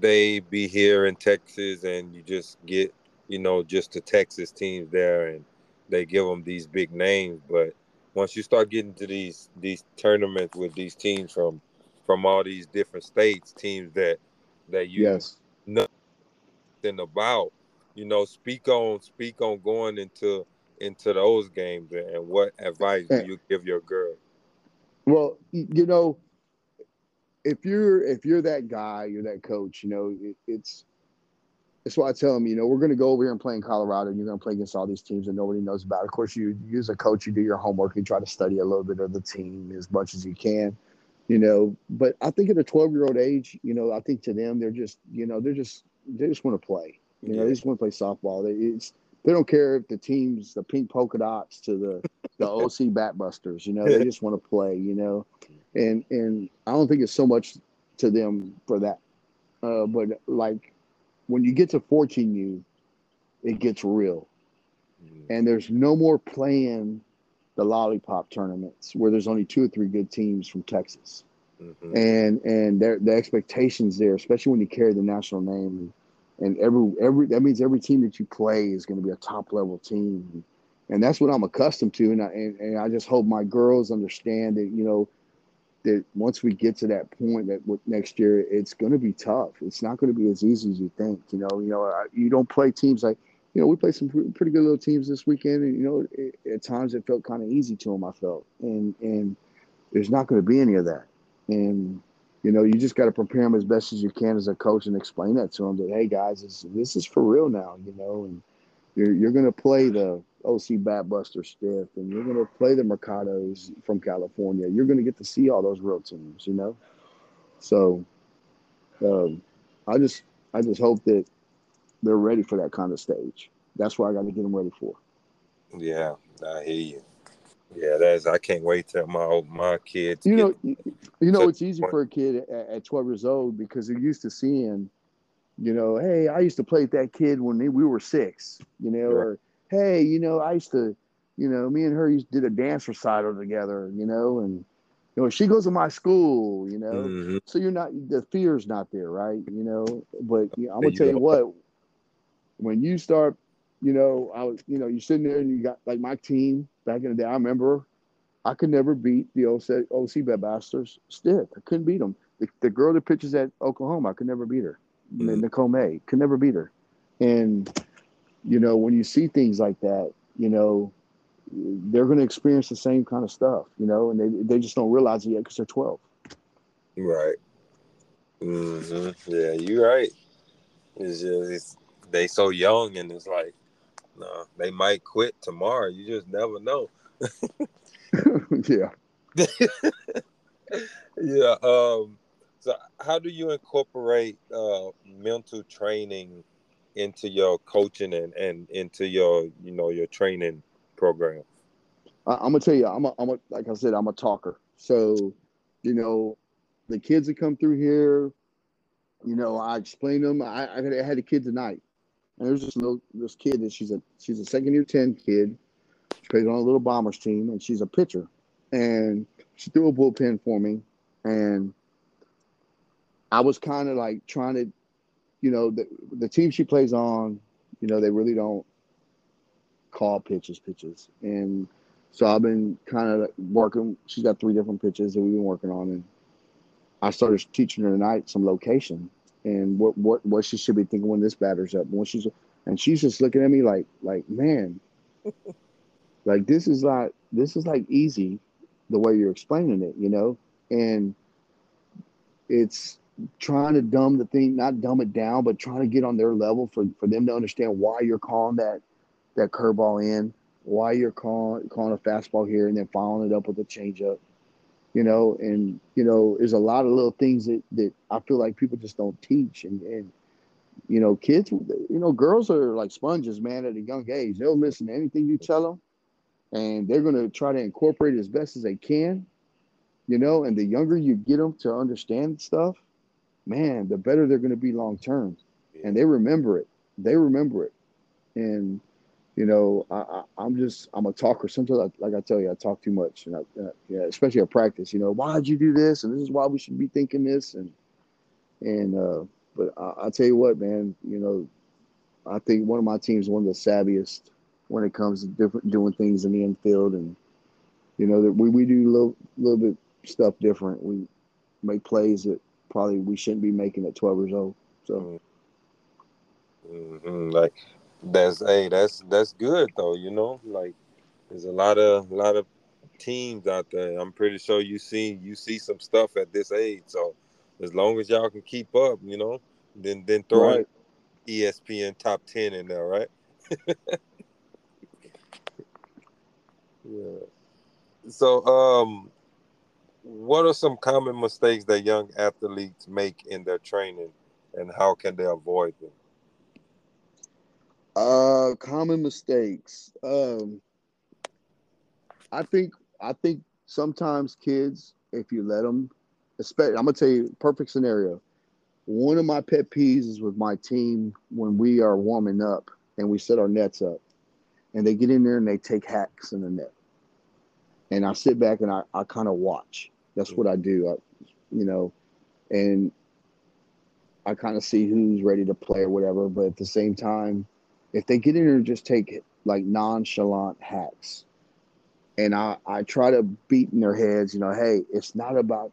they 0.00 0.40
be 0.40 0.66
here 0.66 1.04
in 1.04 1.14
Texas 1.14 1.84
and 1.84 2.14
you 2.14 2.22
just 2.22 2.56
get, 2.64 2.94
you 3.28 3.38
know, 3.38 3.62
just 3.62 3.92
the 3.92 4.00
Texas 4.00 4.50
teams 4.50 4.90
there 4.90 5.26
and 5.26 5.44
they 5.90 6.06
give 6.06 6.24
them 6.24 6.42
these 6.42 6.66
big 6.66 6.90
names, 6.90 7.38
but 7.50 7.74
once 8.14 8.34
you 8.34 8.42
start 8.42 8.70
getting 8.70 8.94
to 8.94 9.06
these 9.06 9.50
these 9.60 9.84
tournaments 9.98 10.56
with 10.56 10.72
these 10.72 10.94
teams 10.94 11.30
from 11.30 11.60
from 12.06 12.24
all 12.24 12.42
these 12.42 12.64
different 12.64 13.04
states, 13.04 13.52
teams 13.52 13.92
that 13.92 14.16
that 14.70 14.88
you 14.88 15.02
yes. 15.02 15.36
know 15.66 15.86
nothing 16.82 17.00
about. 17.00 17.52
You 17.94 18.06
know, 18.06 18.24
speak 18.24 18.68
on 18.68 19.02
speak 19.02 19.42
on 19.42 19.58
going 19.58 19.98
into 19.98 20.46
into 20.80 21.12
those 21.12 21.50
games 21.50 21.92
and 21.92 22.26
what 22.26 22.52
advice 22.58 23.06
do 23.06 23.22
you 23.26 23.38
give 23.50 23.66
your 23.66 23.80
girl? 23.80 24.14
Well, 25.06 25.38
you 25.50 25.86
know, 25.86 26.18
if 27.44 27.64
you're 27.64 28.02
if 28.02 28.24
you're 28.24 28.42
that 28.42 28.68
guy, 28.68 29.06
you're 29.06 29.22
that 29.24 29.42
coach. 29.42 29.82
You 29.82 29.90
know, 29.90 30.16
it, 30.20 30.36
it's 30.46 30.84
it's 31.84 31.96
why 31.96 32.10
I 32.10 32.12
tell 32.12 32.34
them, 32.34 32.46
you 32.46 32.54
know, 32.54 32.66
we're 32.66 32.78
going 32.78 32.90
to 32.90 32.96
go 32.96 33.10
over 33.10 33.24
here 33.24 33.32
and 33.32 33.40
play 33.40 33.54
in 33.54 33.62
Colorado, 33.62 34.10
and 34.10 34.16
you're 34.16 34.26
going 34.26 34.38
to 34.38 34.42
play 34.42 34.52
against 34.52 34.76
all 34.76 34.86
these 34.86 35.02
teams 35.02 35.26
that 35.26 35.32
nobody 35.32 35.60
knows 35.60 35.82
about. 35.82 36.04
Of 36.04 36.12
course, 36.12 36.36
you, 36.36 36.56
you 36.64 36.78
as 36.78 36.88
a 36.88 36.94
coach, 36.94 37.26
you 37.26 37.32
do 37.32 37.40
your 37.40 37.56
homework, 37.56 37.96
you 37.96 38.04
try 38.04 38.20
to 38.20 38.26
study 38.26 38.58
a 38.58 38.64
little 38.64 38.84
bit 38.84 39.00
of 39.00 39.12
the 39.12 39.20
team 39.20 39.74
as 39.76 39.90
much 39.90 40.14
as 40.14 40.24
you 40.24 40.34
can 40.34 40.76
you 41.28 41.38
know 41.38 41.74
but 41.88 42.14
i 42.20 42.30
think 42.30 42.50
at 42.50 42.58
a 42.58 42.64
12 42.64 42.92
year 42.92 43.04
old 43.04 43.16
age 43.16 43.58
you 43.62 43.74
know 43.74 43.92
i 43.92 44.00
think 44.00 44.22
to 44.22 44.32
them 44.32 44.58
they're 44.58 44.70
just 44.70 44.98
you 45.10 45.26
know 45.26 45.40
they're 45.40 45.52
just 45.52 45.84
they 46.06 46.26
just 46.26 46.44
want 46.44 46.60
to 46.60 46.66
play 46.66 46.98
you 47.22 47.34
know 47.34 47.44
they 47.44 47.50
just 47.50 47.64
want 47.64 47.78
to 47.78 47.82
play 47.82 47.90
softball 47.90 48.42
they, 48.42 48.50
it's 48.50 48.92
they 49.24 49.32
don't 49.32 49.46
care 49.46 49.76
if 49.76 49.88
the 49.88 49.96
team's 49.96 50.54
the 50.54 50.62
pink 50.62 50.90
polka 50.90 51.18
dots 51.18 51.60
to 51.60 51.76
the 51.76 52.08
the 52.38 52.48
oc 52.48 52.72
batbusters 52.72 53.66
you 53.66 53.72
know 53.72 53.84
they 53.84 54.04
just 54.04 54.22
want 54.22 54.34
to 54.40 54.48
play 54.48 54.76
you 54.76 54.94
know 54.94 55.26
and 55.74 56.04
and 56.10 56.48
i 56.66 56.72
don't 56.72 56.88
think 56.88 57.02
it's 57.02 57.12
so 57.12 57.26
much 57.26 57.54
to 57.98 58.10
them 58.10 58.54
for 58.66 58.80
that 58.80 58.98
Uh, 59.62 59.86
but 59.86 60.20
like 60.26 60.72
when 61.28 61.44
you 61.44 61.52
get 61.52 61.70
to 61.70 61.80
14U, 61.80 62.62
it 63.42 63.58
gets 63.58 63.84
real. 63.84 64.26
Mm-hmm. 65.04 65.32
And 65.32 65.46
there's 65.46 65.70
no 65.70 65.96
more 65.96 66.18
playing 66.18 67.00
the 67.56 67.64
lollipop 67.64 68.30
tournaments 68.30 68.94
where 68.94 69.10
there's 69.10 69.28
only 69.28 69.44
two 69.44 69.64
or 69.64 69.68
three 69.68 69.86
good 69.86 70.10
teams 70.10 70.48
from 70.48 70.62
Texas. 70.64 71.24
Mm-hmm. 71.62 71.96
And 71.96 72.44
and 72.44 72.80
there 72.80 72.98
the 72.98 73.12
expectations 73.12 73.98
there, 73.98 74.14
especially 74.14 74.50
when 74.50 74.60
you 74.60 74.66
carry 74.66 74.92
the 74.92 75.02
national 75.02 75.42
name 75.42 75.92
and 76.42 76.58
every 76.58 76.92
every 77.00 77.26
that 77.28 77.40
means 77.40 77.60
every 77.60 77.80
team 77.80 78.02
that 78.02 78.18
you 78.18 78.26
play 78.26 78.66
is 78.66 78.84
going 78.84 79.00
to 79.00 79.06
be 79.06 79.12
a 79.12 79.16
top 79.16 79.52
level 79.52 79.78
team. 79.78 80.44
And 80.88 81.02
that's 81.02 81.20
what 81.20 81.28
I'm 81.28 81.44
accustomed 81.44 81.94
to. 81.94 82.12
And 82.12 82.20
I, 82.20 82.26
and, 82.26 82.60
and 82.60 82.78
I 82.78 82.88
just 82.88 83.08
hope 83.08 83.24
my 83.24 83.44
girls 83.44 83.90
understand 83.90 84.56
that, 84.56 84.66
you 84.66 84.84
know, 84.84 85.08
that 85.84 86.04
once 86.14 86.42
we 86.42 86.52
get 86.52 86.76
to 86.78 86.86
that 86.88 87.10
point 87.18 87.46
that 87.46 87.60
next 87.86 88.18
year 88.18 88.40
it's 88.40 88.74
going 88.74 88.92
to 88.92 88.98
be 88.98 89.12
tough. 89.12 89.50
It's 89.62 89.82
not 89.82 89.96
going 89.96 90.12
to 90.12 90.18
be 90.18 90.30
as 90.30 90.42
easy 90.42 90.70
as 90.70 90.80
you 90.80 90.90
think. 90.98 91.20
You 91.30 91.38
know, 91.38 91.60
you 91.60 91.68
know, 91.68 92.04
you 92.12 92.28
don't 92.28 92.48
play 92.48 92.70
teams 92.72 93.02
like 93.02 93.16
you 93.54 93.60
know 93.60 93.66
we 93.66 93.76
played 93.76 93.94
some 93.94 94.08
pretty 94.34 94.50
good 94.50 94.62
little 94.62 94.78
teams 94.78 95.08
this 95.08 95.26
weekend, 95.26 95.62
and 95.62 95.76
you 95.76 95.84
know 95.84 96.06
it, 96.12 96.38
at 96.52 96.62
times 96.62 96.94
it 96.94 97.06
felt 97.06 97.22
kind 97.22 97.42
of 97.42 97.50
easy 97.50 97.76
to 97.76 97.92
them. 97.92 98.04
I 98.04 98.12
felt, 98.12 98.44
and 98.60 98.94
and 99.00 99.36
there's 99.92 100.10
not 100.10 100.26
going 100.26 100.40
to 100.40 100.46
be 100.46 100.60
any 100.60 100.74
of 100.74 100.84
that. 100.86 101.04
And 101.48 102.02
you 102.42 102.50
know 102.52 102.64
you 102.64 102.74
just 102.74 102.94
got 102.94 103.06
to 103.06 103.12
prepare 103.12 103.42
them 103.42 103.54
as 103.54 103.64
best 103.64 103.92
as 103.92 104.02
you 104.02 104.10
can 104.10 104.36
as 104.36 104.48
a 104.48 104.54
coach 104.54 104.86
and 104.86 104.96
explain 104.96 105.34
that 105.34 105.52
to 105.52 105.62
them 105.62 105.76
that 105.76 105.90
hey 105.90 106.06
guys, 106.06 106.42
this, 106.42 106.66
this 106.74 106.96
is 106.96 107.06
for 107.06 107.22
real 107.22 107.48
now. 107.48 107.76
You 107.84 107.94
know, 107.96 108.24
and 108.24 108.42
you're 108.94 109.12
you're 109.12 109.30
going 109.30 109.44
to 109.44 109.52
play 109.52 109.88
the 109.88 110.22
OC 110.44 110.80
Batbusters 110.82 111.46
Stith, 111.46 111.88
and 111.96 112.12
you're 112.12 112.24
going 112.24 112.36
to 112.36 112.48
play 112.58 112.74
the 112.74 112.82
Mercados 112.82 113.72
from 113.84 114.00
California. 114.00 114.68
You're 114.68 114.86
going 114.86 114.98
to 114.98 115.04
get 115.04 115.16
to 115.18 115.24
see 115.24 115.50
all 115.50 115.62
those 115.62 115.80
real 115.80 116.00
teams, 116.00 116.46
you 116.46 116.54
know. 116.54 116.76
So, 117.60 118.04
um, 119.04 119.40
I 119.86 119.98
just 119.98 120.22
I 120.52 120.62
just 120.62 120.80
hope 120.80 121.04
that 121.04 121.24
they're 122.02 122.16
ready 122.16 122.42
for 122.42 122.58
that 122.58 122.72
kind 122.72 122.92
of 122.92 122.98
stage. 122.98 123.50
That's 123.76 123.98
what 123.98 124.10
I 124.10 124.12
got 124.12 124.22
to 124.22 124.32
get 124.32 124.42
them 124.42 124.54
ready 124.54 124.72
for. 124.78 124.94
Yeah, 125.78 126.14
I 126.46 126.64
hear 126.64 126.74
you. 126.74 127.04
Yeah, 127.76 127.96
that's 127.98 128.26
I 128.26 128.38
can't 128.38 128.62
wait 128.62 128.88
till 128.88 129.06
my 129.06 129.42
my 129.48 129.78
kids. 129.78 130.26
You 130.26 130.36
know, 130.36 130.54
you 130.62 130.76
know, 131.20 131.48
it's 131.48 131.62
easy 131.62 131.82
for 131.90 132.02
a 132.02 132.06
kid 132.06 132.44
at, 132.48 132.68
at 132.68 132.84
12 132.84 133.06
years 133.06 133.24
old 133.24 133.58
because 133.58 133.86
they're 133.88 133.98
used 133.98 134.22
to 134.22 134.30
seeing, 134.30 134.90
you 135.58 135.72
know, 135.72 135.96
hey, 135.96 136.28
I 136.28 136.40
used 136.40 136.56
to 136.56 136.64
play 136.64 136.82
with 136.82 136.90
that 136.92 137.12
kid 137.12 137.40
when 137.40 137.58
we 137.58 137.84
were 137.84 138.00
six, 138.00 138.58
you 138.82 138.90
know, 138.90 139.08
right. 139.08 139.12
or 139.12 139.38
hey, 139.70 140.02
you 140.02 140.18
know, 140.18 140.40
I 140.40 140.52
used 140.52 140.70
to, 140.72 140.96
you 141.36 141.48
know, 141.48 141.70
me 141.70 141.84
and 141.84 141.94
her 141.94 142.10
used 142.10 142.30
to 142.32 142.40
did 142.40 142.44
a 142.44 142.50
dance 142.50 142.88
recital 142.88 143.34
together, 143.34 143.90
you 143.94 144.06
know, 144.06 144.40
and 144.40 144.64
you 145.16 145.22
know, 145.22 145.28
she 145.28 145.46
goes 145.46 145.64
to 145.64 145.70
my 145.70 145.88
school, 145.88 146.70
you 146.70 146.78
know, 146.78 146.92
mm-hmm. 146.92 147.38
so 147.44 147.58
you're 147.58 147.70
not 147.70 147.90
the 148.08 148.22
fear's 148.30 148.66
not 148.66 148.90
there, 148.90 149.10
right? 149.10 149.42
You 149.50 149.64
know, 149.64 150.04
but 150.20 150.48
you 150.56 150.68
know, 150.68 150.74
I'm 150.74 150.80
gonna 150.80 150.96
tell 150.96 151.08
you 151.08 151.18
what, 151.18 151.52
when 152.56 152.82
you 152.82 152.96
start, 152.96 153.36
you 153.82 153.92
know, 153.92 154.32
I 154.34 154.44
was, 154.44 154.60
you 154.66 154.78
know, 154.78 154.86
you're 154.86 155.00
sitting 155.00 155.24
there 155.24 155.38
and 155.38 155.50
you 155.50 155.62
got 155.62 155.78
like 155.86 155.98
my 155.98 156.14
team 156.16 156.68
back 156.86 157.02
in 157.02 157.10
the 157.10 157.14
day. 157.14 157.24
I 157.24 157.32
remember 157.32 157.86
I 158.44 158.54
could 158.54 158.70
never 158.70 158.94
beat 158.94 159.26
the 159.34 159.46
OC, 159.46 159.90
OC 159.92 160.86
Stith. 161.08 161.48
I 161.56 161.60
couldn't 161.64 161.84
beat 161.84 161.98
them. 161.98 162.16
The, 162.38 162.48
the 162.60 162.70
girl 162.70 162.92
that 162.94 163.04
pitches 163.04 163.34
at 163.34 163.50
Oklahoma, 163.60 164.10
I 164.10 164.12
could 164.14 164.26
never 164.26 164.46
beat 164.46 164.64
her. 164.64 164.78
Mm-hmm. 165.16 165.40
Nicole 165.40 165.68
May 165.68 166.00
could 166.06 166.18
never 166.18 166.36
beat 166.36 166.54
her, 166.54 166.72
and 167.20 167.70
you 168.48 168.58
know, 168.58 168.76
when 168.76 168.94
you 168.94 169.04
see 169.04 169.28
things 169.28 169.60
like 169.60 169.78
that, 169.80 170.12
you 170.38 170.48
know, 170.48 170.92
they're 171.52 172.06
going 172.06 172.18
to 172.18 172.24
experience 172.24 172.68
the 172.68 172.76
same 172.76 173.04
kind 173.04 173.24
of 173.24 173.30
stuff, 173.30 173.66
you 173.78 173.86
know, 173.86 174.10
and 174.10 174.18
they, 174.18 174.54
they 174.54 174.58
just 174.58 174.74
don't 174.74 174.90
realize 174.90 175.26
it 175.26 175.30
yet 175.30 175.38
because 175.40 175.56
they're 175.56 175.66
12. 175.66 176.00
Right. 176.96 177.36
Mm-hmm. 178.40 179.32
Yeah, 179.32 179.52
you're 179.52 179.86
right. 179.86 180.10
It's 180.96 181.20
just, 181.20 181.50
it's, 181.50 181.76
they 182.10 182.26
so 182.26 182.50
young 182.50 182.96
and 182.96 183.12
it's 183.12 183.26
like, 183.26 183.54
no, 184.18 184.44
they 184.56 184.70
might 184.70 185.04
quit 185.04 185.34
tomorrow. 185.40 185.88
You 185.88 186.06
just 186.06 186.28
never 186.28 186.60
know. 186.60 186.90
yeah. 188.68 188.90
yeah. 191.20 191.54
Um, 191.62 192.18
so 192.60 192.74
how 193.00 193.18
do 193.18 193.28
you 193.28 193.50
incorporate 193.50 194.38
uh, 194.54 194.88
mental 195.06 195.62
training 195.64 196.44
into 196.94 197.28
your 197.28 197.58
coaching 197.60 198.12
and, 198.14 198.34
and 198.34 198.68
into 198.70 199.06
your 199.06 199.48
you 199.62 199.72
know 199.72 199.90
your 199.90 200.06
training 200.06 200.62
program? 200.96 201.42
I, 202.26 202.34
am 202.34 202.52
gonna 202.52 202.60
tell 202.60 202.74
you, 202.74 202.86
I'm 202.86 203.04
a, 203.04 203.12
I'm 203.18 203.30
a 203.30 203.38
like 203.50 203.68
I 203.68 203.74
said, 203.74 203.94
I'm 203.94 204.08
a 204.08 204.12
talker. 204.12 204.60
So, 204.76 205.32
you 205.82 205.94
know, 205.94 206.36
the 206.88 206.98
kids 206.98 207.26
that 207.26 207.38
come 207.38 207.56
through 207.56 207.78
here, 207.78 208.30
you 209.24 209.36
know, 209.36 209.56
I 209.56 209.76
explain 209.76 210.22
them. 210.22 210.42
I, 210.42 210.68
I 210.76 211.04
had 211.04 211.18
a 211.18 211.22
kid 211.22 211.44
tonight, 211.44 211.80
and 212.42 212.50
there's 212.50 212.64
this 212.64 212.76
little 212.76 213.00
this 213.14 213.36
kid 213.36 213.60
that 213.62 213.72
she's 213.72 213.92
a 213.92 214.02
she's 214.18 214.40
a 214.40 214.44
second 214.44 214.74
year 214.74 214.84
ten 214.84 215.14
kid. 215.14 215.56
She 216.20 216.28
plays 216.28 216.46
on 216.46 216.54
a 216.54 216.60
little 216.60 216.80
bombers 216.80 217.18
team, 217.18 217.48
and 217.50 217.62
she's 217.62 217.80
a 217.80 217.86
pitcher. 217.86 218.26
And 218.72 219.26
she 219.56 219.70
threw 219.70 219.88
a 219.88 219.92
bullpen 219.92 220.40
for 220.42 220.58
me, 220.58 220.80
and 221.24 221.72
I 223.30 223.40
was 223.40 223.58
kind 223.58 223.88
of 223.88 223.96
like 223.96 224.26
trying 224.26 224.54
to 224.54 224.72
you 225.42 225.50
know, 225.50 225.70
the, 225.70 225.86
the 226.18 226.28
team 226.28 226.50
she 226.50 226.64
plays 226.64 226.94
on, 226.94 227.38
you 227.80 227.88
know, 227.88 228.00
they 228.00 228.10
really 228.10 228.34
don't 228.34 228.64
call 229.90 230.20
pitches, 230.20 230.58
pitches. 230.58 231.10
And 231.20 231.68
so 232.12 232.26
I've 232.26 232.42
been 232.42 232.78
kind 232.86 233.08
of 233.08 233.30
working. 233.50 233.96
She's 234.06 234.24
got 234.24 234.40
three 234.40 234.54
different 234.54 234.80
pitches 234.80 235.12
that 235.12 235.20
we've 235.20 235.32
been 235.32 235.44
working 235.44 235.70
on. 235.70 235.90
And 235.90 236.04
I 237.02 237.10
started 237.10 237.44
teaching 237.52 237.84
her 237.84 237.90
tonight 237.90 238.30
some 238.30 238.46
location 238.46 239.10
and 239.44 239.78
what, 239.78 239.96
what, 239.98 240.24
what 240.24 240.44
she 240.44 240.56
should 240.56 240.76
be 240.76 240.84
thinking 240.84 241.08
when 241.08 241.20
this 241.20 241.34
batter's 241.34 241.74
up. 241.74 241.86
When 241.88 242.04
she's, 242.04 242.26
and 242.66 242.78
she's 242.78 243.00
just 243.00 243.20
looking 243.20 243.42
at 243.42 243.50
me 243.50 243.62
like, 243.62 243.86
like, 244.02 244.28
man, 244.28 244.80
like 246.24 246.46
this 246.46 246.68
is 246.68 246.82
not, 246.82 247.10
this 247.32 247.56
is 247.56 247.66
like 247.66 247.88
easy 247.88 248.38
the 248.90 248.98
way 248.98 249.14
you're 249.14 249.30
explaining 249.30 249.82
it, 249.82 249.94
you 249.98 250.08
know? 250.08 250.36
And 250.70 251.14
it's, 252.48 252.98
trying 253.38 253.74
to 253.74 253.82
dumb 253.82 254.18
the 254.18 254.24
thing, 254.26 254.56
not 254.56 254.80
dumb 254.80 255.00
it 255.00 255.12
down, 255.12 255.44
but 255.44 255.58
trying 255.58 255.80
to 255.80 255.86
get 255.86 256.04
on 256.04 256.16
their 256.16 256.32
level 256.32 256.70
for, 256.72 256.84
for 256.98 257.06
them 257.06 257.26
to 257.26 257.34
understand 257.34 257.78
why 257.78 258.00
you're 258.00 258.18
calling 258.18 258.56
that 258.56 258.80
that 259.34 259.50
curveball 259.50 260.02
in, 260.02 260.32
why 260.64 260.92
you're 260.92 261.10
calling 261.10 261.68
calling 261.68 261.92
a 261.92 261.98
fastball 261.98 262.48
here 262.48 262.68
and 262.68 262.76
then 262.76 262.88
following 262.92 263.30
it 263.30 263.34
up 263.34 263.46
with 263.46 263.58
a 263.58 263.64
changeup. 263.64 264.18
You 264.94 265.02
know, 265.02 265.36
and 265.40 265.80
you 265.94 266.04
know, 266.04 266.36
there's 266.38 266.52
a 266.52 266.58
lot 266.58 266.84
of 266.84 266.92
little 266.92 267.12
things 267.12 267.46
that, 267.46 267.62
that 267.72 267.92
I 268.10 268.20
feel 268.20 268.38
like 268.38 268.56
people 268.56 268.76
just 268.76 268.96
don't 268.96 269.20
teach. 269.22 269.64
And 269.64 269.80
and 269.82 270.12
you 270.88 271.00
know, 271.00 271.16
kids, 271.16 271.50
you 271.50 271.86
know, 271.88 272.12
girls 272.12 272.50
are 272.50 272.74
like 272.74 272.90
sponges, 272.92 273.40
man, 273.40 273.64
at 273.64 273.76
a 273.76 273.80
young 273.80 274.10
age. 274.10 274.38
They'll 274.38 274.58
listen 274.58 274.88
to 274.88 274.94
anything 274.94 275.26
you 275.26 275.38
tell 275.38 275.62
them, 275.62 275.80
and 276.52 276.86
they're 276.86 277.02
gonna 277.02 277.28
try 277.28 277.52
to 277.52 277.58
incorporate 277.58 278.18
as 278.18 278.28
best 278.28 278.56
as 278.56 278.62
they 278.62 278.76
can. 278.76 279.26
You 280.08 280.18
know, 280.18 280.44
and 280.44 280.56
the 280.56 280.64
younger 280.64 280.96
you 280.96 281.14
get 281.14 281.38
them 281.38 281.54
to 281.60 281.72
understand 281.74 282.40
stuff, 282.40 282.76
man, 283.46 283.88
the 283.88 283.96
better 283.96 284.26
they're 284.26 284.38
going 284.38 284.50
to 284.50 284.56
be 284.56 284.72
long 284.72 284.98
term. 284.98 285.36
And 285.84 285.96
they 285.96 286.04
remember 286.04 286.58
it. 286.58 286.68
They 286.98 287.16
remember 287.16 287.64
it. 287.64 287.72
And 288.34 288.80
you 289.36 289.46
know, 289.46 289.86
I, 289.90 290.44
am 290.44 290.56
just 290.56 290.88
I'm 290.92 291.06
a 291.06 291.12
talker. 291.12 291.48
Sometimes, 291.48 291.80
I, 291.80 292.04
like 292.04 292.14
I 292.14 292.20
tell 292.20 292.40
you, 292.40 292.50
I 292.50 292.54
talk 292.54 292.82
too 292.82 292.92
much, 292.92 293.26
and 293.26 293.36
I, 293.36 293.38
uh, 293.60 293.70
yeah, 293.88 294.02
especially 294.02 294.42
at 294.42 294.50
practice. 294.50 294.92
You 294.92 295.00
know, 295.00 295.10
why 295.10 295.34
did 295.36 295.48
you 295.48 295.56
do 295.56 295.72
this? 295.72 296.04
And 296.04 296.14
this 296.14 296.20
is 296.22 296.30
why 296.30 296.46
we 296.46 296.58
should 296.58 296.78
be 296.78 296.88
thinking 296.88 297.24
this. 297.24 297.54
And 297.54 297.72
and 298.60 298.94
uh, 298.94 299.24
but 299.56 299.72
I, 299.76 300.06
I 300.06 300.10
tell 300.10 300.26
you 300.26 300.36
what, 300.36 300.58
man, 300.58 300.94
you 301.08 301.18
know, 301.18 301.48
I 302.26 302.38
think 302.40 302.66
one 302.66 302.78
of 302.78 302.84
my 302.84 302.98
teams 302.98 303.28
one 303.28 303.42
of 303.42 303.46
the 303.46 303.52
savviest 303.52 304.22
when 304.68 304.84
it 304.84 304.92
comes 304.92 305.22
to 305.22 305.26
different 305.28 305.70
doing 305.70 305.92
things 305.94 306.24
in 306.24 306.32
the 306.32 306.44
infield, 306.44 306.92
and 306.92 307.16
you 307.96 308.06
know 308.06 308.20
that 308.22 308.32
we, 308.32 308.50
we 308.50 308.66
do 308.66 308.86
a 308.86 308.90
little 308.90 309.16
little 309.38 309.56
bit 309.56 309.76
stuff 310.04 310.34
different. 310.40 310.82
We 310.82 311.06
make 311.62 311.84
plays 311.84 312.24
that 312.24 312.40
probably 312.70 312.98
we 312.98 313.16
shouldn't 313.16 313.42
be 313.42 313.50
making 313.50 313.86
at 313.86 313.94
12 313.94 314.18
years 314.18 314.32
old. 314.32 314.54
So, 314.84 315.20
mm-hmm. 316.70 317.30
like 317.30 317.54
that's 318.02 318.40
hey, 318.44 318.68
that's 318.68 319.02
that's 319.08 319.32
good 319.34 319.70
though. 319.76 319.94
You 319.94 320.10
know, 320.10 320.40
like 320.44 320.74
there's 321.30 321.44
a 321.44 321.52
lot 321.52 321.78
of 321.78 322.10
a 322.10 322.14
lot 322.14 322.36
of 322.36 322.46
teams 322.98 323.46
out 323.46 323.66
there. 323.70 323.98
I'm 323.98 324.12
pretty 324.12 324.38
sure 324.38 324.60
you 324.60 324.78
see 324.78 325.18
you 325.22 325.34
see 325.34 325.58
some 325.58 325.80
stuff 325.80 326.16
at 326.16 326.32
this 326.32 326.52
age. 326.52 326.84
So 326.86 327.14
as 327.62 327.74
long 327.74 327.98
as 328.00 328.08
y'all 328.08 328.30
can 328.30 328.42
keep 328.42 328.74
up, 328.74 328.98
you 329.02 329.16
know, 329.16 329.40
then 329.76 330.04
then 330.06 330.24
throw 330.28 330.56
right. 330.56 330.68
ESPN 331.26 331.96
top 331.96 332.22
ten 332.26 332.52
in 332.52 332.66
there, 332.66 332.86
right? 332.86 333.08
yeah. 336.84 337.20
So 338.08 338.44
um 338.46 339.10
what 340.02 340.44
are 340.44 340.54
some 340.54 340.76
common 340.78 341.20
mistakes 341.20 341.64
that 341.64 341.84
young 341.84 342.10
athletes 342.18 342.88
make 342.88 343.24
in 343.26 343.44
their 343.44 343.58
training 343.58 344.10
and 344.54 344.72
how 344.76 344.94
can 344.96 345.14
they 345.14 345.24
avoid 345.24 345.74
them 345.80 345.92
uh 347.96 348.54
common 348.58 349.02
mistakes 349.02 349.92
um 350.02 350.60
i 352.32 352.42
think 352.42 352.72
i 353.00 353.12
think 353.12 353.40
sometimes 353.66 354.36
kids 354.42 354.94
if 355.12 355.30
you 355.30 355.42
let 355.42 355.62
them 355.62 355.90
especially 356.38 356.76
i'm 356.76 356.84
gonna 356.84 356.92
tell 356.92 357.08
you 357.08 357.34
perfect 357.38 357.70
scenario 357.70 358.20
one 358.86 359.18
of 359.18 359.24
my 359.24 359.40
pet 359.40 359.70
peeves 359.70 360.08
is 360.08 360.20
with 360.20 360.36
my 360.36 360.56
team 360.56 361.12
when 361.30 361.56
we 361.56 361.80
are 361.80 361.96
warming 361.96 362.42
up 362.42 362.70
and 362.98 363.08
we 363.08 363.18
set 363.18 363.38
our 363.38 363.48
nets 363.48 363.80
up 363.80 364.00
and 364.74 364.86
they 364.86 364.94
get 364.94 365.10
in 365.10 365.22
there 365.22 365.36
and 365.36 365.46
they 365.46 365.56
take 365.56 365.88
hacks 365.88 366.32
in 366.32 366.40
the 366.40 366.50
net. 366.50 366.72
And 367.90 368.06
I 368.06 368.12
sit 368.14 368.38
back 368.38 368.60
and 368.60 368.70
I, 368.70 368.82
I 368.94 369.04
kind 369.04 369.28
of 369.28 369.34
watch. 369.34 369.90
That's 370.16 370.32
what 370.32 370.46
I 370.46 370.56
do. 370.56 370.88
I, 370.88 371.24
you 371.54 371.64
know, 371.64 371.92
and 372.50 372.90
I 374.24 374.34
kind 374.34 374.56
of 374.56 374.64
see 374.64 374.88
who's 374.88 375.22
ready 375.22 375.44
to 375.44 375.54
play 375.54 375.80
or 375.80 375.90
whatever. 375.90 376.28
But 376.28 376.46
at 376.46 376.56
the 376.56 376.66
same 376.66 376.94
time, 376.94 377.46
if 377.92 378.06
they 378.06 378.18
get 378.18 378.36
in 378.36 378.46
there 378.46 378.60
just 378.60 378.86
take 378.86 379.22
like 379.44 379.64
nonchalant 379.64 380.60
hacks, 380.60 381.24
and 382.18 382.34
I, 382.34 382.56
I 382.66 382.82
try 382.82 383.10
to 383.10 383.22
beat 383.22 383.70
in 383.72 383.80
their 383.80 383.94
heads, 383.94 384.34
you 384.34 384.40
know, 384.40 384.52
hey, 384.52 384.82
it's 384.92 385.14
not 385.14 385.36
about 385.36 385.72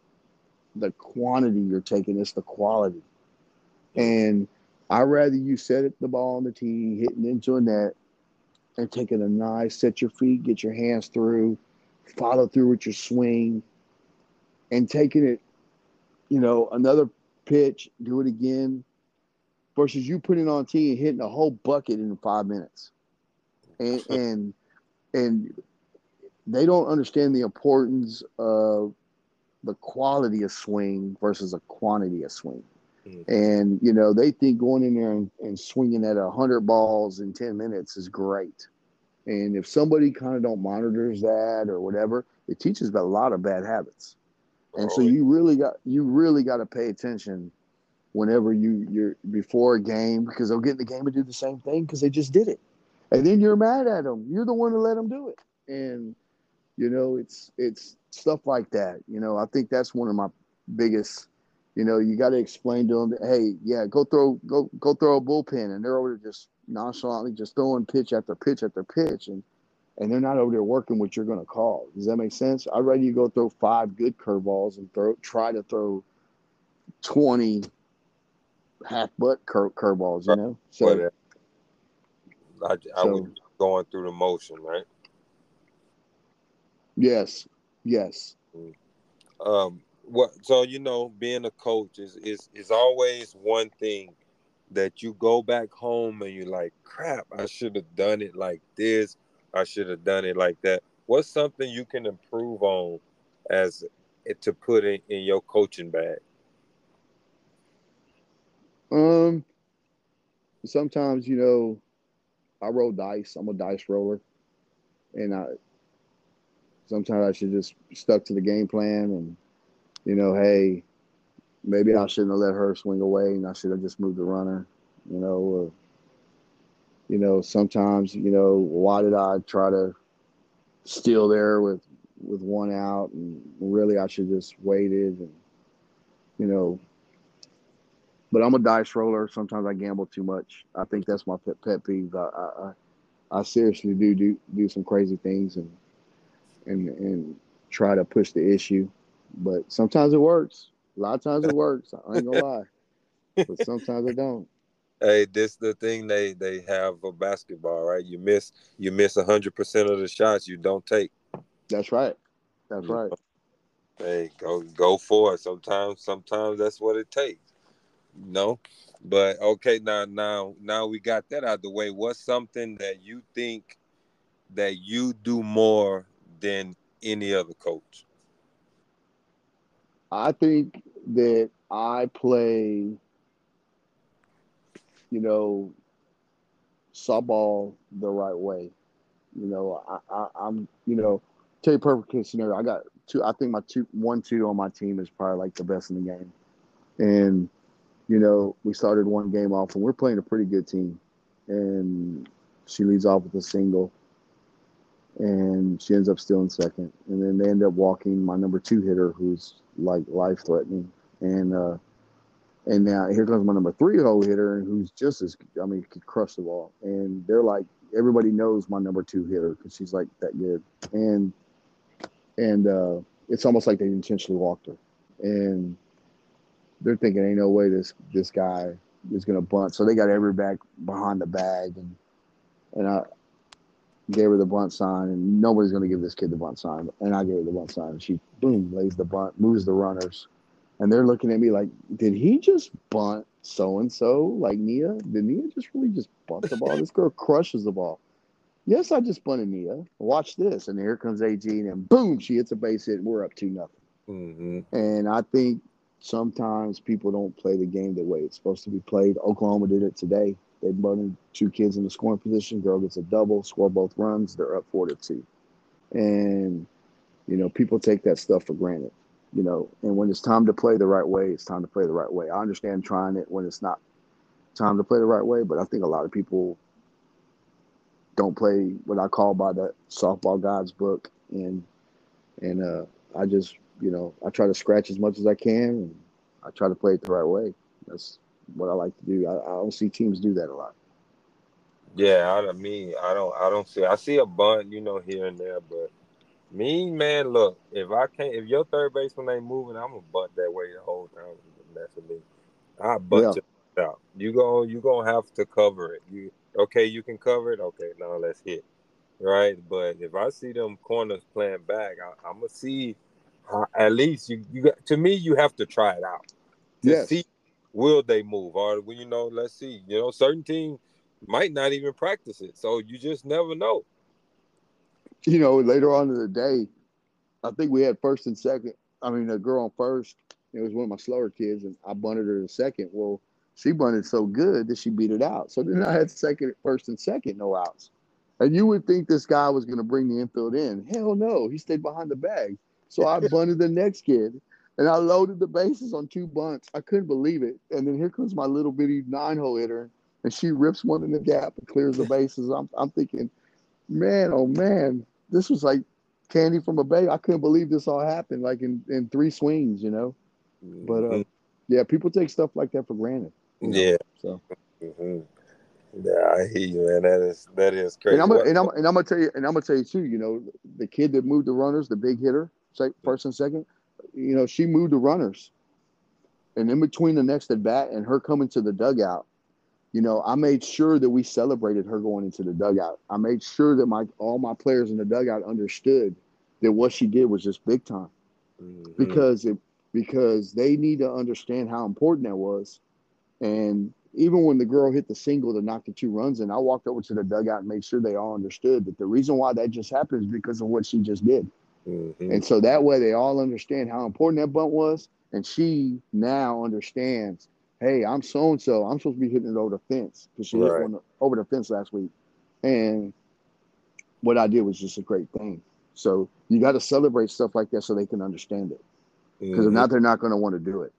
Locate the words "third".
298.66-298.94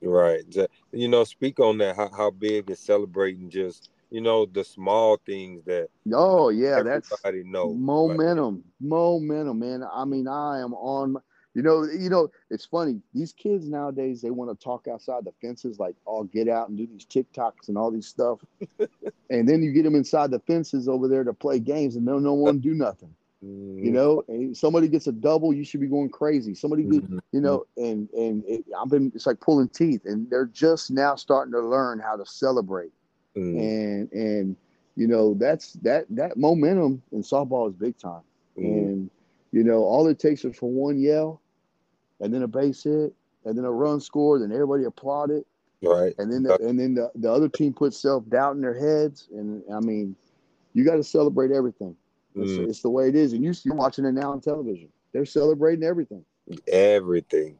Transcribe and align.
Right. 0.00 0.42
You 0.90 1.08
know, 1.08 1.24
speak 1.24 1.60
on 1.60 1.78
that. 1.78 1.96
How, 1.96 2.08
how 2.08 2.30
big 2.30 2.70
is 2.70 2.80
celebrating 2.80 3.50
just 3.50 3.90
you 4.12 4.20
know 4.20 4.46
the 4.46 4.62
small 4.62 5.18
things 5.24 5.64
that 5.64 5.88
oh 6.12 6.50
yeah 6.50 6.82
that's 6.82 7.10
know 7.44 7.72
momentum 7.72 8.62
momentum 8.80 9.58
man 9.58 9.82
i 9.92 10.04
mean 10.04 10.28
i 10.28 10.60
am 10.60 10.74
on 10.74 11.16
you 11.54 11.62
know, 11.62 11.84
you 11.84 12.08
know, 12.08 12.30
it's 12.50 12.64
funny. 12.64 13.00
These 13.12 13.34
kids 13.34 13.68
nowadays 13.68 14.22
they 14.22 14.30
want 14.30 14.58
to 14.58 14.64
talk 14.64 14.88
outside 14.88 15.24
the 15.24 15.32
fences, 15.42 15.78
like, 15.78 15.94
"Oh, 16.06 16.24
get 16.24 16.48
out 16.48 16.70
and 16.70 16.78
do 16.78 16.86
these 16.86 17.04
TikToks 17.04 17.68
and 17.68 17.76
all 17.76 17.90
these 17.90 18.06
stuff," 18.06 18.38
and 19.30 19.46
then 19.46 19.62
you 19.62 19.72
get 19.72 19.82
them 19.82 19.94
inside 19.94 20.30
the 20.30 20.38
fences 20.40 20.88
over 20.88 21.08
there 21.08 21.24
to 21.24 21.34
play 21.34 21.58
games, 21.58 21.96
and 21.96 22.06
no, 22.06 22.18
no 22.18 22.32
one 22.32 22.58
do 22.58 22.72
nothing. 22.72 23.14
Mm-hmm. 23.44 23.84
You 23.84 23.90
know, 23.90 24.24
and 24.28 24.56
somebody 24.56 24.88
gets 24.88 25.08
a 25.08 25.12
double, 25.12 25.52
you 25.52 25.64
should 25.64 25.80
be 25.80 25.88
going 25.88 26.08
crazy. 26.08 26.54
Somebody, 26.54 26.84
get, 26.84 27.02
mm-hmm. 27.02 27.18
you 27.32 27.40
know, 27.40 27.66
and 27.76 28.08
and 28.10 28.44
it, 28.46 28.64
I've 28.80 28.88
been, 28.88 29.12
it's 29.14 29.26
like 29.26 29.40
pulling 29.40 29.68
teeth, 29.68 30.02
and 30.06 30.30
they're 30.30 30.46
just 30.46 30.90
now 30.90 31.16
starting 31.16 31.52
to 31.52 31.60
learn 31.60 31.98
how 31.98 32.16
to 32.16 32.24
celebrate, 32.24 32.92
mm-hmm. 33.36 33.58
and 33.58 34.12
and 34.12 34.56
you 34.96 35.06
know, 35.06 35.34
that's 35.34 35.72
that 35.74 36.06
that 36.10 36.36
momentum 36.36 37.02
in 37.12 37.22
softball 37.22 37.68
is 37.68 37.74
big 37.74 37.98
time, 37.98 38.22
mm-hmm. 38.58 38.64
and 38.64 39.10
you 39.52 39.64
know, 39.64 39.84
all 39.84 40.06
it 40.08 40.18
takes 40.18 40.44
is 40.44 40.56
for 40.56 40.70
one 40.70 40.98
yell 40.98 41.42
and 42.22 42.32
then 42.32 42.42
a 42.42 42.48
base 42.48 42.84
hit, 42.84 43.12
and 43.44 43.58
then 43.58 43.64
a 43.64 43.70
run 43.70 44.00
scored, 44.00 44.42
and 44.42 44.52
everybody 44.52 44.84
applauded. 44.84 45.44
Right. 45.82 46.14
And 46.18 46.32
then 46.32 46.44
the, 46.44 46.54
and 46.64 46.78
then 46.78 46.94
the, 46.94 47.10
the 47.16 47.30
other 47.30 47.48
team 47.48 47.74
puts 47.74 48.00
self 48.00 48.26
doubt 48.28 48.54
in 48.54 48.62
their 48.62 48.78
heads, 48.78 49.28
and 49.32 49.62
I 49.74 49.80
mean, 49.80 50.16
you 50.72 50.84
got 50.84 50.94
to 50.94 51.04
celebrate 51.04 51.50
everything. 51.50 51.96
It's, 52.36 52.52
mm. 52.52 52.68
it's, 52.68 52.80
the 52.80 52.88
way 52.88 53.08
it 53.08 53.16
is, 53.16 53.34
and 53.34 53.44
you, 53.44 53.52
you're 53.64 53.74
watching 53.74 54.06
it 54.06 54.12
now 54.12 54.32
on 54.32 54.40
television. 54.40 54.88
They're 55.12 55.26
celebrating 55.26 55.84
everything. 55.84 56.24
Everything, 56.68 57.58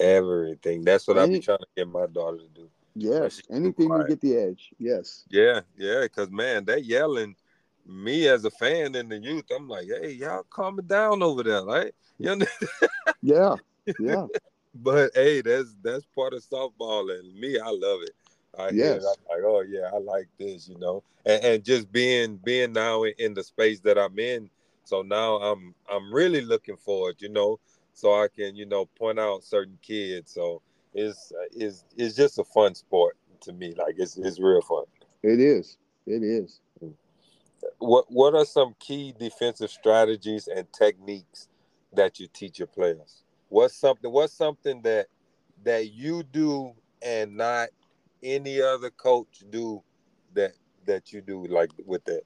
everything. 0.00 0.82
That's 0.82 1.06
what 1.06 1.18
Any, 1.18 1.34
I 1.34 1.38
be 1.38 1.44
trying 1.44 1.58
to 1.58 1.66
get 1.76 1.88
my 1.88 2.06
daughter 2.06 2.38
to 2.38 2.48
do. 2.54 2.68
Yes, 2.94 3.42
anything 3.50 3.90
to 3.90 4.04
get 4.06 4.20
the 4.20 4.36
edge. 4.36 4.70
Yes. 4.78 5.24
Yeah, 5.28 5.60
yeah, 5.76 6.02
because 6.02 6.30
man, 6.30 6.64
they 6.64 6.78
yelling. 6.78 7.36
Me 7.86 8.28
as 8.28 8.46
a 8.46 8.50
fan 8.50 8.94
in 8.94 9.10
the 9.10 9.18
youth, 9.18 9.44
I'm 9.54 9.68
like, 9.68 9.86
hey, 9.86 10.12
y'all 10.12 10.44
calm 10.48 10.78
it 10.78 10.88
down 10.88 11.22
over 11.22 11.42
there, 11.42 11.62
right? 11.64 11.92
You 12.16 12.36
know? 12.36 12.46
yeah, 13.22 13.56
yeah. 13.98 14.26
but 14.74 15.10
hey, 15.14 15.42
that's 15.42 15.74
that's 15.82 16.06
part 16.14 16.32
of 16.32 16.42
softball, 16.42 17.12
and 17.18 17.34
me, 17.38 17.58
I 17.58 17.68
love 17.68 18.00
it. 18.02 18.12
I 18.58 18.70
yes. 18.70 19.02
It, 19.02 19.06
I'm 19.06 19.36
like, 19.36 19.44
oh 19.44 19.60
yeah, 19.68 19.90
I 19.92 19.98
like 19.98 20.28
this, 20.38 20.68
you 20.68 20.78
know, 20.78 21.02
and, 21.26 21.44
and 21.44 21.64
just 21.64 21.92
being 21.92 22.36
being 22.38 22.72
now 22.72 23.02
in, 23.02 23.12
in, 23.18 23.34
the 23.34 23.42
space 23.42 23.80
that 23.80 23.98
I'm 23.98 24.18
in. 24.18 24.48
So 24.84 25.02
now 25.02 25.36
I'm 25.36 25.74
I'm 25.90 26.12
really 26.12 26.40
looking 26.40 26.76
forward, 26.76 27.16
you 27.18 27.28
know, 27.28 27.58
so 27.92 28.14
I 28.14 28.28
can 28.34 28.56
you 28.56 28.66
know 28.66 28.86
point 28.86 29.18
out 29.18 29.44
certain 29.44 29.78
kids. 29.82 30.32
So 30.32 30.62
it's 30.94 31.32
it's 31.52 31.84
it's 31.96 32.14
just 32.14 32.38
a 32.38 32.44
fun 32.44 32.74
sport 32.74 33.16
to 33.42 33.52
me. 33.52 33.74
Like 33.76 33.96
it's 33.98 34.16
it's 34.16 34.38
real 34.38 34.62
fun. 34.62 34.84
It 35.22 35.40
is. 35.40 35.76
It 36.06 36.22
is. 36.22 36.60
What 37.78 38.06
what 38.08 38.34
are 38.34 38.44
some 38.44 38.74
key 38.78 39.14
defensive 39.18 39.70
strategies 39.70 40.48
and 40.48 40.66
techniques 40.72 41.48
that 41.92 42.20
you 42.20 42.28
teach 42.32 42.58
your 42.58 42.68
players? 42.68 43.24
What's 43.48 43.76
something 43.76 44.10
what's 44.10 44.32
something 44.34 44.82
that 44.82 45.06
that 45.64 45.92
you 45.92 46.22
do 46.22 46.72
and 47.02 47.36
not 47.36 47.68
any 48.22 48.60
other 48.60 48.90
coach 48.90 49.44
do 49.50 49.82
that 50.34 50.52
that 50.86 51.12
you 51.12 51.20
do 51.20 51.46
like 51.46 51.70
with 51.84 52.04
that? 52.04 52.22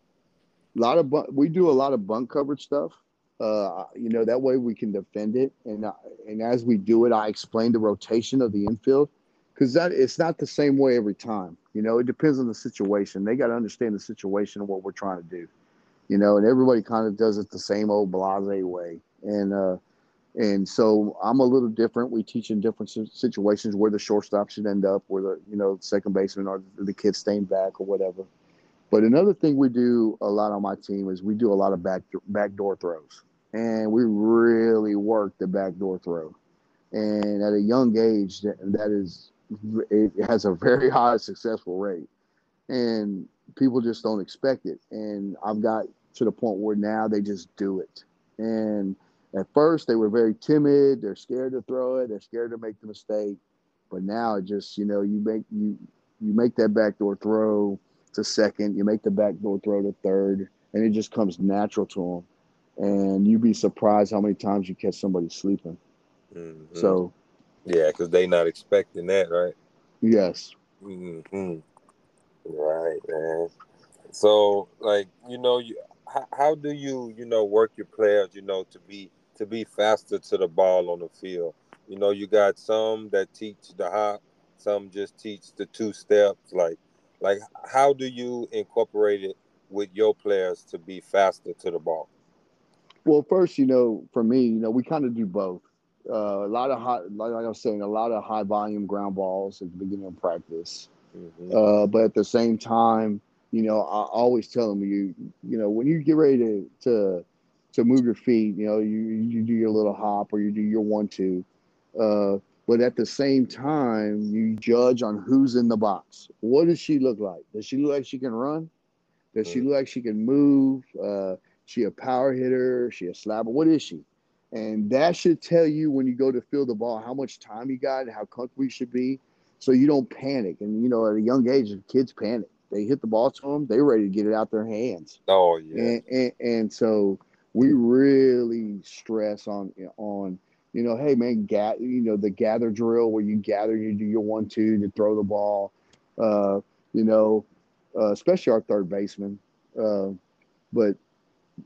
A 0.77 0.81
lot 0.81 0.99
of 0.99 1.11
bunk, 1.11 1.29
we 1.33 1.49
do 1.49 1.71
a 1.71 1.73
lot 1.73 1.93
of 1.93 2.07
bunk 2.07 2.31
coverage 2.31 2.65
stuff. 2.65 2.93
Uh, 3.41 3.85
you 3.95 4.09
know 4.09 4.25
that 4.25 4.41
way 4.41 4.57
we 4.57 4.75
can 4.75 4.91
defend 4.91 5.37
it, 5.37 5.53
and 5.65 5.85
uh, 5.85 5.93
and 6.27 6.43
as 6.43 6.65
we 6.65 6.77
do 6.77 7.05
it, 7.05 7.13
I 7.13 7.29
explain 7.29 7.73
the 7.73 7.79
rotation 7.79 8.43
of 8.43 8.53
the 8.53 8.65
infield 8.65 9.09
because 9.55 9.73
that 9.75 9.93
it's 9.93 10.19
not 10.19 10.39
the 10.39 10.47
same 10.47 10.77
way 10.77 10.97
every 10.97 11.15
time. 11.15 11.57
You 11.73 11.83
know, 11.83 11.99
it 11.99 12.07
depends 12.07 12.41
on 12.41 12.49
the 12.49 12.55
situation. 12.55 13.25
They 13.25 13.37
got 13.37 13.49
to 13.49 13.55
understand 13.55 13.95
the 13.95 14.01
situation 14.01 14.61
and 14.61 14.69
what 14.69 14.83
we're 14.83 14.93
trying 14.93 15.19
to 15.19 15.29
do. 15.29 15.47
You 16.09 16.19
know, 16.19 16.37
and 16.37 16.47
everybody 16.47 16.83
kind 16.83 17.07
of 17.07 17.17
does 17.17 17.39
it 17.39 17.51
the 17.51 17.59
same 17.59 17.91
old 17.91 18.11
blase 18.11 18.65
way 18.65 19.01
and 19.23 19.53
uh, 19.53 19.77
and 20.35 20.69
so 20.69 21.17
I'm 21.23 21.41
a 21.41 21.45
little 21.45 21.69
different. 21.69 22.11
We 22.11 22.23
teach 22.23 22.51
in 22.51 22.61
different 22.61 22.91
situations 23.13 23.75
where 23.75 23.91
the 23.91 23.99
shortstop 23.99 24.51
should 24.51 24.67
end 24.67 24.85
up, 24.85 25.03
where 25.09 25.23
the 25.23 25.41
you 25.51 25.57
know 25.57 25.79
second 25.81 26.13
baseman 26.13 26.47
or 26.47 26.63
the 26.79 26.93
kid 26.93 27.17
staying 27.17 27.45
back 27.45 27.81
or 27.81 27.87
whatever. 27.87 28.25
But 28.91 29.03
another 29.03 29.35
thing 29.35 29.57
we 29.57 29.69
do 29.69 30.17
a 30.21 30.29
lot 30.29 30.53
on 30.53 30.63
my 30.63 30.75
team 30.77 31.11
is 31.11 31.23
we 31.23 31.35
do 31.35 31.53
a 31.53 31.55
lot 31.55 31.73
of 31.73 31.83
back 31.83 32.03
backdoor 32.29 32.77
throws, 32.77 33.23
and 33.53 33.91
we 33.91 34.05
really 34.05 34.95
work 34.95 35.33
the 35.39 35.47
backdoor 35.47 35.99
throw. 35.99 36.35
and 36.93 37.43
at 37.43 37.53
a 37.53 37.61
young 37.61 37.97
age, 37.97 38.41
that, 38.43 38.57
that 38.73 38.91
is 38.91 39.31
it 39.91 40.13
has 40.27 40.45
a 40.45 40.53
very 40.53 40.91
high 40.99 41.17
successful 41.17 41.79
rate, 41.79 42.09
and 42.69 43.27
people 43.57 43.81
just 43.81 44.03
don't 44.03 44.21
expect 44.21 44.67
it. 44.67 44.79
And 44.91 45.37
I've 45.45 45.63
got 45.63 45.87
to 46.15 46.25
the 46.25 46.33
point 46.33 46.59
where 46.59 46.77
now 46.77 47.09
they 47.09 47.21
just 47.21 47.55
do 47.57 47.81
it. 47.81 48.05
And 48.39 48.95
at 49.35 49.47
first, 49.55 49.87
they 49.89 49.95
were 49.95 50.09
very 50.09 50.35
timid. 50.35 51.03
They're 51.03 51.17
scared 51.17 51.53
to 51.53 51.63
throw 51.63 51.99
it. 51.99 52.09
They're 52.09 52.21
scared 52.21 52.51
to 52.53 52.59
make 52.59 52.81
the 52.81 52.87
mistake. 52.87 53.37
But 53.91 54.03
now, 54.03 54.37
it 54.37 54.45
just 54.45 54.77
you 54.77 54.85
know, 54.85 55.01
you 55.03 55.21
make 55.21 55.43
you 55.51 55.79
you 56.21 56.35
make 56.35 56.55
that 56.57 56.71
backdoor 56.71 57.17
throw 57.17 57.79
to 58.15 58.25
second. 58.25 58.77
You 58.77 58.85
make 58.85 59.03
the 59.03 59.11
backdoor 59.11 59.61
throw 59.61 59.83
to 59.83 59.95
third, 60.03 60.49
and 60.75 60.85
it 60.85 60.91
just 60.91 61.13
comes 61.13 61.39
natural 61.39 61.87
to 61.87 62.01
them. 62.01 62.25
And 62.79 63.27
you'd 63.27 63.43
be 63.43 63.55
surprised 63.55 64.13
how 64.13 64.21
many 64.21 64.35
times 64.35 64.69
you 64.69 64.75
catch 64.75 65.01
somebody 65.01 65.29
sleeping. 65.29 65.77
Mm-hmm. 66.35 66.77
So, 66.77 67.13
yeah, 67.65 67.89
because 67.89 68.09
they 68.09 68.27
not 68.27 68.47
expecting 68.47 69.07
that, 69.07 69.31
right? 69.31 69.55
Yes. 70.01 70.55
Mm-hmm. 70.83 71.59
Right, 72.45 72.99
man. 73.09 73.49
So, 74.13 74.69
like, 74.79 75.09
you 75.29 75.39
know, 75.39 75.59
you 75.59 75.77
how, 76.13 76.27
how 76.37 76.55
do 76.55 76.73
you, 76.73 77.13
you 77.17 77.25
know, 77.25 77.45
work 77.45 77.73
your 77.77 77.87
players, 77.87 78.31
you 78.33 78.43
know, 78.43 78.65
to 78.71 78.79
be 78.81 79.11
to 79.37 79.47
be 79.47 79.65
faster 79.65 80.19
to 80.19 80.37
the 80.37 80.49
ball 80.49 80.91
on 80.91 81.01
the 81.01 81.09
field? 81.09 81.55
You 81.89 81.99
know, 81.99 82.11
you 82.11 82.27
got 82.27 82.59
some 82.59 83.09
that 83.11 83.33
teach 83.35 83.75
the 83.77 83.91
hop, 83.91 84.23
some 84.57 84.91
just 84.91 85.19
teach 85.19 85.53
the 85.57 85.67
two 85.67 85.93
steps. 85.93 86.53
Like, 86.53 86.79
like 87.21 87.39
how 87.71 87.93
do 87.93 88.07
you 88.07 88.49
incorporate 88.53 89.25
it 89.25 89.37
with 89.69 89.91
your 89.93 90.15
players 90.15 90.63
to 90.71 90.79
be 90.79 91.01
faster 91.01 91.53
to 91.53 91.71
the 91.71 91.79
ball? 91.79 92.09
Well, 93.09 93.25
first, 93.29 93.57
you 93.57 93.65
know, 93.65 94.05
for 94.13 94.23
me, 94.23 94.43
you 94.43 94.61
know, 94.61 94.71
we 94.71 94.83
kind 94.83 95.05
of 95.07 95.15
do 95.15 95.25
both. 95.25 95.63
Uh, 96.09 96.47
a 96.47 96.49
lot 96.49 96.71
of 96.71 96.81
high, 96.81 97.01
like 97.11 97.33
I 97.33 97.49
was 97.49 97.61
saying, 97.61 97.81
a 97.81 97.87
lot 97.87 98.13
of 98.13 98.23
high 98.23 98.43
volume 98.43 98.87
ground 98.87 99.15
balls 99.15 99.63
at 99.63 99.71
the 99.73 99.79
beginning 99.79 100.07
of 100.07 100.21
practice. 100.21 100.89
Mm-hmm. 101.17 101.57
Uh, 101.57 101.87
but 101.87 102.05
at 102.05 102.15
the 102.15 102.25
same 102.25 102.59
time, 102.59 103.21
you 103.51 103.63
know, 103.63 103.81
I 103.81 104.03
always 104.03 104.49
tell 104.49 104.69
them 104.69 104.83
you, 104.83 105.15
you 105.43 105.57
know, 105.57 105.71
when 105.71 105.87
you 105.87 106.01
get 106.01 106.17
ready 106.17 106.37
to 106.39 106.71
to 106.83 107.25
to 107.73 107.85
move 107.85 108.05
your 108.05 108.15
feet, 108.15 108.57
you 108.57 108.67
know, 108.67 108.79
you 108.79 108.99
you 108.99 109.43
do 109.43 109.55
your 109.55 109.71
little 109.71 109.95
hop 109.95 110.33
or 110.33 110.41
you 110.41 110.51
do 110.51 110.61
your 110.61 110.83
one 110.83 111.09
two. 111.09 111.45
Uh, 111.99 112.39
but 112.67 112.83
at 112.83 112.97
the 112.97 113.07
same 113.07 113.47
time, 113.47 114.21
you 114.31 114.55
judge 114.57 115.03
on 115.03 115.17
who's 115.17 115.57
in 115.57 115.69
the 115.69 115.79
box. 115.79 116.29
What 116.41 116.67
does 116.67 116.79
she 116.79 116.99
look 116.99 117.19
like? 117.19 117.41
Does 117.55 117.65
she 117.65 117.79
look 117.79 117.93
like 117.93 118.07
she 118.07 118.19
can 118.19 118.33
run? 118.33 118.69
Does 119.35 119.49
she 119.49 119.61
mm-hmm. 119.61 119.69
look 119.69 119.77
like 119.77 119.89
she 119.89 120.03
can 120.03 120.27
move? 120.27 120.85
Uh, 121.03 121.37
she 121.69 121.83
a 121.85 121.91
power 121.91 122.33
hitter? 122.33 122.91
She 122.91 123.07
a 123.07 123.13
slapper? 123.13 123.45
What 123.45 123.69
is 123.69 123.83
she? 123.83 124.01
And 124.53 124.91
that 124.91 125.15
should 125.15 125.43
tell 125.43 125.67
you 125.67 125.91
when 125.91 126.07
you 126.07 126.15
go 126.15 126.33
to 126.33 126.41
field 126.41 126.69
the 126.69 126.75
ball 126.75 127.03
how 127.05 127.13
much 127.13 127.39
time 127.39 127.69
you 127.69 127.77
got 127.77 128.03
and 128.03 128.11
how 128.11 128.25
comfortable 128.25 128.65
you 128.65 128.71
should 128.71 128.91
be 128.91 129.21
so 129.59 129.73
you 129.73 129.87
don't 129.87 130.09
panic. 130.09 130.57
And, 130.61 130.83
you 130.83 130.89
know, 130.89 131.07
at 131.07 131.17
a 131.17 131.21
young 131.21 131.49
age, 131.49 131.71
kids 131.87 132.13
panic. 132.13 132.49
They 132.73 132.85
hit 132.85 133.03
the 133.03 133.07
ball 133.07 133.31
to 133.31 133.43
them, 133.43 133.67
they're 133.67 133.85
ready 133.85 134.05
to 134.05 134.09
get 134.09 134.27
it 134.27 134.33
out 134.33 134.51
their 134.51 134.67
hands. 134.67 135.21
Oh, 135.29 135.59
yeah. 135.59 135.83
And, 135.83 136.03
and, 136.11 136.33
and 136.41 136.73
so 136.73 137.19
we 137.53 137.73
really 137.73 138.81
stress 138.83 139.47
on, 139.47 139.73
on, 139.99 140.39
you 140.73 140.83
know, 140.83 140.97
hey, 140.97 141.15
man, 141.15 141.45
get, 141.45 141.81
you 141.81 142.01
know, 142.01 142.17
the 142.17 142.31
gather 142.31 142.71
drill 142.71 143.11
where 143.11 143.23
you 143.23 143.37
gather, 143.37 143.77
you 143.77 143.93
do 143.95 144.05
your 144.05 144.21
one, 144.21 144.49
two 144.49 144.79
to 144.79 144.91
throw 144.93 145.17
the 145.17 145.23
ball, 145.23 145.73
uh, 146.19 146.61
you 146.93 147.05
know, 147.05 147.45
uh, 147.95 148.13
especially 148.13 148.53
our 148.53 148.61
third 148.63 148.89
baseman. 148.89 149.39
Uh, 149.79 150.09
but 150.73 150.97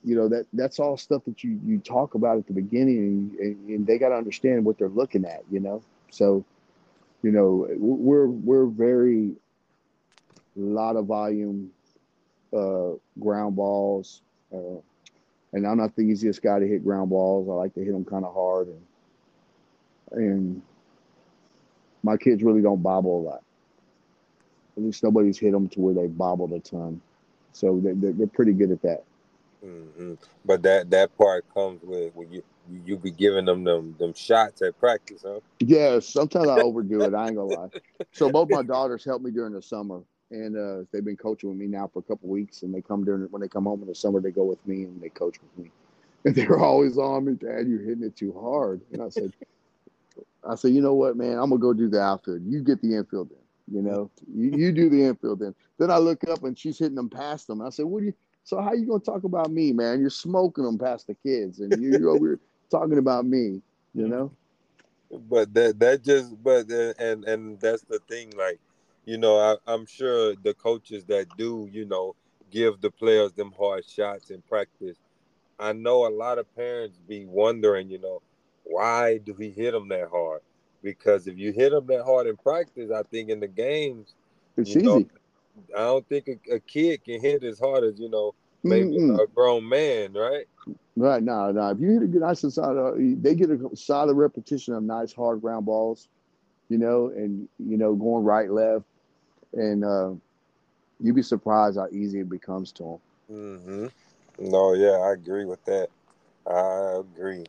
you 0.04 0.14
know 0.14 0.28
that 0.28 0.46
that's 0.52 0.78
all 0.78 0.96
stuff 0.96 1.22
that 1.24 1.42
you 1.44 1.58
you 1.64 1.78
talk 1.78 2.14
about 2.14 2.38
at 2.38 2.46
the 2.46 2.52
beginning 2.52 3.34
and, 3.40 3.68
and 3.68 3.86
they 3.86 3.98
got 3.98 4.10
to 4.10 4.14
understand 4.14 4.64
what 4.64 4.78
they're 4.78 4.88
looking 4.88 5.24
at 5.24 5.42
you 5.50 5.60
know? 5.60 5.82
So 6.10 6.44
you 7.22 7.30
know 7.30 7.66
we're 7.78 8.26
we're 8.26 8.66
very 8.66 9.32
lot 10.56 10.96
of 10.96 11.06
volume 11.06 11.70
uh, 12.54 12.90
ground 13.20 13.56
balls 13.56 14.20
uh, 14.52 14.78
and 15.54 15.66
i'm 15.66 15.78
not 15.78 15.96
the 15.96 16.02
easiest 16.02 16.42
guy 16.42 16.58
to 16.58 16.66
hit 16.66 16.84
ground 16.84 17.08
balls. 17.08 17.48
I 17.48 17.52
like 17.52 17.74
to 17.74 17.80
hit 17.80 17.92
them 17.92 18.04
kind 18.04 18.24
of 18.24 18.34
hard 18.34 18.68
and 18.68 18.82
and 20.12 20.62
my 22.02 22.16
kids 22.16 22.42
really 22.42 22.60
don't 22.60 22.82
bobble 22.82 23.20
a 23.20 23.22
lot. 23.22 23.42
At 24.76 24.82
least 24.82 25.02
nobody's 25.02 25.38
hit 25.38 25.52
them 25.52 25.68
to 25.70 25.80
where 25.80 25.94
they 25.94 26.06
bobbled 26.06 26.52
a 26.52 26.60
ton. 26.60 27.00
So 27.52 27.80
they're, 27.82 28.12
they're 28.12 28.26
pretty 28.26 28.52
good 28.52 28.70
at 28.70 28.82
that 28.82 29.04
Mm-hmm. 29.64 30.14
But 30.44 30.62
that 30.62 30.90
that 30.90 31.16
part 31.16 31.44
comes 31.54 31.80
with 31.82 32.14
when 32.14 32.30
you 32.32 32.42
you 32.84 32.96
be 32.96 33.10
giving 33.10 33.44
them 33.44 33.64
them 33.64 33.94
them 33.98 34.12
shots 34.14 34.62
at 34.62 34.78
practice, 34.78 35.22
huh? 35.24 35.40
Yeah, 35.60 36.00
sometimes 36.00 36.48
I 36.48 36.60
overdo 36.60 37.02
it. 37.02 37.14
I 37.14 37.28
ain't 37.28 37.36
gonna 37.36 37.54
lie. 37.54 37.68
So 38.12 38.30
both 38.30 38.50
my 38.50 38.62
daughters 38.62 39.04
help 39.04 39.22
me 39.22 39.30
during 39.30 39.52
the 39.52 39.62
summer, 39.62 40.02
and 40.30 40.56
uh, 40.56 40.84
they've 40.90 41.04
been 41.04 41.16
coaching 41.16 41.48
with 41.50 41.58
me 41.58 41.66
now 41.66 41.88
for 41.92 42.00
a 42.00 42.02
couple 42.02 42.28
weeks. 42.28 42.62
And 42.62 42.74
they 42.74 42.80
come 42.80 43.04
during 43.04 43.22
when 43.24 43.40
they 43.40 43.48
come 43.48 43.64
home 43.64 43.82
in 43.82 43.88
the 43.88 43.94
summer, 43.94 44.20
they 44.20 44.30
go 44.30 44.44
with 44.44 44.64
me 44.66 44.84
and 44.84 45.00
they 45.00 45.08
coach 45.08 45.36
with 45.40 45.64
me. 45.64 45.70
And 46.24 46.34
they're 46.34 46.58
always 46.58 46.98
on 46.98 47.24
me, 47.24 47.32
Dad. 47.32 47.66
You're 47.68 47.82
hitting 47.82 48.04
it 48.04 48.16
too 48.16 48.32
hard. 48.32 48.80
And 48.92 49.02
I 49.02 49.08
said, 49.08 49.32
I 50.48 50.54
said, 50.54 50.72
you 50.72 50.80
know 50.80 50.94
what, 50.94 51.16
man? 51.16 51.32
I'm 51.32 51.50
gonna 51.50 51.58
go 51.58 51.72
do 51.72 51.88
the 51.88 52.00
outfield. 52.00 52.42
You 52.46 52.62
get 52.62 52.80
the 52.80 52.96
infield 52.96 53.30
in. 53.30 53.74
You 53.74 53.82
know, 53.82 54.10
you, 54.32 54.50
you 54.50 54.72
do 54.72 54.90
the 54.90 55.04
infield 55.04 55.38
then. 55.40 55.54
Then 55.78 55.90
I 55.90 55.98
look 55.98 56.28
up 56.28 56.42
and 56.44 56.58
she's 56.58 56.78
hitting 56.78 56.94
them 56.96 57.08
past 57.08 57.46
them. 57.46 57.62
I 57.62 57.70
said, 57.70 57.86
what 57.86 58.00
do 58.00 58.06
you? 58.06 58.14
So 58.44 58.60
how 58.60 58.72
you 58.72 58.86
gonna 58.86 59.00
talk 59.00 59.24
about 59.24 59.50
me, 59.50 59.72
man? 59.72 60.00
You're 60.00 60.10
smoking 60.10 60.64
them 60.64 60.78
past 60.78 61.06
the 61.06 61.14
kids, 61.14 61.60
and 61.60 61.80
you're 61.82 62.08
over 62.08 62.26
here 62.26 62.40
talking 62.70 62.98
about 62.98 63.24
me. 63.26 63.62
You 63.94 64.08
know. 64.08 64.32
But 65.10 65.52
that 65.54 65.78
that 65.78 66.02
just 66.02 66.42
but 66.42 66.70
uh, 66.70 66.94
and 66.98 67.24
and 67.24 67.60
that's 67.60 67.82
the 67.82 67.98
thing. 68.00 68.32
Like, 68.36 68.58
you 69.04 69.18
know, 69.18 69.38
I, 69.38 69.56
I'm 69.72 69.86
sure 69.86 70.34
the 70.34 70.54
coaches 70.54 71.04
that 71.04 71.26
do, 71.36 71.68
you 71.70 71.84
know, 71.84 72.14
give 72.50 72.80
the 72.80 72.90
players 72.90 73.32
them 73.32 73.52
hard 73.58 73.84
shots 73.84 74.30
in 74.30 74.42
practice. 74.42 74.96
I 75.58 75.72
know 75.72 76.06
a 76.06 76.10
lot 76.10 76.38
of 76.38 76.52
parents 76.56 76.98
be 77.06 77.24
wondering, 77.26 77.90
you 77.90 77.98
know, 77.98 78.22
why 78.64 79.18
do 79.18 79.34
he 79.34 79.50
hit 79.50 79.72
them 79.72 79.88
that 79.88 80.08
hard? 80.08 80.40
Because 80.82 81.28
if 81.28 81.38
you 81.38 81.52
hit 81.52 81.70
them 81.70 81.86
that 81.86 82.04
hard 82.04 82.26
in 82.26 82.36
practice, 82.36 82.90
I 82.90 83.02
think 83.04 83.28
in 83.28 83.38
the 83.38 83.48
games, 83.48 84.14
it's 84.56 84.70
easy. 84.70 84.82
Know, 84.82 85.06
I 85.74 85.80
don't 85.80 86.06
think 86.08 86.28
a, 86.28 86.54
a, 86.54 86.60
kid 86.60 87.04
can 87.04 87.20
hit 87.20 87.44
as 87.44 87.58
hard 87.58 87.84
as 87.84 87.98
you 87.98 88.08
know 88.08 88.34
maybe 88.62 88.90
mm 88.90 89.22
a 89.22 89.26
grown 89.26 89.68
man, 89.68 90.12
right? 90.12 90.46
Right. 90.96 91.22
now, 91.22 91.50
now 91.50 91.70
if 91.70 91.80
you 91.80 91.92
hit 91.92 92.02
a 92.02 92.06
good 92.06 92.20
nice 92.20 92.44
solid, 92.54 93.22
they 93.22 93.34
get 93.34 93.50
a 93.50 93.70
solid 93.74 94.14
repetition 94.14 94.74
of 94.74 94.82
nice 94.82 95.12
hard 95.12 95.40
ground 95.40 95.66
balls, 95.66 96.08
you 96.68 96.78
know, 96.78 97.08
and 97.08 97.48
you 97.58 97.76
know 97.76 97.94
going 97.94 98.24
right, 98.24 98.50
left, 98.50 98.84
and 99.52 99.84
uh, 99.84 100.10
you'd 101.00 101.16
be 101.16 101.22
surprised 101.22 101.78
how 101.78 101.88
easy 101.90 102.20
it 102.20 102.28
becomes 102.28 102.72
to 102.72 102.82
them. 102.82 102.98
Mm-hmm. 103.30 104.50
No, 104.50 104.74
yeah, 104.74 104.98
I 104.98 105.12
agree 105.12 105.44
with 105.44 105.64
that. 105.64 105.88
I 106.46 107.00
agree. 107.00 107.44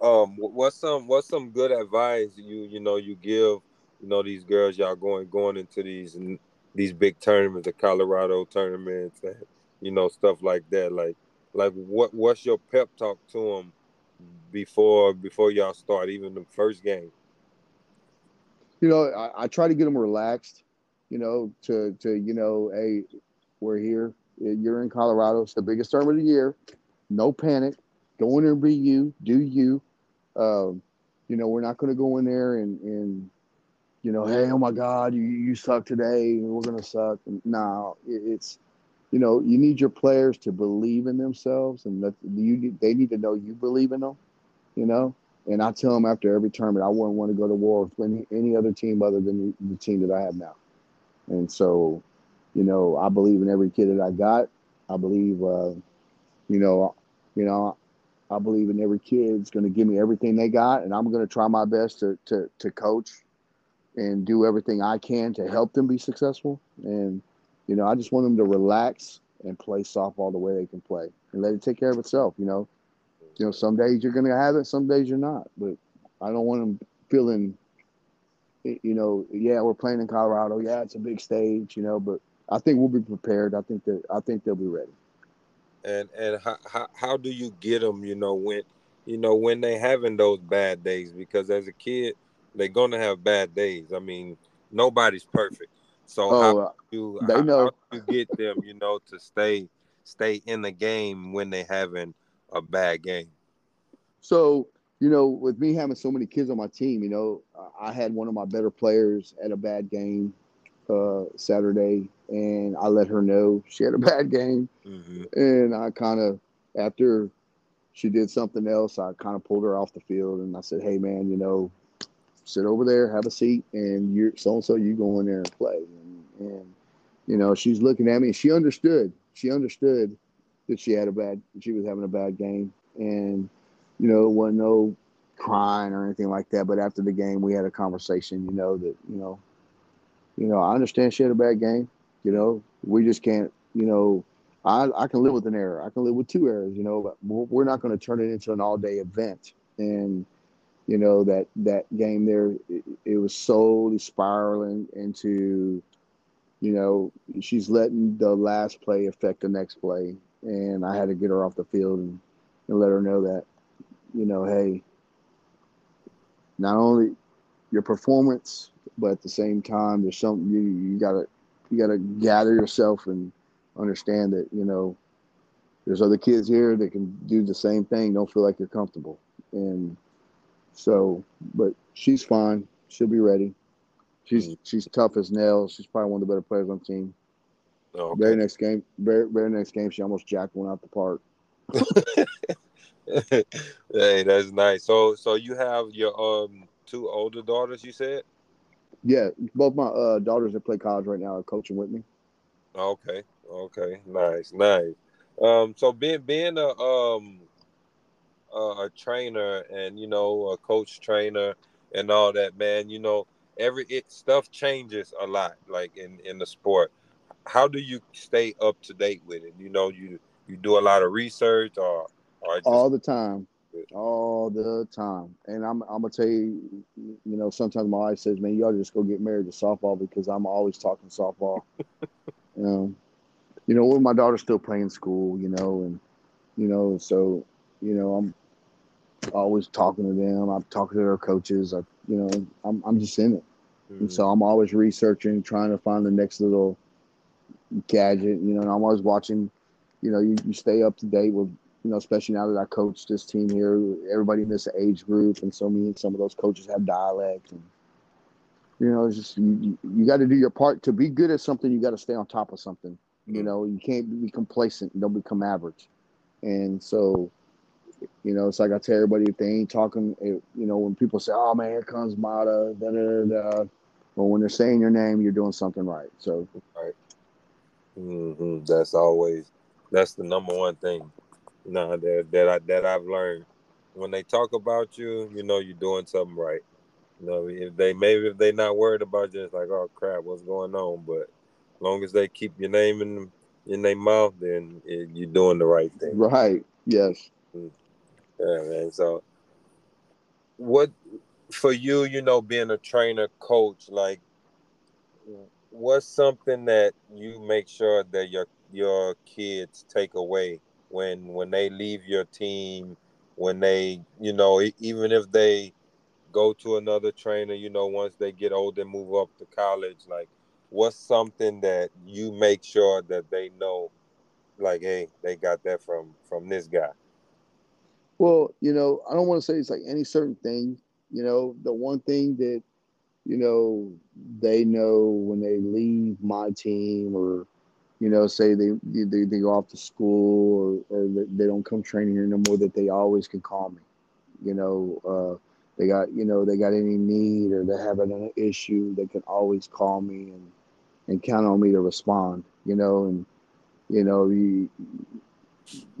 Um, 0.00 0.36
what's 0.36 0.76
some 0.76 1.06
what's 1.06 1.28
some 1.28 1.50
good 1.50 1.70
advice 1.70 2.28
you 2.36 2.64
you 2.64 2.80
know 2.80 2.96
you 2.96 3.14
give 3.14 3.60
you 4.02 4.08
know 4.08 4.22
these 4.22 4.44
girls 4.44 4.76
y'all 4.76 4.94
going 4.94 5.26
going 5.28 5.56
into 5.56 5.82
these 5.82 6.14
these 6.76 6.92
big 6.92 7.18
tournaments, 7.18 7.64
the 7.64 7.72
Colorado 7.72 8.44
tournaments, 8.44 9.20
and 9.24 9.34
you 9.80 9.90
know 9.90 10.08
stuff 10.08 10.42
like 10.42 10.68
that. 10.70 10.92
Like, 10.92 11.16
like 11.54 11.72
what 11.72 12.14
what's 12.14 12.44
your 12.44 12.58
pep 12.58 12.90
talk 12.96 13.18
to 13.32 13.56
them 13.56 13.72
before 14.52 15.14
before 15.14 15.50
y'all 15.50 15.74
start, 15.74 16.10
even 16.10 16.34
the 16.34 16.44
first 16.50 16.84
game? 16.84 17.10
You 18.80 18.88
know, 18.88 19.04
I, 19.06 19.44
I 19.44 19.46
try 19.46 19.68
to 19.68 19.74
get 19.74 19.86
them 19.86 19.96
relaxed. 19.96 20.62
You 21.08 21.18
know, 21.18 21.52
to 21.62 21.96
to 22.00 22.14
you 22.14 22.34
know, 22.34 22.70
hey, 22.74 23.02
we're 23.60 23.78
here. 23.78 24.12
You're 24.38 24.82
in 24.82 24.90
Colorado. 24.90 25.42
It's 25.42 25.54
the 25.54 25.62
biggest 25.62 25.90
tournament 25.90 26.18
of 26.18 26.24
the 26.26 26.30
year. 26.30 26.54
No 27.08 27.32
panic. 27.32 27.74
Go 28.20 28.36
in 28.38 28.44
there 28.44 28.52
and 28.52 28.62
be 28.62 28.74
you. 28.74 29.14
Do 29.22 29.40
you. 29.40 29.80
Um, 30.36 30.82
you 31.28 31.36
know, 31.36 31.48
we're 31.48 31.62
not 31.62 31.78
going 31.78 31.90
to 31.90 31.96
go 31.96 32.18
in 32.18 32.26
there 32.26 32.56
and 32.56 32.78
and 32.82 33.30
you 34.06 34.12
know, 34.12 34.24
hey, 34.24 34.48
oh 34.52 34.58
my 34.58 34.70
God, 34.70 35.14
you, 35.14 35.20
you 35.20 35.56
suck 35.56 35.84
today, 35.84 36.38
we're 36.40 36.62
gonna 36.62 36.80
suck. 36.80 37.18
No, 37.44 37.96
it, 38.06 38.22
it's 38.24 38.60
you 39.10 39.18
know, 39.18 39.40
you 39.40 39.58
need 39.58 39.80
your 39.80 39.90
players 39.90 40.38
to 40.38 40.52
believe 40.52 41.08
in 41.08 41.18
themselves, 41.18 41.86
and 41.86 42.04
that 42.04 42.14
you 42.22 42.72
they 42.80 42.94
need 42.94 43.10
to 43.10 43.18
know 43.18 43.34
you 43.34 43.54
believe 43.54 43.90
in 43.90 43.98
them. 43.98 44.16
You 44.76 44.86
know, 44.86 45.12
and 45.48 45.60
I 45.60 45.72
tell 45.72 45.92
them 45.92 46.06
after 46.06 46.32
every 46.36 46.50
tournament, 46.50 46.84
I 46.84 46.88
wouldn't 46.88 47.16
want 47.16 47.32
to 47.32 47.36
go 47.36 47.48
to 47.48 47.54
war 47.54 47.90
with 47.96 48.08
any, 48.08 48.26
any 48.30 48.56
other 48.56 48.70
team 48.70 49.02
other 49.02 49.20
than 49.20 49.48
the, 49.60 49.74
the 49.74 49.76
team 49.76 50.06
that 50.06 50.14
I 50.14 50.20
have 50.22 50.36
now. 50.36 50.54
And 51.26 51.50
so, 51.50 52.00
you 52.54 52.62
know, 52.62 52.96
I 52.98 53.08
believe 53.08 53.42
in 53.42 53.50
every 53.50 53.70
kid 53.70 53.88
that 53.88 54.00
I 54.00 54.12
got. 54.12 54.48
I 54.88 54.98
believe, 54.98 55.42
uh, 55.42 55.70
you 56.48 56.60
know, 56.60 56.94
you 57.34 57.44
know, 57.44 57.76
I 58.30 58.38
believe 58.38 58.70
in 58.70 58.80
every 58.80 59.00
kid's 59.00 59.50
going 59.50 59.64
to 59.64 59.70
give 59.70 59.88
me 59.88 59.98
everything 59.98 60.36
they 60.36 60.48
got, 60.48 60.84
and 60.84 60.94
I'm 60.94 61.10
going 61.10 61.26
to 61.26 61.32
try 61.32 61.48
my 61.48 61.64
best 61.64 61.98
to 62.00 62.16
to 62.26 62.48
to 62.60 62.70
coach 62.70 63.10
and 63.96 64.24
do 64.24 64.44
everything 64.44 64.82
I 64.82 64.98
can 64.98 65.32
to 65.34 65.48
help 65.48 65.72
them 65.72 65.86
be 65.86 65.98
successful. 65.98 66.60
And, 66.84 67.22
you 67.66 67.76
know, 67.76 67.86
I 67.86 67.94
just 67.94 68.12
want 68.12 68.24
them 68.24 68.36
to 68.36 68.44
relax 68.44 69.20
and 69.44 69.58
play 69.58 69.80
softball 69.82 70.32
the 70.32 70.38
way 70.38 70.54
they 70.54 70.66
can 70.66 70.80
play 70.80 71.08
and 71.32 71.42
let 71.42 71.54
it 71.54 71.62
take 71.62 71.78
care 71.78 71.90
of 71.90 71.98
itself, 71.98 72.34
you 72.38 72.44
know. 72.44 72.68
You 73.38 73.44
know, 73.46 73.52
some 73.52 73.76
days 73.76 74.02
you're 74.02 74.12
gonna 74.12 74.36
have 74.36 74.56
it, 74.56 74.64
some 74.64 74.88
days 74.88 75.08
you're 75.08 75.18
not. 75.18 75.50
But 75.58 75.76
I 76.22 76.28
don't 76.28 76.46
want 76.46 76.60
them 76.60 76.80
feeling, 77.10 77.56
you 78.64 78.94
know, 78.94 79.26
yeah, 79.30 79.60
we're 79.60 79.74
playing 79.74 80.00
in 80.00 80.06
Colorado. 80.06 80.58
Yeah, 80.58 80.80
it's 80.80 80.94
a 80.94 80.98
big 80.98 81.20
stage, 81.20 81.76
you 81.76 81.82
know, 81.82 82.00
but 82.00 82.20
I 82.48 82.58
think 82.58 82.78
we'll 82.78 82.88
be 82.88 83.00
prepared. 83.00 83.54
I 83.54 83.60
think 83.60 83.84
that 83.84 84.02
I 84.10 84.20
think 84.20 84.44
they'll 84.44 84.54
be 84.54 84.66
ready. 84.66 84.92
And 85.84 86.08
and 86.16 86.40
how, 86.42 86.56
how 86.70 86.86
how 86.94 87.16
do 87.16 87.30
you 87.30 87.52
get 87.60 87.80
them? 87.80 88.04
You 88.04 88.14
know 88.14 88.34
when 88.34 88.62
you 89.04 89.18
know 89.18 89.34
when 89.34 89.60
they 89.60 89.78
having 89.78 90.16
those 90.16 90.38
bad 90.38 90.82
days 90.82 91.12
because 91.12 91.50
as 91.50 91.68
a 91.68 91.72
kid 91.72 92.14
they're 92.56 92.68
gonna 92.68 92.98
have 92.98 93.22
bad 93.22 93.54
days. 93.54 93.92
I 93.94 93.98
mean 93.98 94.36
nobody's 94.70 95.24
perfect. 95.24 95.70
So 96.06 96.28
oh, 96.30 96.40
how 96.40 96.74
you 96.90 97.20
they 97.26 97.34
how, 97.34 97.40
know 97.42 97.70
how 97.90 97.98
you 97.98 98.02
get 98.02 98.36
them? 98.36 98.58
You 98.64 98.74
know 98.74 98.98
to 99.10 99.18
stay 99.18 99.68
stay 100.04 100.40
in 100.46 100.62
the 100.62 100.70
game 100.70 101.32
when 101.32 101.50
they're 101.50 101.66
having 101.68 102.14
a 102.52 102.62
bad 102.62 103.02
game. 103.02 103.30
So 104.20 104.68
you 105.00 105.10
know, 105.10 105.26
with 105.26 105.58
me 105.58 105.74
having 105.74 105.96
so 105.96 106.10
many 106.10 106.26
kids 106.26 106.48
on 106.48 106.56
my 106.56 106.68
team, 106.68 107.02
you 107.02 107.10
know, 107.10 107.42
I 107.78 107.92
had 107.92 108.14
one 108.14 108.28
of 108.28 108.34
my 108.34 108.46
better 108.46 108.70
players 108.70 109.34
at 109.44 109.52
a 109.52 109.56
bad 109.56 109.90
game 109.90 110.32
uh, 110.88 111.24
Saturday, 111.36 112.08
and 112.28 112.76
I 112.76 112.88
let 112.88 113.08
her 113.08 113.20
know 113.20 113.62
she 113.68 113.84
had 113.84 113.94
a 113.94 113.98
bad 114.12 114.30
game, 114.30 114.68
mm-hmm. 114.86 115.24
and 115.34 115.74
I 115.74 115.90
kind 115.90 116.20
of 116.20 116.40
after 116.78 117.28
she 117.92 118.08
did 118.08 118.30
something 118.30 118.66
else, 118.68 118.98
I 118.98 119.12
kind 119.14 119.36
of 119.36 119.44
pulled 119.44 119.64
her 119.64 119.76
off 119.76 119.92
the 119.92 120.00
field, 120.00 120.40
and 120.40 120.56
I 120.56 120.60
said, 120.60 120.82
"Hey, 120.82 120.98
man, 120.98 121.30
you 121.30 121.36
know, 121.36 121.70
sit 122.46 122.64
over 122.64 122.84
there, 122.84 123.12
have 123.14 123.26
a 123.26 123.30
seat, 123.30 123.64
and 123.72 124.14
you're 124.14 124.32
so 124.36 124.54
and 124.54 124.64
so, 124.64 124.76
you 124.76 124.94
go 124.94 125.20
in 125.20 125.26
there 125.26 125.38
and 125.38 125.52
play." 125.52 125.76
And, 125.76 126.24
and 126.40 126.74
you 127.26 127.36
know, 127.36 127.54
she's 127.54 127.82
looking 127.82 128.08
at 128.08 128.20
me, 128.22 128.32
she 128.32 128.50
understood. 128.50 129.12
She 129.34 129.50
understood 129.50 130.16
that 130.68 130.80
she 130.80 130.92
had 130.92 131.08
a 131.08 131.12
bad, 131.12 131.42
she 131.60 131.72
was 131.72 131.84
having 131.84 132.04
a 132.04 132.08
bad 132.08 132.38
game, 132.38 132.72
and 132.96 133.48
you 133.98 134.08
know, 134.08 134.24
it 134.24 134.30
wasn't 134.30 134.58
no 134.58 134.96
crying 135.36 135.92
or 135.92 136.04
anything 136.06 136.30
like 136.30 136.48
that. 136.50 136.66
But 136.66 136.78
after 136.78 137.02
the 137.02 137.12
game, 137.12 137.42
we 137.42 137.52
had 137.52 137.66
a 137.66 137.70
conversation. 137.70 138.46
You 138.46 138.52
know 138.52 138.76
that 138.78 138.96
you 139.08 139.16
know 139.16 139.38
you 140.36 140.46
know, 140.46 140.58
I 140.58 140.74
understand 140.74 141.14
she 141.14 141.22
had 141.22 141.32
a 141.32 141.36
bad 141.36 141.60
game. 141.60 141.88
You 142.24 142.32
know, 142.32 142.62
we 142.84 143.04
just 143.04 143.22
can't. 143.22 143.52
You 143.74 143.86
know, 143.86 144.24
I 144.64 144.88
I 144.96 145.06
can 145.08 145.22
live 145.22 145.32
with 145.32 145.46
an 145.46 145.54
error. 145.54 145.82
I 145.82 145.90
can 145.90 146.04
live 146.04 146.14
with 146.14 146.28
two 146.28 146.46
errors. 146.48 146.76
You 146.76 146.84
know, 146.84 147.02
but 147.22 147.48
we're 147.50 147.64
not 147.64 147.80
going 147.80 147.96
to 147.96 148.04
turn 148.04 148.20
it 148.20 148.30
into 148.30 148.52
an 148.52 148.60
all 148.60 148.76
day 148.76 148.94
event. 148.94 149.54
And 149.78 150.26
you 150.86 150.98
know 150.98 151.24
that 151.24 151.46
that 151.56 151.84
game 151.96 152.24
there, 152.26 152.52
it, 152.68 152.84
it 153.04 153.16
was 153.16 153.34
solely 153.34 153.98
spiraling 153.98 154.88
into. 154.94 155.82
You 156.60 156.72
know, 156.72 157.12
she's 157.42 157.68
letting 157.68 158.16
the 158.16 158.34
last 158.34 158.80
play 158.80 159.06
affect 159.06 159.40
the 159.40 159.48
next 159.48 159.74
play, 159.74 160.16
and 160.42 160.86
I 160.86 160.96
had 160.96 161.08
to 161.08 161.14
get 161.14 161.28
her 161.28 161.44
off 161.44 161.54
the 161.54 161.64
field 161.64 161.98
and, 161.98 162.18
and 162.68 162.80
let 162.80 162.88
her 162.88 163.02
know 163.02 163.20
that, 163.22 163.44
you 164.14 164.24
know, 164.24 164.44
hey, 164.44 164.82
not 166.58 166.76
only 166.76 167.14
your 167.70 167.82
performance 167.82 168.70
but 168.98 169.10
at 169.10 169.22
the 169.22 169.28
same 169.28 169.60
time, 169.60 170.02
there's 170.02 170.16
something 170.16 170.48
you 170.50 170.60
you 170.60 170.98
gotta 170.98 171.26
you 171.70 171.78
gotta 171.78 171.98
gather 171.98 172.54
yourself 172.54 173.06
and 173.06 173.30
understand 173.78 174.32
that 174.32 174.46
you 174.52 174.64
know 174.64 174.96
there's 175.86 176.00
other 176.00 176.16
kids 176.16 176.48
here 176.48 176.76
that 176.76 176.92
can 176.92 177.16
do 177.26 177.42
the 177.42 177.54
same 177.54 177.84
thing. 177.84 178.14
Don't 178.14 178.32
feel 178.32 178.42
like 178.42 178.58
you're 178.58 178.68
comfortable, 178.68 179.18
and 179.52 179.96
so, 180.76 181.24
but 181.54 181.72
she's 181.94 182.22
fine. 182.22 182.68
She'll 182.88 183.06
be 183.08 183.18
ready. 183.18 183.54
She's 184.24 184.48
mm-hmm. 184.48 184.54
she's 184.62 184.86
tough 184.92 185.16
as 185.16 185.30
nails. 185.30 185.74
She's 185.74 185.86
probably 185.86 186.12
one 186.12 186.22
of 186.22 186.28
the 186.28 186.32
better 186.32 186.42
players 186.42 186.68
on 186.68 186.78
the 186.78 186.84
team. 186.84 187.14
Oh, 187.94 188.10
okay. 188.10 188.20
Very 188.20 188.36
next 188.36 188.58
game, 188.58 188.82
very 188.98 189.26
very 189.28 189.50
next 189.50 189.72
game, 189.72 189.90
she 189.90 190.02
almost 190.02 190.26
jacked 190.26 190.54
one 190.54 190.70
out 190.70 190.82
the 190.82 190.88
park. 190.88 191.20
hey, 193.92 194.22
that's 194.22 194.52
nice. 194.52 194.84
So 194.84 195.14
so 195.14 195.34
you 195.34 195.54
have 195.54 195.86
your 195.92 196.18
um 196.20 196.64
two 196.84 197.08
older 197.08 197.42
daughters, 197.42 197.82
you 197.82 197.92
said? 197.92 198.22
Yeah, 199.02 199.28
both 199.54 199.74
my 199.74 199.86
uh, 199.86 200.18
daughters 200.18 200.52
that 200.52 200.64
play 200.64 200.78
college 200.78 201.06
right 201.06 201.20
now 201.20 201.36
are 201.36 201.42
coaching 201.42 201.76
with 201.76 201.90
me. 201.90 202.02
Okay, 202.76 203.22
okay, 203.50 204.00
nice, 204.04 204.52
nice. 204.52 204.94
Um, 205.40 205.74
so 205.76 205.92
being 205.92 206.20
being 206.22 206.58
a 206.58 206.68
um 206.78 207.40
Uh, 208.56 208.86
a 208.86 208.90
trainer 208.96 209.58
and 209.70 210.00
you 210.00 210.06
know 210.06 210.48
a 210.48 210.56
coach 210.56 210.98
trainer 211.00 211.54
and 211.94 212.10
all 212.10 212.32
that, 212.32 212.56
man, 212.56 212.88
you 212.88 212.98
know 212.98 213.26
every 213.58 213.84
it 213.88 214.10
stuff 214.10 214.50
changes 214.50 215.12
a 215.20 215.26
lot, 215.26 215.56
like 215.68 215.96
in 215.96 216.18
in 216.24 216.38
the 216.38 216.46
sport. 216.46 216.90
How 217.46 217.68
do 217.68 217.78
you 217.78 218.00
stay 218.12 218.54
up 218.60 218.80
to 218.82 218.94
date 218.94 219.22
with 219.26 219.44
it? 219.44 219.54
You 219.58 219.68
know, 219.68 219.90
you 219.90 220.18
you 220.48 220.56
do 220.56 220.78
a 220.78 220.80
lot 220.80 221.02
of 221.02 221.12
research 221.12 221.76
or 221.76 222.06
or 222.40 222.56
just... 222.56 222.66
all 222.66 222.88
the 222.88 222.98
time 222.98 223.46
all 223.92 224.50
the 224.50 224.86
time. 224.90 225.34
And 225.46 225.64
I'm 225.64 225.82
I'm 225.82 226.02
gonna 226.02 226.10
tell 226.10 226.26
you, 226.26 226.84
you 226.96 227.18
know, 227.24 227.50
sometimes 227.50 227.88
my 227.88 227.98
wife 227.98 228.18
says, 228.18 228.40
"Man, 228.40 228.58
y'all 228.58 228.72
just 228.72 228.94
go 228.94 229.02
get 229.02 229.20
married 229.20 229.46
to 229.46 229.52
softball 229.52 229.98
because 229.98 230.28
I'm 230.28 230.46
always 230.46 230.78
talking 230.78 231.08
softball." 231.08 231.62
you 232.00 232.08
know, 232.56 232.94
you 233.66 233.74
know, 233.74 233.84
when 233.84 234.02
my 234.02 234.12
daughter's 234.12 234.40
still 234.40 234.58
playing 234.58 234.90
school, 234.90 235.38
you 235.38 235.48
know, 235.48 235.82
and 235.82 236.00
you 236.56 236.68
know, 236.68 236.98
so 236.98 237.44
you 237.82 237.94
know, 237.94 238.16
I'm 238.16 238.34
always 239.28 239.66
talking 239.68 240.04
to 240.04 240.12
them. 240.12 240.48
I'm 240.48 240.62
talking 240.64 240.98
to 240.98 241.04
their 241.04 241.16
coaches. 241.16 241.74
I, 241.74 241.78
you 242.08 242.16
know, 242.16 242.46
I'm 242.64 242.82
I'm 242.86 243.00
just 243.00 243.18
in 243.18 243.34
it, 243.34 243.44
mm-hmm. 243.92 244.04
and 244.04 244.12
so 244.12 244.28
I'm 244.28 244.42
always 244.42 244.72
researching, 244.72 245.42
trying 245.42 245.70
to 245.70 245.78
find 245.78 246.04
the 246.04 246.10
next 246.10 246.40
little 246.40 246.76
gadget. 247.88 248.40
You 248.40 248.54
know, 248.54 248.62
and 248.62 248.70
I'm 248.70 248.82
always 248.82 249.02
watching. 249.02 249.50
You 250.02 250.10
know, 250.12 250.20
you, 250.20 250.36
you 250.44 250.52
stay 250.52 250.82
up 250.82 250.96
to 250.98 251.06
date 251.06 251.32
with 251.32 251.50
you 251.86 251.92
know, 251.92 251.98
especially 251.98 252.34
now 252.34 252.48
that 252.48 252.58
I 252.58 252.64
coach 252.64 253.06
this 253.06 253.24
team 253.24 253.48
here, 253.48 253.80
everybody 254.12 254.42
in 254.42 254.48
this 254.48 254.66
age 254.76 255.06
group, 255.06 255.42
and 255.42 255.54
so 255.54 255.70
me 255.70 255.86
and 255.86 255.96
some 255.96 256.14
of 256.14 256.18
those 256.18 256.34
coaches 256.34 256.66
have 256.66 256.84
dialect, 256.84 257.52
and 257.52 257.62
you 258.80 258.88
know, 258.88 259.06
it's 259.06 259.16
just 259.16 259.38
you, 259.38 259.78
you, 259.94 260.04
got 260.04 260.16
to 260.16 260.26
do 260.26 260.34
your 260.34 260.50
part 260.50 260.82
to 260.82 260.92
be 260.92 261.08
good 261.08 261.30
at 261.30 261.40
something. 261.40 261.70
You 261.70 261.80
got 261.80 261.90
to 261.90 261.98
stay 261.98 262.14
on 262.14 262.26
top 262.26 262.52
of 262.52 262.58
something. 262.58 262.98
You 263.28 263.44
know, 263.44 263.64
you 263.64 263.78
can't 263.78 264.20
be 264.20 264.30
complacent 264.30 264.98
don't 265.00 265.12
become 265.12 265.44
average. 265.44 265.88
And 266.42 266.82
so, 266.82 267.30
you 268.24 268.34
know, 268.34 268.48
it's 268.48 268.58
like 268.58 268.72
I 268.72 268.78
tell 268.78 268.96
everybody 268.96 269.24
if 269.28 269.36
they 269.36 269.46
ain't 269.46 269.70
talking, 269.70 270.16
you 270.20 270.42
know, 270.54 270.78
when 270.78 270.94
people 270.94 271.20
say, 271.20 271.32
"Oh 271.34 271.54
man, 271.54 271.70
here 271.70 271.82
comes 271.82 272.16
Mata," 272.16 272.74
da 272.78 272.90
da 272.90 273.24
da, 273.24 273.64
well, 274.14 274.28
when 274.28 274.40
they're 274.40 274.48
saying 274.48 274.80
your 274.80 274.90
name, 274.90 275.20
you're 275.20 275.32
doing 275.32 275.52
something 275.52 275.84
right. 275.84 276.10
So, 276.18 276.46
right. 276.76 276.94
Mm-hmm. 277.98 278.64
That's 278.64 278.94
always 278.94 279.50
that's 279.90 280.14
the 280.14 280.24
number 280.24 280.54
one 280.54 280.74
thing 280.76 281.10
nah, 281.66 281.96
that 281.96 282.26
that 282.30 282.48
I 282.48 282.58
that 282.60 282.86
I've 282.86 283.04
learned. 283.04 283.44
When 283.94 284.10
they 284.10 284.22
talk 284.22 284.52
about 284.52 284.98
you, 284.98 285.30
you 285.34 285.42
know 285.42 285.58
you're 285.58 285.74
doing 285.74 286.06
something 286.06 286.36
right. 286.36 286.60
You 287.20 287.26
know, 287.26 287.48
if 287.48 287.76
they 287.76 287.94
maybe 287.94 288.28
if 288.28 288.36
they're 288.36 288.52
not 288.52 288.76
worried 288.76 289.02
about 289.02 289.32
you, 289.32 289.44
it's 289.44 289.54
like, 289.54 289.68
oh 289.70 289.90
crap, 289.94 290.22
what's 290.22 290.42
going 290.42 290.74
on? 290.74 291.02
But 291.06 291.30
as 291.76 291.80
long 291.80 292.04
as 292.04 292.12
they 292.12 292.28
keep 292.28 292.52
your 292.58 292.70
name 292.70 293.00
in 293.00 293.32
in 293.66 293.82
their 293.82 293.96
mouth, 293.96 294.34
then 294.40 294.82
it, 294.84 295.10
you're 295.14 295.28
doing 295.28 295.58
the 295.58 295.64
right 295.64 295.90
thing. 295.98 296.16
Right. 296.16 296.64
Yes. 296.84 297.30
Mm. 297.56 297.70
Yeah, 298.38 298.62
man. 298.62 298.90
So, 298.92 299.22
what 300.56 300.90
for 301.52 301.72
you? 301.72 302.04
You 302.04 302.22
know, 302.22 302.40
being 302.42 302.70
a 302.70 302.76
trainer, 302.78 303.28
coach, 303.40 303.88
like, 303.88 304.20
what's 305.70 306.06
something 306.06 306.64
that 306.66 306.94
you 307.14 307.40
make 307.40 307.68
sure 307.68 308.04
that 308.12 308.30
your 308.30 308.46
your 308.72 309.14
kids 309.24 309.84
take 309.88 310.14
away 310.14 310.60
when 310.88 311.26
when 311.28 311.50
they 311.50 311.70
leave 311.70 312.04
your 312.04 312.24
team, 312.24 312.96
when 313.36 313.60
they, 313.60 314.00
you 314.20 314.32
know, 314.32 314.60
even 314.78 315.12
if 315.12 315.30
they 315.32 315.72
go 316.32 316.52
to 316.52 316.76
another 316.76 317.12
trainer, 317.12 317.54
you 317.54 317.70
know, 317.70 317.86
once 317.86 318.16
they 318.16 318.32
get 318.32 318.52
older 318.52 318.82
and 318.82 318.90
move 318.90 319.14
up 319.14 319.34
to 319.38 319.46
college, 319.46 320.00
like 320.08 320.28
what's 320.70 320.96
something 320.96 321.60
that 321.60 321.90
you 322.06 322.32
make 322.32 322.62
sure 322.64 323.02
that 323.02 323.30
they 323.30 323.50
know 323.60 323.90
like 324.58 324.82
hey, 324.82 325.08
they 325.22 325.36
got 325.36 325.62
that 325.64 325.82
from 325.82 326.14
from 326.28 326.48
this 326.48 326.66
guy? 326.66 326.90
Well, 328.18 328.54
you 328.60 328.72
know, 328.72 329.02
I 329.10 329.14
don't 329.14 329.26
want 329.26 329.40
to 329.42 329.46
say 329.46 329.54
it's 329.58 329.70
like 329.70 329.82
any 329.88 330.04
certain 330.04 330.36
thing. 330.36 330.78
You 331.10 331.22
know, 331.22 331.56
the 331.62 331.72
one 331.72 332.00
thing 332.00 332.36
that, 332.36 332.62
you 333.24 333.36
know, 333.36 333.92
they 334.40 334.64
know 334.64 335.06
when 335.06 335.40
they 335.40 335.58
leave 335.58 336.22
my 336.22 336.50
team 336.50 337.14
or 337.14 337.46
you 338.00 338.08
know, 338.10 338.26
say 338.26 338.54
they 338.54 338.70
they, 338.84 339.24
they 339.24 339.40
go 339.40 339.52
off 339.52 339.68
to 339.68 339.76
school 339.76 340.84
or, 340.90 340.98
or 340.98 341.08
they 341.36 341.46
don't 341.46 341.64
come 341.64 341.82
training 341.82 342.14
here 342.14 342.26
no 342.26 342.40
more, 342.48 342.56
that 342.58 342.74
they 342.74 342.88
always 342.88 343.28
can 343.28 343.40
call 343.40 343.70
me. 343.70 343.80
You 344.44 344.54
know, 344.54 345.00
uh, 345.08 345.38
they 345.78 345.86
got 345.88 346.12
you 346.12 346.24
know 346.24 346.44
they 346.44 346.56
got 346.56 346.68
any 346.74 346.96
need 346.98 347.52
or 347.52 347.64
they 347.64 347.76
have 347.82 348.00
an 348.00 348.30
issue, 348.36 348.94
they 348.94 349.06
can 349.06 349.22
always 349.26 349.66
call 349.66 350.00
me 350.00 350.30
and 350.30 350.52
and 351.08 351.22
count 351.22 351.46
on 351.46 351.60
me 351.60 351.72
to 351.72 351.80
respond. 351.80 352.44
You 352.66 352.76
know, 352.76 353.04
and 353.06 353.26
you 353.88 354.04
know 354.04 354.28
you 354.28 354.68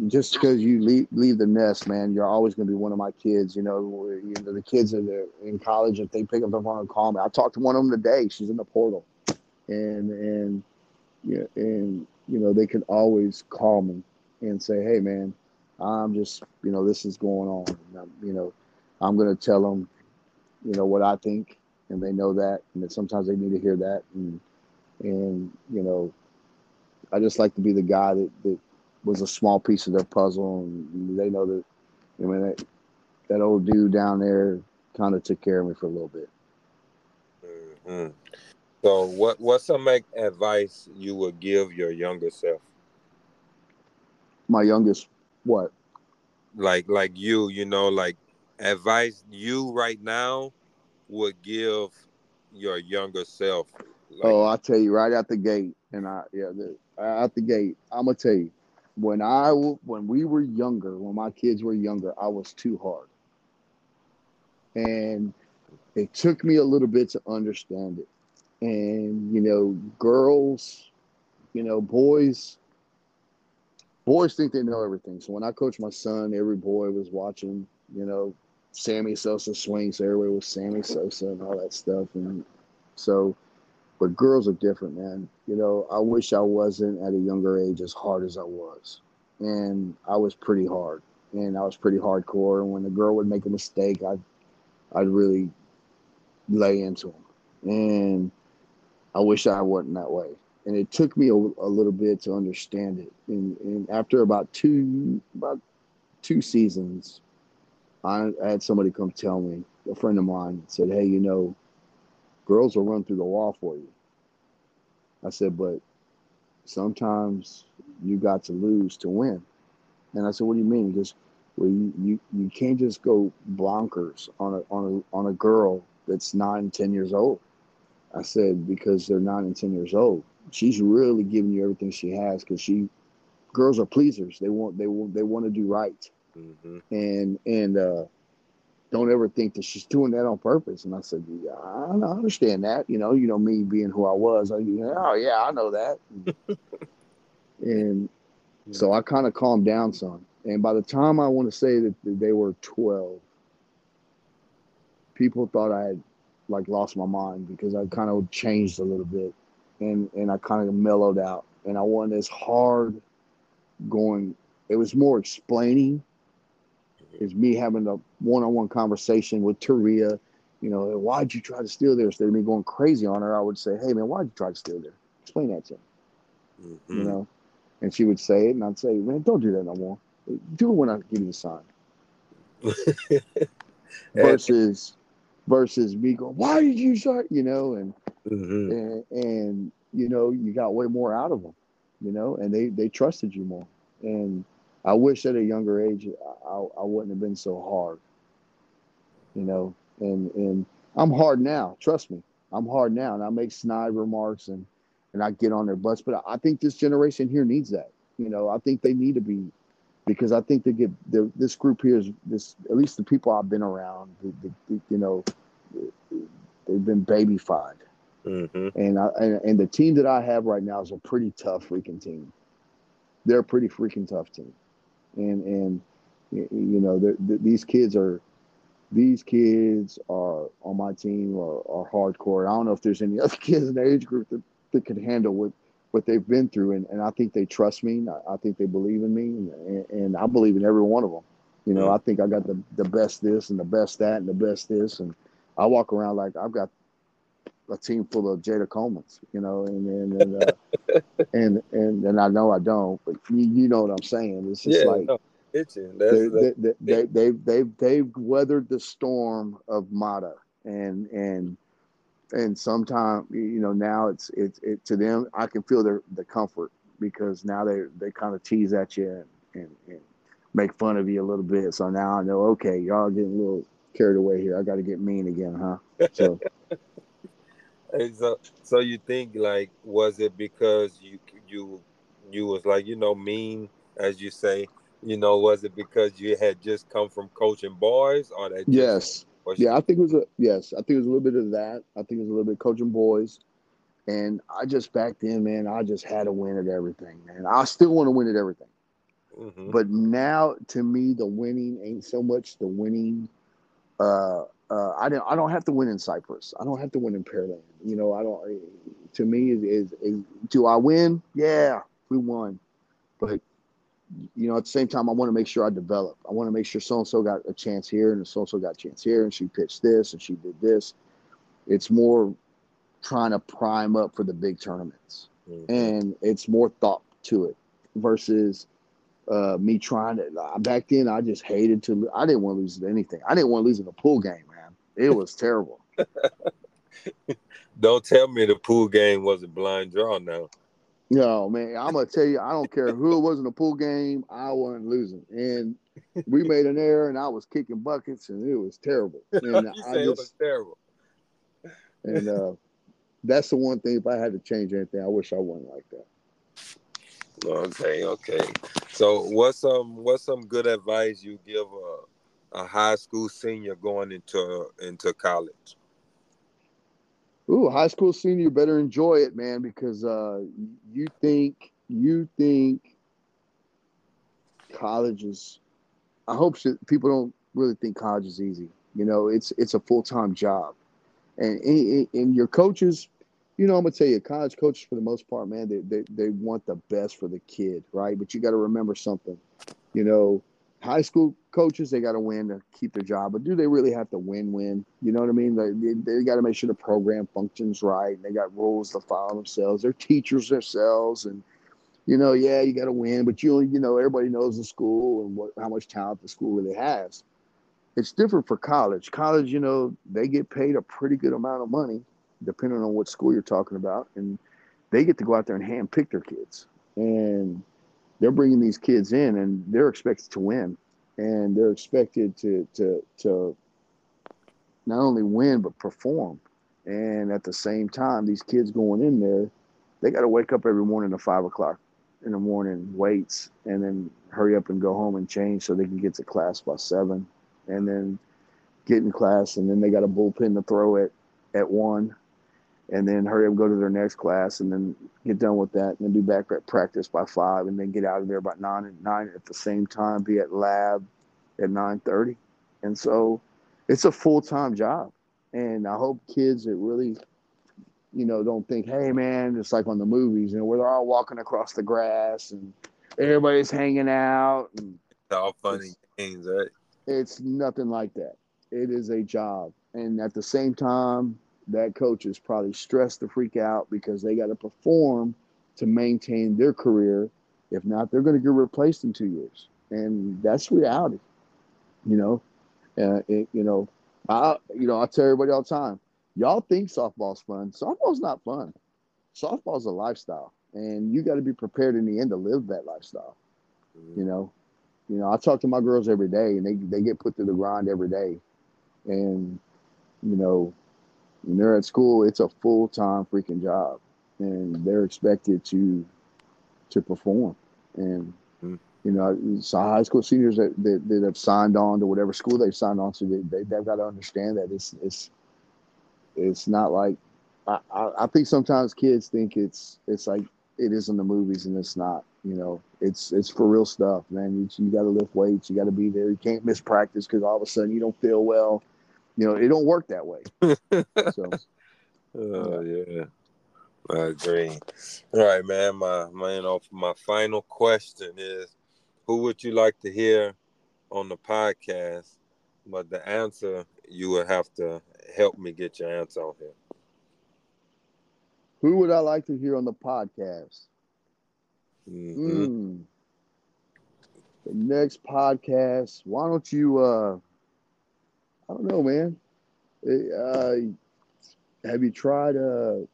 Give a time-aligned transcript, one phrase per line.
[0.06, 2.98] just because you leave, leave the nest, man, you're always going to be one of
[2.98, 3.56] my kids.
[3.56, 3.80] You know,
[4.22, 6.88] you know the kids that are in college, if they pick up the phone and
[6.88, 8.28] call me, I talked to one of them today.
[8.28, 9.04] She's in the portal,
[9.68, 10.62] and and
[11.24, 14.02] yeah, and you know they can always call me
[14.42, 15.34] and say, "Hey, man,
[15.80, 18.52] I'm just you know this is going on." I'm, you know,
[19.00, 19.88] I'm gonna tell them,
[20.64, 21.58] you know what I think,
[21.88, 24.40] and they know that, and that sometimes they need to hear that, and
[25.02, 26.12] and you know,
[27.12, 28.58] I just like to be the guy that, that
[29.06, 31.64] was a small piece of their puzzle, and they know that.
[32.18, 32.64] I mean, that,
[33.28, 34.58] that old dude down there
[34.96, 36.28] kind of took care of me for a little bit.
[37.86, 38.08] Mm-hmm.
[38.82, 42.60] So, what what's some advice you would give your younger self?
[44.48, 45.08] My youngest,
[45.44, 45.72] what?
[46.56, 48.16] Like, like you, you know, like
[48.58, 50.52] advice you right now
[51.08, 51.90] would give
[52.52, 53.68] your younger self?
[54.10, 57.40] Like, oh, I'll tell you right out the gate, and I yeah, the, out the
[57.40, 58.50] gate, I'm gonna tell you,
[58.96, 63.08] when I when we were younger, when my kids were younger, I was too hard,
[64.74, 65.32] and
[65.94, 68.08] it took me a little bit to understand it.
[68.60, 70.90] And you know, girls,
[71.52, 72.58] you know, boys,
[74.04, 75.20] boys think they know everything.
[75.20, 78.34] So when I coached my son, every boy was watching, you know,
[78.72, 82.08] Sammy Sosa swing, so was Sammy Sosa and all that stuff.
[82.14, 82.44] And
[82.94, 83.34] so,
[83.98, 85.28] but girls are different, man.
[85.46, 89.00] You know, I wish I wasn't at a younger age as hard as I was.
[89.40, 91.02] And I was pretty hard.
[91.32, 92.60] And I was pretty hardcore.
[92.60, 94.20] And when the girl would make a mistake, I'd,
[94.94, 95.50] I'd really
[96.48, 97.24] lay into them.
[97.70, 98.30] And
[99.14, 100.28] I wish I wasn't that way.
[100.66, 103.12] And it took me a, a little bit to understand it.
[103.28, 105.60] And, and after about two, about
[106.22, 107.20] two seasons,
[108.04, 111.54] I, I had somebody come tell me, a friend of mine said, Hey, you know,
[112.46, 113.88] girls will run through the wall for you.
[115.24, 115.80] I said, But
[116.64, 117.64] sometimes
[118.02, 119.42] you got to lose to win.
[120.14, 120.92] And I said, What do you mean?
[120.92, 121.14] Because
[121.56, 125.82] well, you, you, you can't just go blonkers on a on a on a girl
[126.06, 127.40] that's nine, ten years old.
[128.14, 130.22] I said, because they're nine and ten years old.
[130.50, 132.88] She's really giving you everything she has because she
[133.52, 134.38] girls are pleasers.
[134.38, 136.78] They want they want they want to do right mm-hmm.
[136.90, 138.04] and and uh,
[138.92, 140.84] don't ever think that she's doing that on purpose.
[140.84, 142.88] And I said, yeah, I, understand that.
[142.88, 144.50] You know, you know me being who I was.
[144.50, 145.98] I, oh yeah, I know that.
[147.60, 148.08] and
[148.70, 150.24] so I kind of calmed down some.
[150.44, 153.18] And by the time I want to say that they were twelve,
[155.14, 156.02] people thought I had
[156.48, 159.34] like lost my mind because I kind of changed a little bit,
[159.80, 161.44] and and I kind of mellowed out.
[161.64, 163.00] And I wasn't as hard
[163.88, 164.36] going.
[164.68, 166.02] It was more explaining
[167.20, 170.18] is me having a one-on-one conversation with Taria.
[170.60, 172.06] You know, why'd you try to steal there?
[172.06, 174.50] Instead of me going crazy on her, I would say, "Hey, man, why'd you try
[174.50, 174.94] to steal there?
[175.22, 175.80] Explain that to me."
[176.64, 176.98] Mm-hmm.
[176.98, 177.26] You know,
[177.82, 179.98] and she would say it, and I'd say, "Man, don't do that no more.
[180.56, 181.60] Do it when I give you the sign."
[184.14, 184.96] versus,
[185.46, 187.94] versus me going, "Why did you start?" You know, and
[188.28, 188.70] mm-hmm.
[188.70, 191.54] and and you know, you got way more out of them.
[192.00, 193.66] You know, and they they trusted you more,
[194.02, 194.44] and
[194.86, 196.08] I wish at a younger age
[196.48, 197.98] I, I wouldn't have been so hard.
[199.34, 201.76] You know, and and I'm hard now.
[201.80, 202.22] Trust me,
[202.52, 204.64] I'm hard now, and I make snide remarks and
[205.12, 206.00] and I get on their butts.
[206.00, 207.90] But I think this generation here needs that.
[208.16, 209.50] You know, I think they need to be
[210.06, 210.90] because I think they get
[211.36, 214.14] this group here is this at least the people I've been around.
[214.22, 215.24] The, the, the, you know,
[216.66, 217.76] they've been babyfied,
[218.24, 218.68] mm-hmm.
[218.78, 221.68] and I and, and the team that I have right now is a pretty tough
[221.68, 222.32] freaking team.
[223.26, 224.54] They're a pretty freaking tough team
[225.16, 225.80] and and
[226.32, 228.20] you know these kids are
[228.92, 232.46] these kids are on my team are, are hardcore.
[232.46, 235.02] I don't know if there's any other kids in their age group that, that can
[235.02, 235.52] handle what
[235.92, 238.06] what they've been through, and, and I think they trust me.
[238.08, 241.10] I, I think they believe in me, and, and, I believe in every one of
[241.10, 241.22] them.
[241.64, 244.28] You know, I think I got the, the best this and the best that and
[244.28, 245.14] the best this, and
[245.56, 246.68] I walk around like I've got
[247.70, 251.00] a team full of Jayda Coleman's, you know, and and and, uh,
[251.32, 254.46] and, and and I know I don't, but you, you know what I'm saying.
[254.50, 255.18] It's just yeah, like no.
[255.52, 260.34] That's, they, that's, they, they, they, they've, they've weathered the storm of Mata,
[260.64, 261.56] and and
[262.32, 265.26] and sometimes you know now it's it's it to them.
[265.32, 269.24] I can feel their the comfort because now they they kind of tease at you
[269.54, 270.00] and, and, and
[270.52, 271.72] make fun of you a little bit.
[271.74, 273.64] So now I know, okay, y'all getting a little
[273.94, 274.58] carried away here.
[274.58, 276.08] I got to get mean again, huh?
[276.12, 276.38] So.
[278.14, 281.18] so, so you think like was it because you
[281.48, 281.80] you
[282.30, 284.66] you was like you know mean as you say
[285.02, 288.64] you know, was it because you had just come from coaching boys or that?
[288.66, 289.24] yes.
[289.56, 290.72] Yeah, I think it was a yes.
[290.72, 291.84] I think it was a little bit of that.
[291.96, 293.38] I think it was a little bit coaching boys,
[294.08, 297.46] and I just back then, man, I just had to win at everything, man.
[297.48, 298.66] I still want to win at everything,
[299.38, 299.70] mm-hmm.
[299.70, 303.28] but now to me, the winning ain't so much the winning.
[304.00, 305.24] Uh, uh, I don't.
[305.28, 306.52] I don't have to win in Cypress.
[306.58, 307.60] I don't have to win in Pearland.
[307.84, 308.60] You know, I don't.
[309.14, 309.94] To me, is,
[310.48, 311.22] do I win?
[311.34, 312.58] Yeah, we won,
[313.18, 313.40] but
[314.34, 316.16] you know, at the same time, I want to make sure I develop.
[316.28, 318.48] I want to make sure so and so got a chance here and so and
[318.48, 320.94] so got a chance here and she pitched this and she did this.
[321.66, 322.32] It's more
[323.02, 325.28] trying to prime up for the big tournaments.
[325.50, 325.72] Mm-hmm.
[325.72, 327.56] And it's more thought to it
[327.96, 328.66] versus
[329.28, 330.24] uh, me trying to.
[330.58, 332.08] Back then, I just hated to.
[332.14, 333.20] I didn't want to lose anything.
[333.28, 334.44] I didn't want to lose in a pool game.
[334.96, 335.80] It was terrible.
[337.80, 340.48] don't tell me the pool game was a blind draw now.
[341.08, 343.74] No, man, I'm gonna tell you, I don't care who it was in the pool
[343.74, 345.24] game, I wasn't losing.
[345.30, 345.76] And
[346.26, 349.20] we made an error and I was kicking buckets and it was terrible.
[349.32, 350.78] And you I say just, it was terrible.
[352.02, 352.52] And uh,
[353.22, 355.84] that's the one thing if I had to change anything, I wish I wasn't like
[355.90, 356.06] that.
[357.44, 358.40] Okay, okay.
[358.90, 361.96] So what's some what's some good advice you give a,
[362.52, 365.76] a high school senior going into into college?
[367.48, 370.40] Ooh, high school senior, better enjoy it, man, because uh,
[370.92, 372.96] you think you think
[374.72, 375.60] college is.
[376.28, 376.56] I hope
[376.86, 378.68] people don't really think college is easy.
[378.94, 380.74] You know, it's it's a full time job,
[381.38, 383.08] and, and and your coaches,
[383.56, 386.04] you know, I'm gonna tell you, college coaches for the most part, man, they they,
[386.10, 388.18] they want the best for the kid, right?
[388.18, 389.38] But you got to remember something,
[389.94, 390.42] you know,
[390.86, 393.92] high school coaches they got to win to keep their job but do they really
[393.92, 394.84] have to win win?
[395.02, 395.56] You know what i mean?
[395.56, 399.00] They, they, they got to make sure the program functions right they got rules to
[399.00, 401.42] follow themselves they're teachers themselves and
[402.06, 405.26] you know yeah you got to win but you you know everybody knows the school
[405.26, 407.24] and what how much talent the school really has.
[407.96, 409.10] It's different for college.
[409.10, 412.02] College you know they get paid a pretty good amount of money
[412.44, 414.38] depending on what school you're talking about and
[414.90, 416.66] they get to go out there and hand pick their kids.
[416.96, 417.62] And
[418.20, 420.76] they're bringing these kids in and they're expected to win.
[421.18, 423.56] And they're expected to to to
[424.86, 426.40] not only win but perform.
[426.84, 429.50] And at the same time these kids going in there
[430.02, 431.78] they got to wake up every morning at five o'clock
[432.24, 435.84] in the morning weights and then hurry up and go home and change so they
[435.84, 437.26] can get to class by seven.
[437.68, 438.18] And then
[438.86, 441.10] get in class and then they got a bullpen to throw at
[441.54, 442.14] at one
[442.90, 444.94] and then hurry up go to their next class and then
[445.26, 448.04] get done with that and then be back at practice by five and then get
[448.04, 451.04] out of there by nine and nine at the same time be at lab
[451.58, 452.36] at 9.30
[452.82, 453.40] and so
[453.88, 455.12] it's a full-time job.
[455.52, 457.16] And i hope kids that really
[458.12, 460.88] you know don't think hey man it's like on the movies you know where they're
[460.88, 462.72] all walking across the grass and
[463.18, 466.68] everybody's hanging out and it's all funny games right?
[467.06, 468.34] it's nothing like that.
[468.70, 469.72] It is a job.
[469.94, 471.38] And at the same time
[471.68, 475.34] that coach is probably stressed to freak out because they got to perform
[475.76, 477.28] to maintain their career.
[477.70, 481.18] If not, they're going to get replaced in two years, and that's reality.
[482.04, 482.42] You know,
[483.02, 483.88] uh, it, you know,
[484.28, 485.98] I you know I tell everybody all the time,
[486.36, 487.72] y'all think softball's fun.
[487.72, 488.72] Softball's not fun.
[489.34, 492.86] Softball's a lifestyle, and you got to be prepared in the end to live that
[492.86, 493.36] lifestyle.
[494.16, 494.52] You know,
[495.08, 497.46] you know I talk to my girls every day, and they they get put through
[497.46, 498.38] the grind every day,
[499.06, 499.58] and
[500.22, 500.72] you know
[501.46, 504.00] when they're at school, it's a full time freaking job,
[504.38, 506.04] and they're expected to
[506.90, 507.56] to perform.
[507.96, 508.32] And
[508.62, 508.78] mm.
[509.04, 512.58] you know, so high school seniors that, that, that have signed on to whatever school
[512.58, 515.30] they've signed on to, they, they have got to understand that it's it's
[516.34, 517.16] it's not like
[517.66, 520.42] I, I, I think sometimes kids think it's it's like
[520.78, 522.24] it is in the movies, and it's not.
[522.44, 524.68] You know, it's it's for real stuff, man.
[524.78, 525.70] You, you got to lift weights.
[525.70, 526.28] You got to be there.
[526.28, 528.82] You can't miss practice because all of a sudden you don't feel well
[529.36, 530.40] you know, it don't work that way.
[531.32, 531.50] so,
[532.34, 533.04] oh yeah.
[533.08, 533.24] yeah.
[534.10, 534.70] I agree.
[535.32, 535.96] All right, man.
[535.96, 538.76] My, my, you know, my final question is,
[539.26, 540.54] who would you like to hear
[541.10, 542.36] on the podcast?
[542.86, 545.02] But the answer, you would have to
[545.36, 546.68] help me get your answer on here.
[548.80, 550.86] Who would I like to hear on the podcast?
[552.08, 552.64] Mm-hmm.
[552.64, 553.00] Mm.
[554.66, 556.22] The next podcast.
[556.24, 557.38] Why don't you uh
[558.68, 559.36] I don't know, man.
[560.04, 562.56] Uh, have you tried?
[562.56, 563.04] Uh,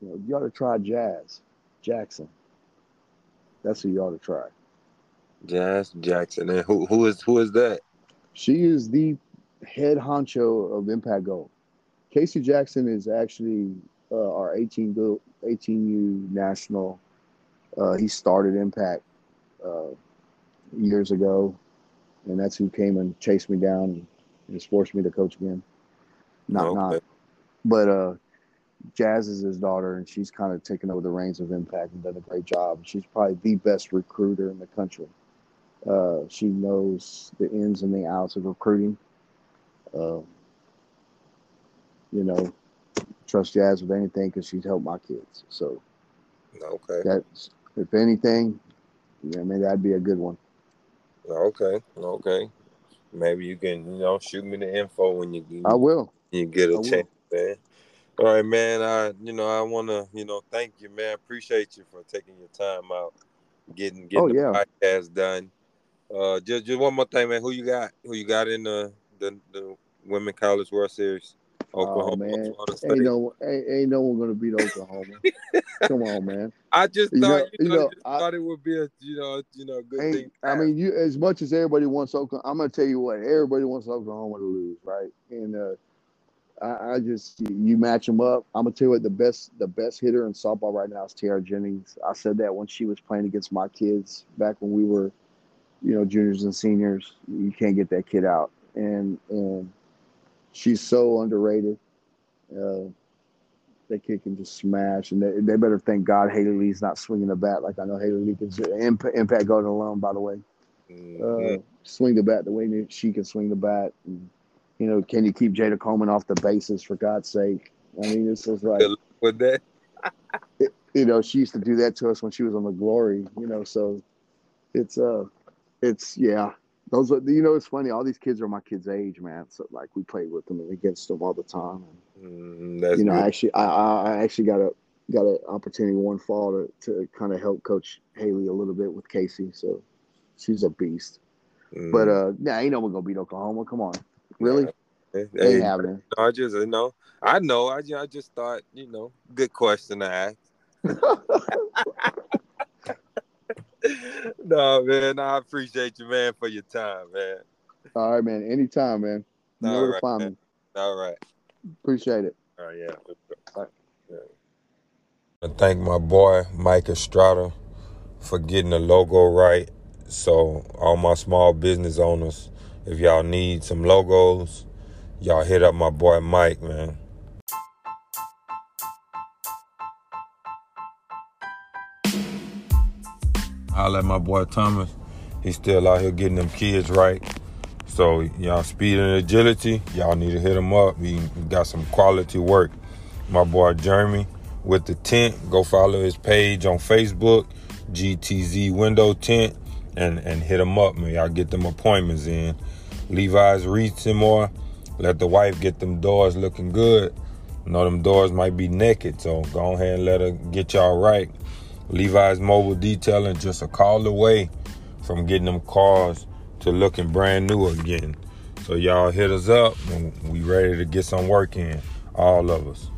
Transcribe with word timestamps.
you 0.00 0.08
know, 0.08 0.20
you 0.26 0.36
ought 0.36 0.40
to 0.40 0.50
try 0.50 0.78
Jazz 0.78 1.40
Jackson. 1.82 2.28
That's 3.62 3.82
who 3.82 3.90
you 3.90 4.00
ought 4.00 4.10
to 4.10 4.18
try. 4.18 4.44
Jazz 5.46 5.92
Jackson, 6.00 6.50
and 6.50 6.60
who 6.60 6.86
who 6.86 7.06
is 7.06 7.20
who 7.22 7.38
is 7.38 7.52
that? 7.52 7.80
She 8.32 8.64
is 8.64 8.90
the 8.90 9.16
head 9.66 9.98
honcho 9.98 10.76
of 10.76 10.88
Impact 10.88 11.24
Gold. 11.24 11.50
Casey 12.10 12.40
Jackson 12.40 12.88
is 12.88 13.08
actually 13.08 13.74
uh, 14.10 14.34
our 14.34 14.56
18 14.56 14.94
18U 15.44 16.30
national. 16.32 16.98
Uh, 17.76 17.94
he 17.94 18.08
started 18.08 18.54
Impact 18.54 19.02
uh, 19.64 19.88
years 20.76 21.10
ago, 21.10 21.54
and 22.26 22.38
that's 22.38 22.56
who 22.56 22.68
came 22.70 22.98
and 22.98 23.18
chased 23.20 23.50
me 23.50 23.58
down 23.58 24.06
just 24.50 24.68
forced 24.68 24.94
me 24.94 25.02
to 25.02 25.10
coach 25.10 25.36
again. 25.36 25.62
Not 26.48 26.66
okay. 26.66 26.74
not, 26.74 27.02
but 27.64 27.88
uh, 27.88 28.14
Jazz 28.94 29.28
is 29.28 29.40
his 29.40 29.56
daughter, 29.56 29.96
and 29.96 30.08
she's 30.08 30.30
kind 30.30 30.52
of 30.52 30.62
taken 30.62 30.90
over 30.90 31.00
the 31.00 31.08
reins 31.08 31.40
of 31.40 31.52
Impact 31.52 31.92
and 31.92 32.02
done 32.02 32.16
a 32.16 32.20
great 32.20 32.44
job. 32.44 32.80
She's 32.82 33.04
probably 33.12 33.38
the 33.42 33.54
best 33.56 33.92
recruiter 33.92 34.50
in 34.50 34.58
the 34.58 34.66
country. 34.68 35.08
Uh, 35.88 36.20
she 36.28 36.46
knows 36.46 37.32
the 37.38 37.50
ins 37.50 37.82
and 37.82 37.94
the 37.94 38.06
outs 38.06 38.36
of 38.36 38.44
recruiting. 38.44 38.96
Uh, 39.94 40.20
you 42.12 42.24
know, 42.24 42.52
trust 43.26 43.54
Jazz 43.54 43.82
with 43.82 43.90
anything 43.96 44.28
because 44.28 44.46
she's 44.46 44.64
helped 44.64 44.84
my 44.84 44.98
kids. 44.98 45.44
So, 45.48 45.80
okay. 46.62 47.00
That's 47.04 47.50
if 47.76 47.92
anything, 47.94 48.58
yeah, 49.22 49.42
maybe 49.42 49.62
that'd 49.62 49.82
be 49.82 49.92
a 49.94 50.00
good 50.00 50.18
one. 50.18 50.36
Okay, 51.28 51.80
okay. 51.96 52.50
Maybe 53.14 53.46
you 53.46 53.56
can, 53.56 53.94
you 53.94 54.00
know, 54.00 54.18
shoot 54.18 54.44
me 54.44 54.56
the 54.56 54.76
info 54.76 55.12
when 55.12 55.32
you. 55.32 55.44
I 55.64 55.74
will. 55.74 56.12
You 56.32 56.46
get 56.46 56.70
a 56.70 56.74
I 56.74 56.76
will. 56.78 56.90
chance, 56.90 57.08
man. 57.32 57.56
All 58.18 58.26
right, 58.26 58.44
man. 58.44 58.82
I, 58.82 59.12
you 59.22 59.32
know, 59.32 59.48
I 59.48 59.62
want 59.62 59.88
to, 59.88 60.08
you 60.12 60.24
know, 60.24 60.42
thank 60.50 60.74
you, 60.78 60.88
man. 60.90 61.14
Appreciate 61.14 61.76
you 61.76 61.84
for 61.90 62.02
taking 62.02 62.34
your 62.38 62.48
time 62.48 62.90
out, 62.92 63.14
getting 63.74 64.08
getting 64.08 64.24
Oh, 64.24 64.28
the 64.28 64.34
yeah. 64.34 64.64
podcast 64.82 65.14
done. 65.14 65.50
Uh, 66.14 66.40
just 66.40 66.66
just 66.66 66.78
one 66.78 66.94
more 66.94 67.06
thing, 67.06 67.28
man. 67.28 67.40
Who 67.40 67.50
you 67.50 67.64
got? 67.64 67.92
Who 68.04 68.14
you 68.14 68.26
got 68.26 68.48
in 68.48 68.64
the 68.64 68.92
the, 69.18 69.38
the 69.52 69.76
Women 70.04 70.34
College 70.34 70.70
World 70.72 70.90
Series? 70.90 71.36
Oklahoma, 71.74 72.24
oh 72.24 72.28
man, 72.28 72.54
ain't 72.84 73.00
no 73.02 73.34
ain't, 73.42 73.68
ain't 73.70 73.88
no 73.90 74.00
one 74.00 74.18
gonna 74.20 74.34
beat 74.34 74.54
Oklahoma. 74.54 75.14
Come 75.82 76.02
on, 76.02 76.24
man. 76.24 76.52
I 76.72 76.86
just 76.86 77.12
You 77.12 77.20
thought 77.20 77.38
know- 77.40 77.46
you 77.58 77.66
you 77.66 77.68
know, 77.70 77.90
I- 78.04 78.18
thought 78.18 78.34
it 78.34 78.38
would 78.42 78.62
be 78.64 78.78
a 78.78 78.88
you 79.00 79.16
know 79.16 79.42
you 79.54 79.66
know 79.66 79.82
good 79.82 80.00
thing. 80.12 80.30
I 80.42 80.54
mean, 80.56 80.76
you 80.76 80.94
as 80.96 81.18
much 81.18 81.42
as 81.42 81.52
everybody 81.52 81.86
wants 81.86 82.14
Oklahoma, 82.14 82.48
I'm 82.50 82.56
gonna 82.58 82.68
tell 82.70 82.86
you 82.86 83.00
what, 83.00 83.18
everybody 83.18 83.64
wants 83.64 83.88
Oklahoma 83.88 84.38
to 84.38 84.44
lose, 84.44 84.78
right? 84.84 85.10
And 85.30 85.56
uh, 85.56 85.74
I, 86.64 86.94
I 86.94 87.00
just 87.00 87.40
you 87.40 87.76
match 87.76 88.06
them 88.06 88.20
up. 88.20 88.44
I'm 88.54 88.64
gonna 88.64 88.74
tell 88.74 88.86
you 88.86 88.90
what, 88.90 89.02
the 89.02 89.10
best 89.10 89.50
the 89.58 89.66
best 89.66 90.00
hitter 90.00 90.26
in 90.26 90.32
softball 90.32 90.72
right 90.72 90.88
now 90.88 91.04
is 91.04 91.12
Tiare 91.12 91.42
Jennings. 91.42 91.98
I 92.06 92.12
said 92.14 92.38
that 92.38 92.54
when 92.54 92.66
she 92.66 92.86
was 92.86 93.00
playing 93.00 93.26
against 93.26 93.52
my 93.52 93.68
kids 93.68 94.24
back 94.38 94.56
when 94.60 94.72
we 94.72 94.84
were, 94.84 95.10
you 95.82 95.94
know, 95.94 96.04
juniors 96.04 96.44
and 96.44 96.54
seniors. 96.54 97.12
You 97.28 97.52
can't 97.52 97.76
get 97.76 97.90
that 97.90 98.06
kid 98.06 98.24
out, 98.24 98.50
and 98.74 99.18
and 99.28 99.70
she's 100.54 100.80
so 100.80 101.20
underrated. 101.20 101.78
Uh, 102.50 102.88
that 103.90 104.02
kid 104.02 104.22
can 104.22 104.36
just 104.36 104.56
smash, 104.56 105.12
and 105.12 105.22
they, 105.22 105.40
they 105.40 105.56
better 105.56 105.78
thank 105.78 106.04
God 106.04 106.30
Haley 106.30 106.52
Lee's 106.52 106.80
not 106.80 106.96
swinging 106.96 107.26
the 107.26 107.36
bat 107.36 107.62
like 107.62 107.78
I 107.78 107.84
know 107.84 107.98
Haley 107.98 108.24
Lee 108.24 108.34
can. 108.34 108.80
Impact, 108.80 109.14
Impact 109.14 109.46
Golden 109.46 109.68
alum, 109.68 110.00
by 110.00 110.12
the 110.14 110.20
way. 110.20 110.38
Mhm. 110.90 111.58
Uh, 111.58 111.62
swing 111.82 112.14
the 112.14 112.22
bat 112.22 112.44
the 112.44 112.52
way 112.52 112.86
she 112.88 113.12
can 113.12 113.24
swing 113.24 113.50
the 113.50 113.56
bat. 113.56 113.92
And, 114.06 114.28
you 114.78 114.86
know, 114.86 115.02
can 115.02 115.24
you 115.24 115.32
keep 115.32 115.52
Jayda 115.52 115.78
Coleman 115.78 116.08
off 116.08 116.26
the 116.26 116.34
bases 116.34 116.82
for 116.82 116.96
God's 116.96 117.28
sake? 117.28 117.72
I 118.02 118.06
mean, 118.06 118.26
this 118.26 118.46
is 118.46 118.62
like, 118.62 118.82
with 119.20 119.38
that. 119.38 119.60
you 120.94 121.04
know, 121.04 121.20
she 121.20 121.38
used 121.38 121.52
to 121.52 121.58
do 121.58 121.76
that 121.76 121.96
to 121.96 122.10
us 122.10 122.22
when 122.22 122.32
she 122.32 122.42
was 122.42 122.54
on 122.54 122.64
the 122.64 122.70
Glory. 122.70 123.26
You 123.38 123.46
know, 123.46 123.64
so 123.64 124.02
it's 124.72 124.98
uh, 124.98 125.24
it's 125.82 126.16
yeah. 126.16 126.52
Those 126.90 127.10
are 127.10 127.20
you 127.24 127.42
know, 127.42 127.54
it's 127.54 127.66
funny. 127.66 127.90
All 127.90 128.04
these 128.04 128.18
kids 128.18 128.40
are 128.40 128.48
my 128.48 128.60
kids' 128.60 128.88
age, 128.88 129.20
man. 129.20 129.46
So 129.48 129.66
like 129.70 129.88
we 129.94 130.02
played 130.02 130.30
with 130.30 130.46
them 130.46 130.60
and 130.60 130.72
against 130.72 131.08
them 131.08 131.22
all 131.22 131.34
the 131.34 131.42
time. 131.42 131.84
And, 131.84 131.96
Mm, 132.22 132.80
that's 132.80 132.98
you 132.98 133.04
know, 133.04 133.12
good. 133.12 133.20
I 133.20 133.26
actually, 133.26 133.54
I, 133.54 133.64
I 133.64 134.16
actually 134.22 134.44
got 134.44 134.60
a 134.60 134.70
got 135.12 135.26
an 135.26 135.38
opportunity 135.48 135.94
one 135.94 136.18
fall 136.18 136.52
to 136.52 136.72
to 136.82 137.08
kind 137.18 137.32
of 137.32 137.40
help 137.40 137.62
coach 137.62 138.00
Haley 138.16 138.46
a 138.46 138.52
little 138.52 138.74
bit 138.74 138.92
with 138.92 139.08
Casey. 139.08 139.50
So 139.52 139.82
she's 140.38 140.62
a 140.62 140.70
beast. 140.70 141.20
But 141.90 142.08
Mm, 142.08 142.30
uh, 142.30 142.32
nah, 142.38 142.58
ain't 142.58 142.72
no 142.72 142.80
one 142.80 142.92
gonna 142.92 143.02
beat 143.02 143.16
Oklahoma. 143.16 143.64
Come 143.64 143.80
on, 143.80 143.94
really? 144.38 144.68
They 145.12 145.26
hey. 145.34 145.60
I 146.18 146.30
just 146.30 146.54
you 146.54 146.66
know 146.66 146.94
I 147.22 147.40
know 147.40 147.68
I, 147.68 147.80
I 147.96 148.06
just 148.06 148.32
thought 148.34 148.62
you 148.72 148.86
know 148.90 149.12
good 149.34 149.52
question 149.52 150.00
to 150.00 150.06
ask. 150.06 150.36
no 154.44 154.84
man, 154.84 155.18
I 155.18 155.38
appreciate 155.38 155.98
you 155.98 156.06
man 156.08 156.32
for 156.38 156.48
your 156.48 156.62
time, 156.62 157.12
man. 157.12 157.36
All 157.94 158.12
right, 158.12 158.24
man. 158.24 158.50
Anytime, 158.50 159.02
man. 159.02 159.24
You 159.60 159.68
know 159.68 159.76
All 159.76 159.86
right, 159.86 160.00
find 160.00 160.18
man. 160.20 160.30
me. 160.30 160.36
All 160.76 160.96
right. 160.96 161.16
Appreciate 161.82 162.24
it. 162.24 162.36
All 162.58 162.66
right, 162.66 162.78
yeah. 162.78 162.94
Right. 163.56 163.68
I 165.42 165.48
thank 165.58 165.80
my 165.80 165.98
boy 165.98 166.44
Mike 166.54 166.88
Estrada 166.88 167.52
for 168.18 168.38
getting 168.38 168.70
the 168.70 168.78
logo 168.78 169.26
right. 169.26 169.68
So 170.08 170.64
all 170.78 170.96
my 170.96 171.14
small 171.14 171.52
business 171.52 171.98
owners, 171.98 172.48
if 172.86 172.98
y'all 172.98 173.22
need 173.22 173.62
some 173.64 173.84
logos, 173.84 174.64
y'all 175.20 175.44
hit 175.44 175.62
up 175.62 175.74
my 175.74 175.90
boy 175.90 176.20
Mike, 176.20 176.62
man. 176.62 176.96
I'll 183.74 183.90
let 183.90 184.04
my 184.04 184.18
boy 184.18 184.44
Thomas. 184.44 184.94
He's 185.42 185.56
still 185.56 185.88
out 185.88 186.00
here 186.00 186.10
getting 186.10 186.36
them 186.36 186.48
kids 186.50 186.90
right. 186.90 187.22
So 187.86 188.20
y'all 188.38 188.62
speed 188.62 188.98
and 188.98 189.16
agility, 189.16 189.82
y'all 189.94 190.16
need 190.16 190.32
to 190.32 190.40
hit 190.40 190.56
him 190.56 190.72
up. 190.72 190.98
He 190.98 191.20
got 191.48 191.66
some 191.66 191.84
quality 191.86 192.38
work. 192.38 192.70
My 193.28 193.44
boy 193.44 193.74
Jeremy 193.74 194.26
with 194.64 194.86
the 194.86 194.94
tent. 194.96 195.34
Go 195.50 195.62
follow 195.62 196.02
his 196.02 196.16
page 196.16 196.66
on 196.66 196.78
Facebook, 196.78 197.46
GTZ 197.92 198.72
Window 198.72 199.12
Tent, 199.12 199.54
and 199.96 200.18
and 200.20 200.42
hit 200.42 200.60
him 200.60 200.78
up, 200.78 200.96
man. 200.96 201.14
Y'all 201.14 201.28
get 201.28 201.50
them 201.50 201.66
appointments 201.66 202.26
in. 202.26 202.56
Levi's 203.10 203.66
reach 203.66 203.94
some 203.94 204.16
more. 204.16 204.50
Let 204.98 205.18
the 205.18 205.26
wife 205.26 205.60
get 205.60 205.80
them 205.80 206.00
doors 206.00 206.36
looking 206.36 206.70
good. 206.70 207.14
You 207.66 207.72
know 207.72 207.84
them 207.84 208.02
doors 208.02 208.30
might 208.30 208.56
be 208.56 208.68
naked, 208.68 209.20
so 209.20 209.42
go 209.52 209.72
ahead 209.72 209.94
and 209.94 210.04
let 210.04 210.20
her 210.20 210.30
get 210.30 210.74
y'all 210.74 210.98
right. 210.98 211.30
Levi's 211.88 212.40
Mobile 212.40 212.74
Detailing 212.74 213.38
just 213.38 213.62
a 213.62 213.68
call 213.68 214.06
away 214.06 214.50
from 215.02 215.26
getting 215.26 215.44
them 215.44 215.60
cars 215.60 216.26
to 216.60 216.70
looking 216.70 217.08
brand 217.12 217.48
new 217.48 217.68
again. 217.68 218.16
So 218.62 218.74
y'all 218.74 219.10
hit 219.10 219.30
us 219.30 219.48
up 219.48 219.76
we 220.30 220.40
ready 220.40 220.76
to 220.76 220.84
get 220.84 221.04
some 221.04 221.28
work 221.28 221.56
in, 221.56 221.80
all 222.14 222.50
of 222.50 222.66
us. 222.66 222.90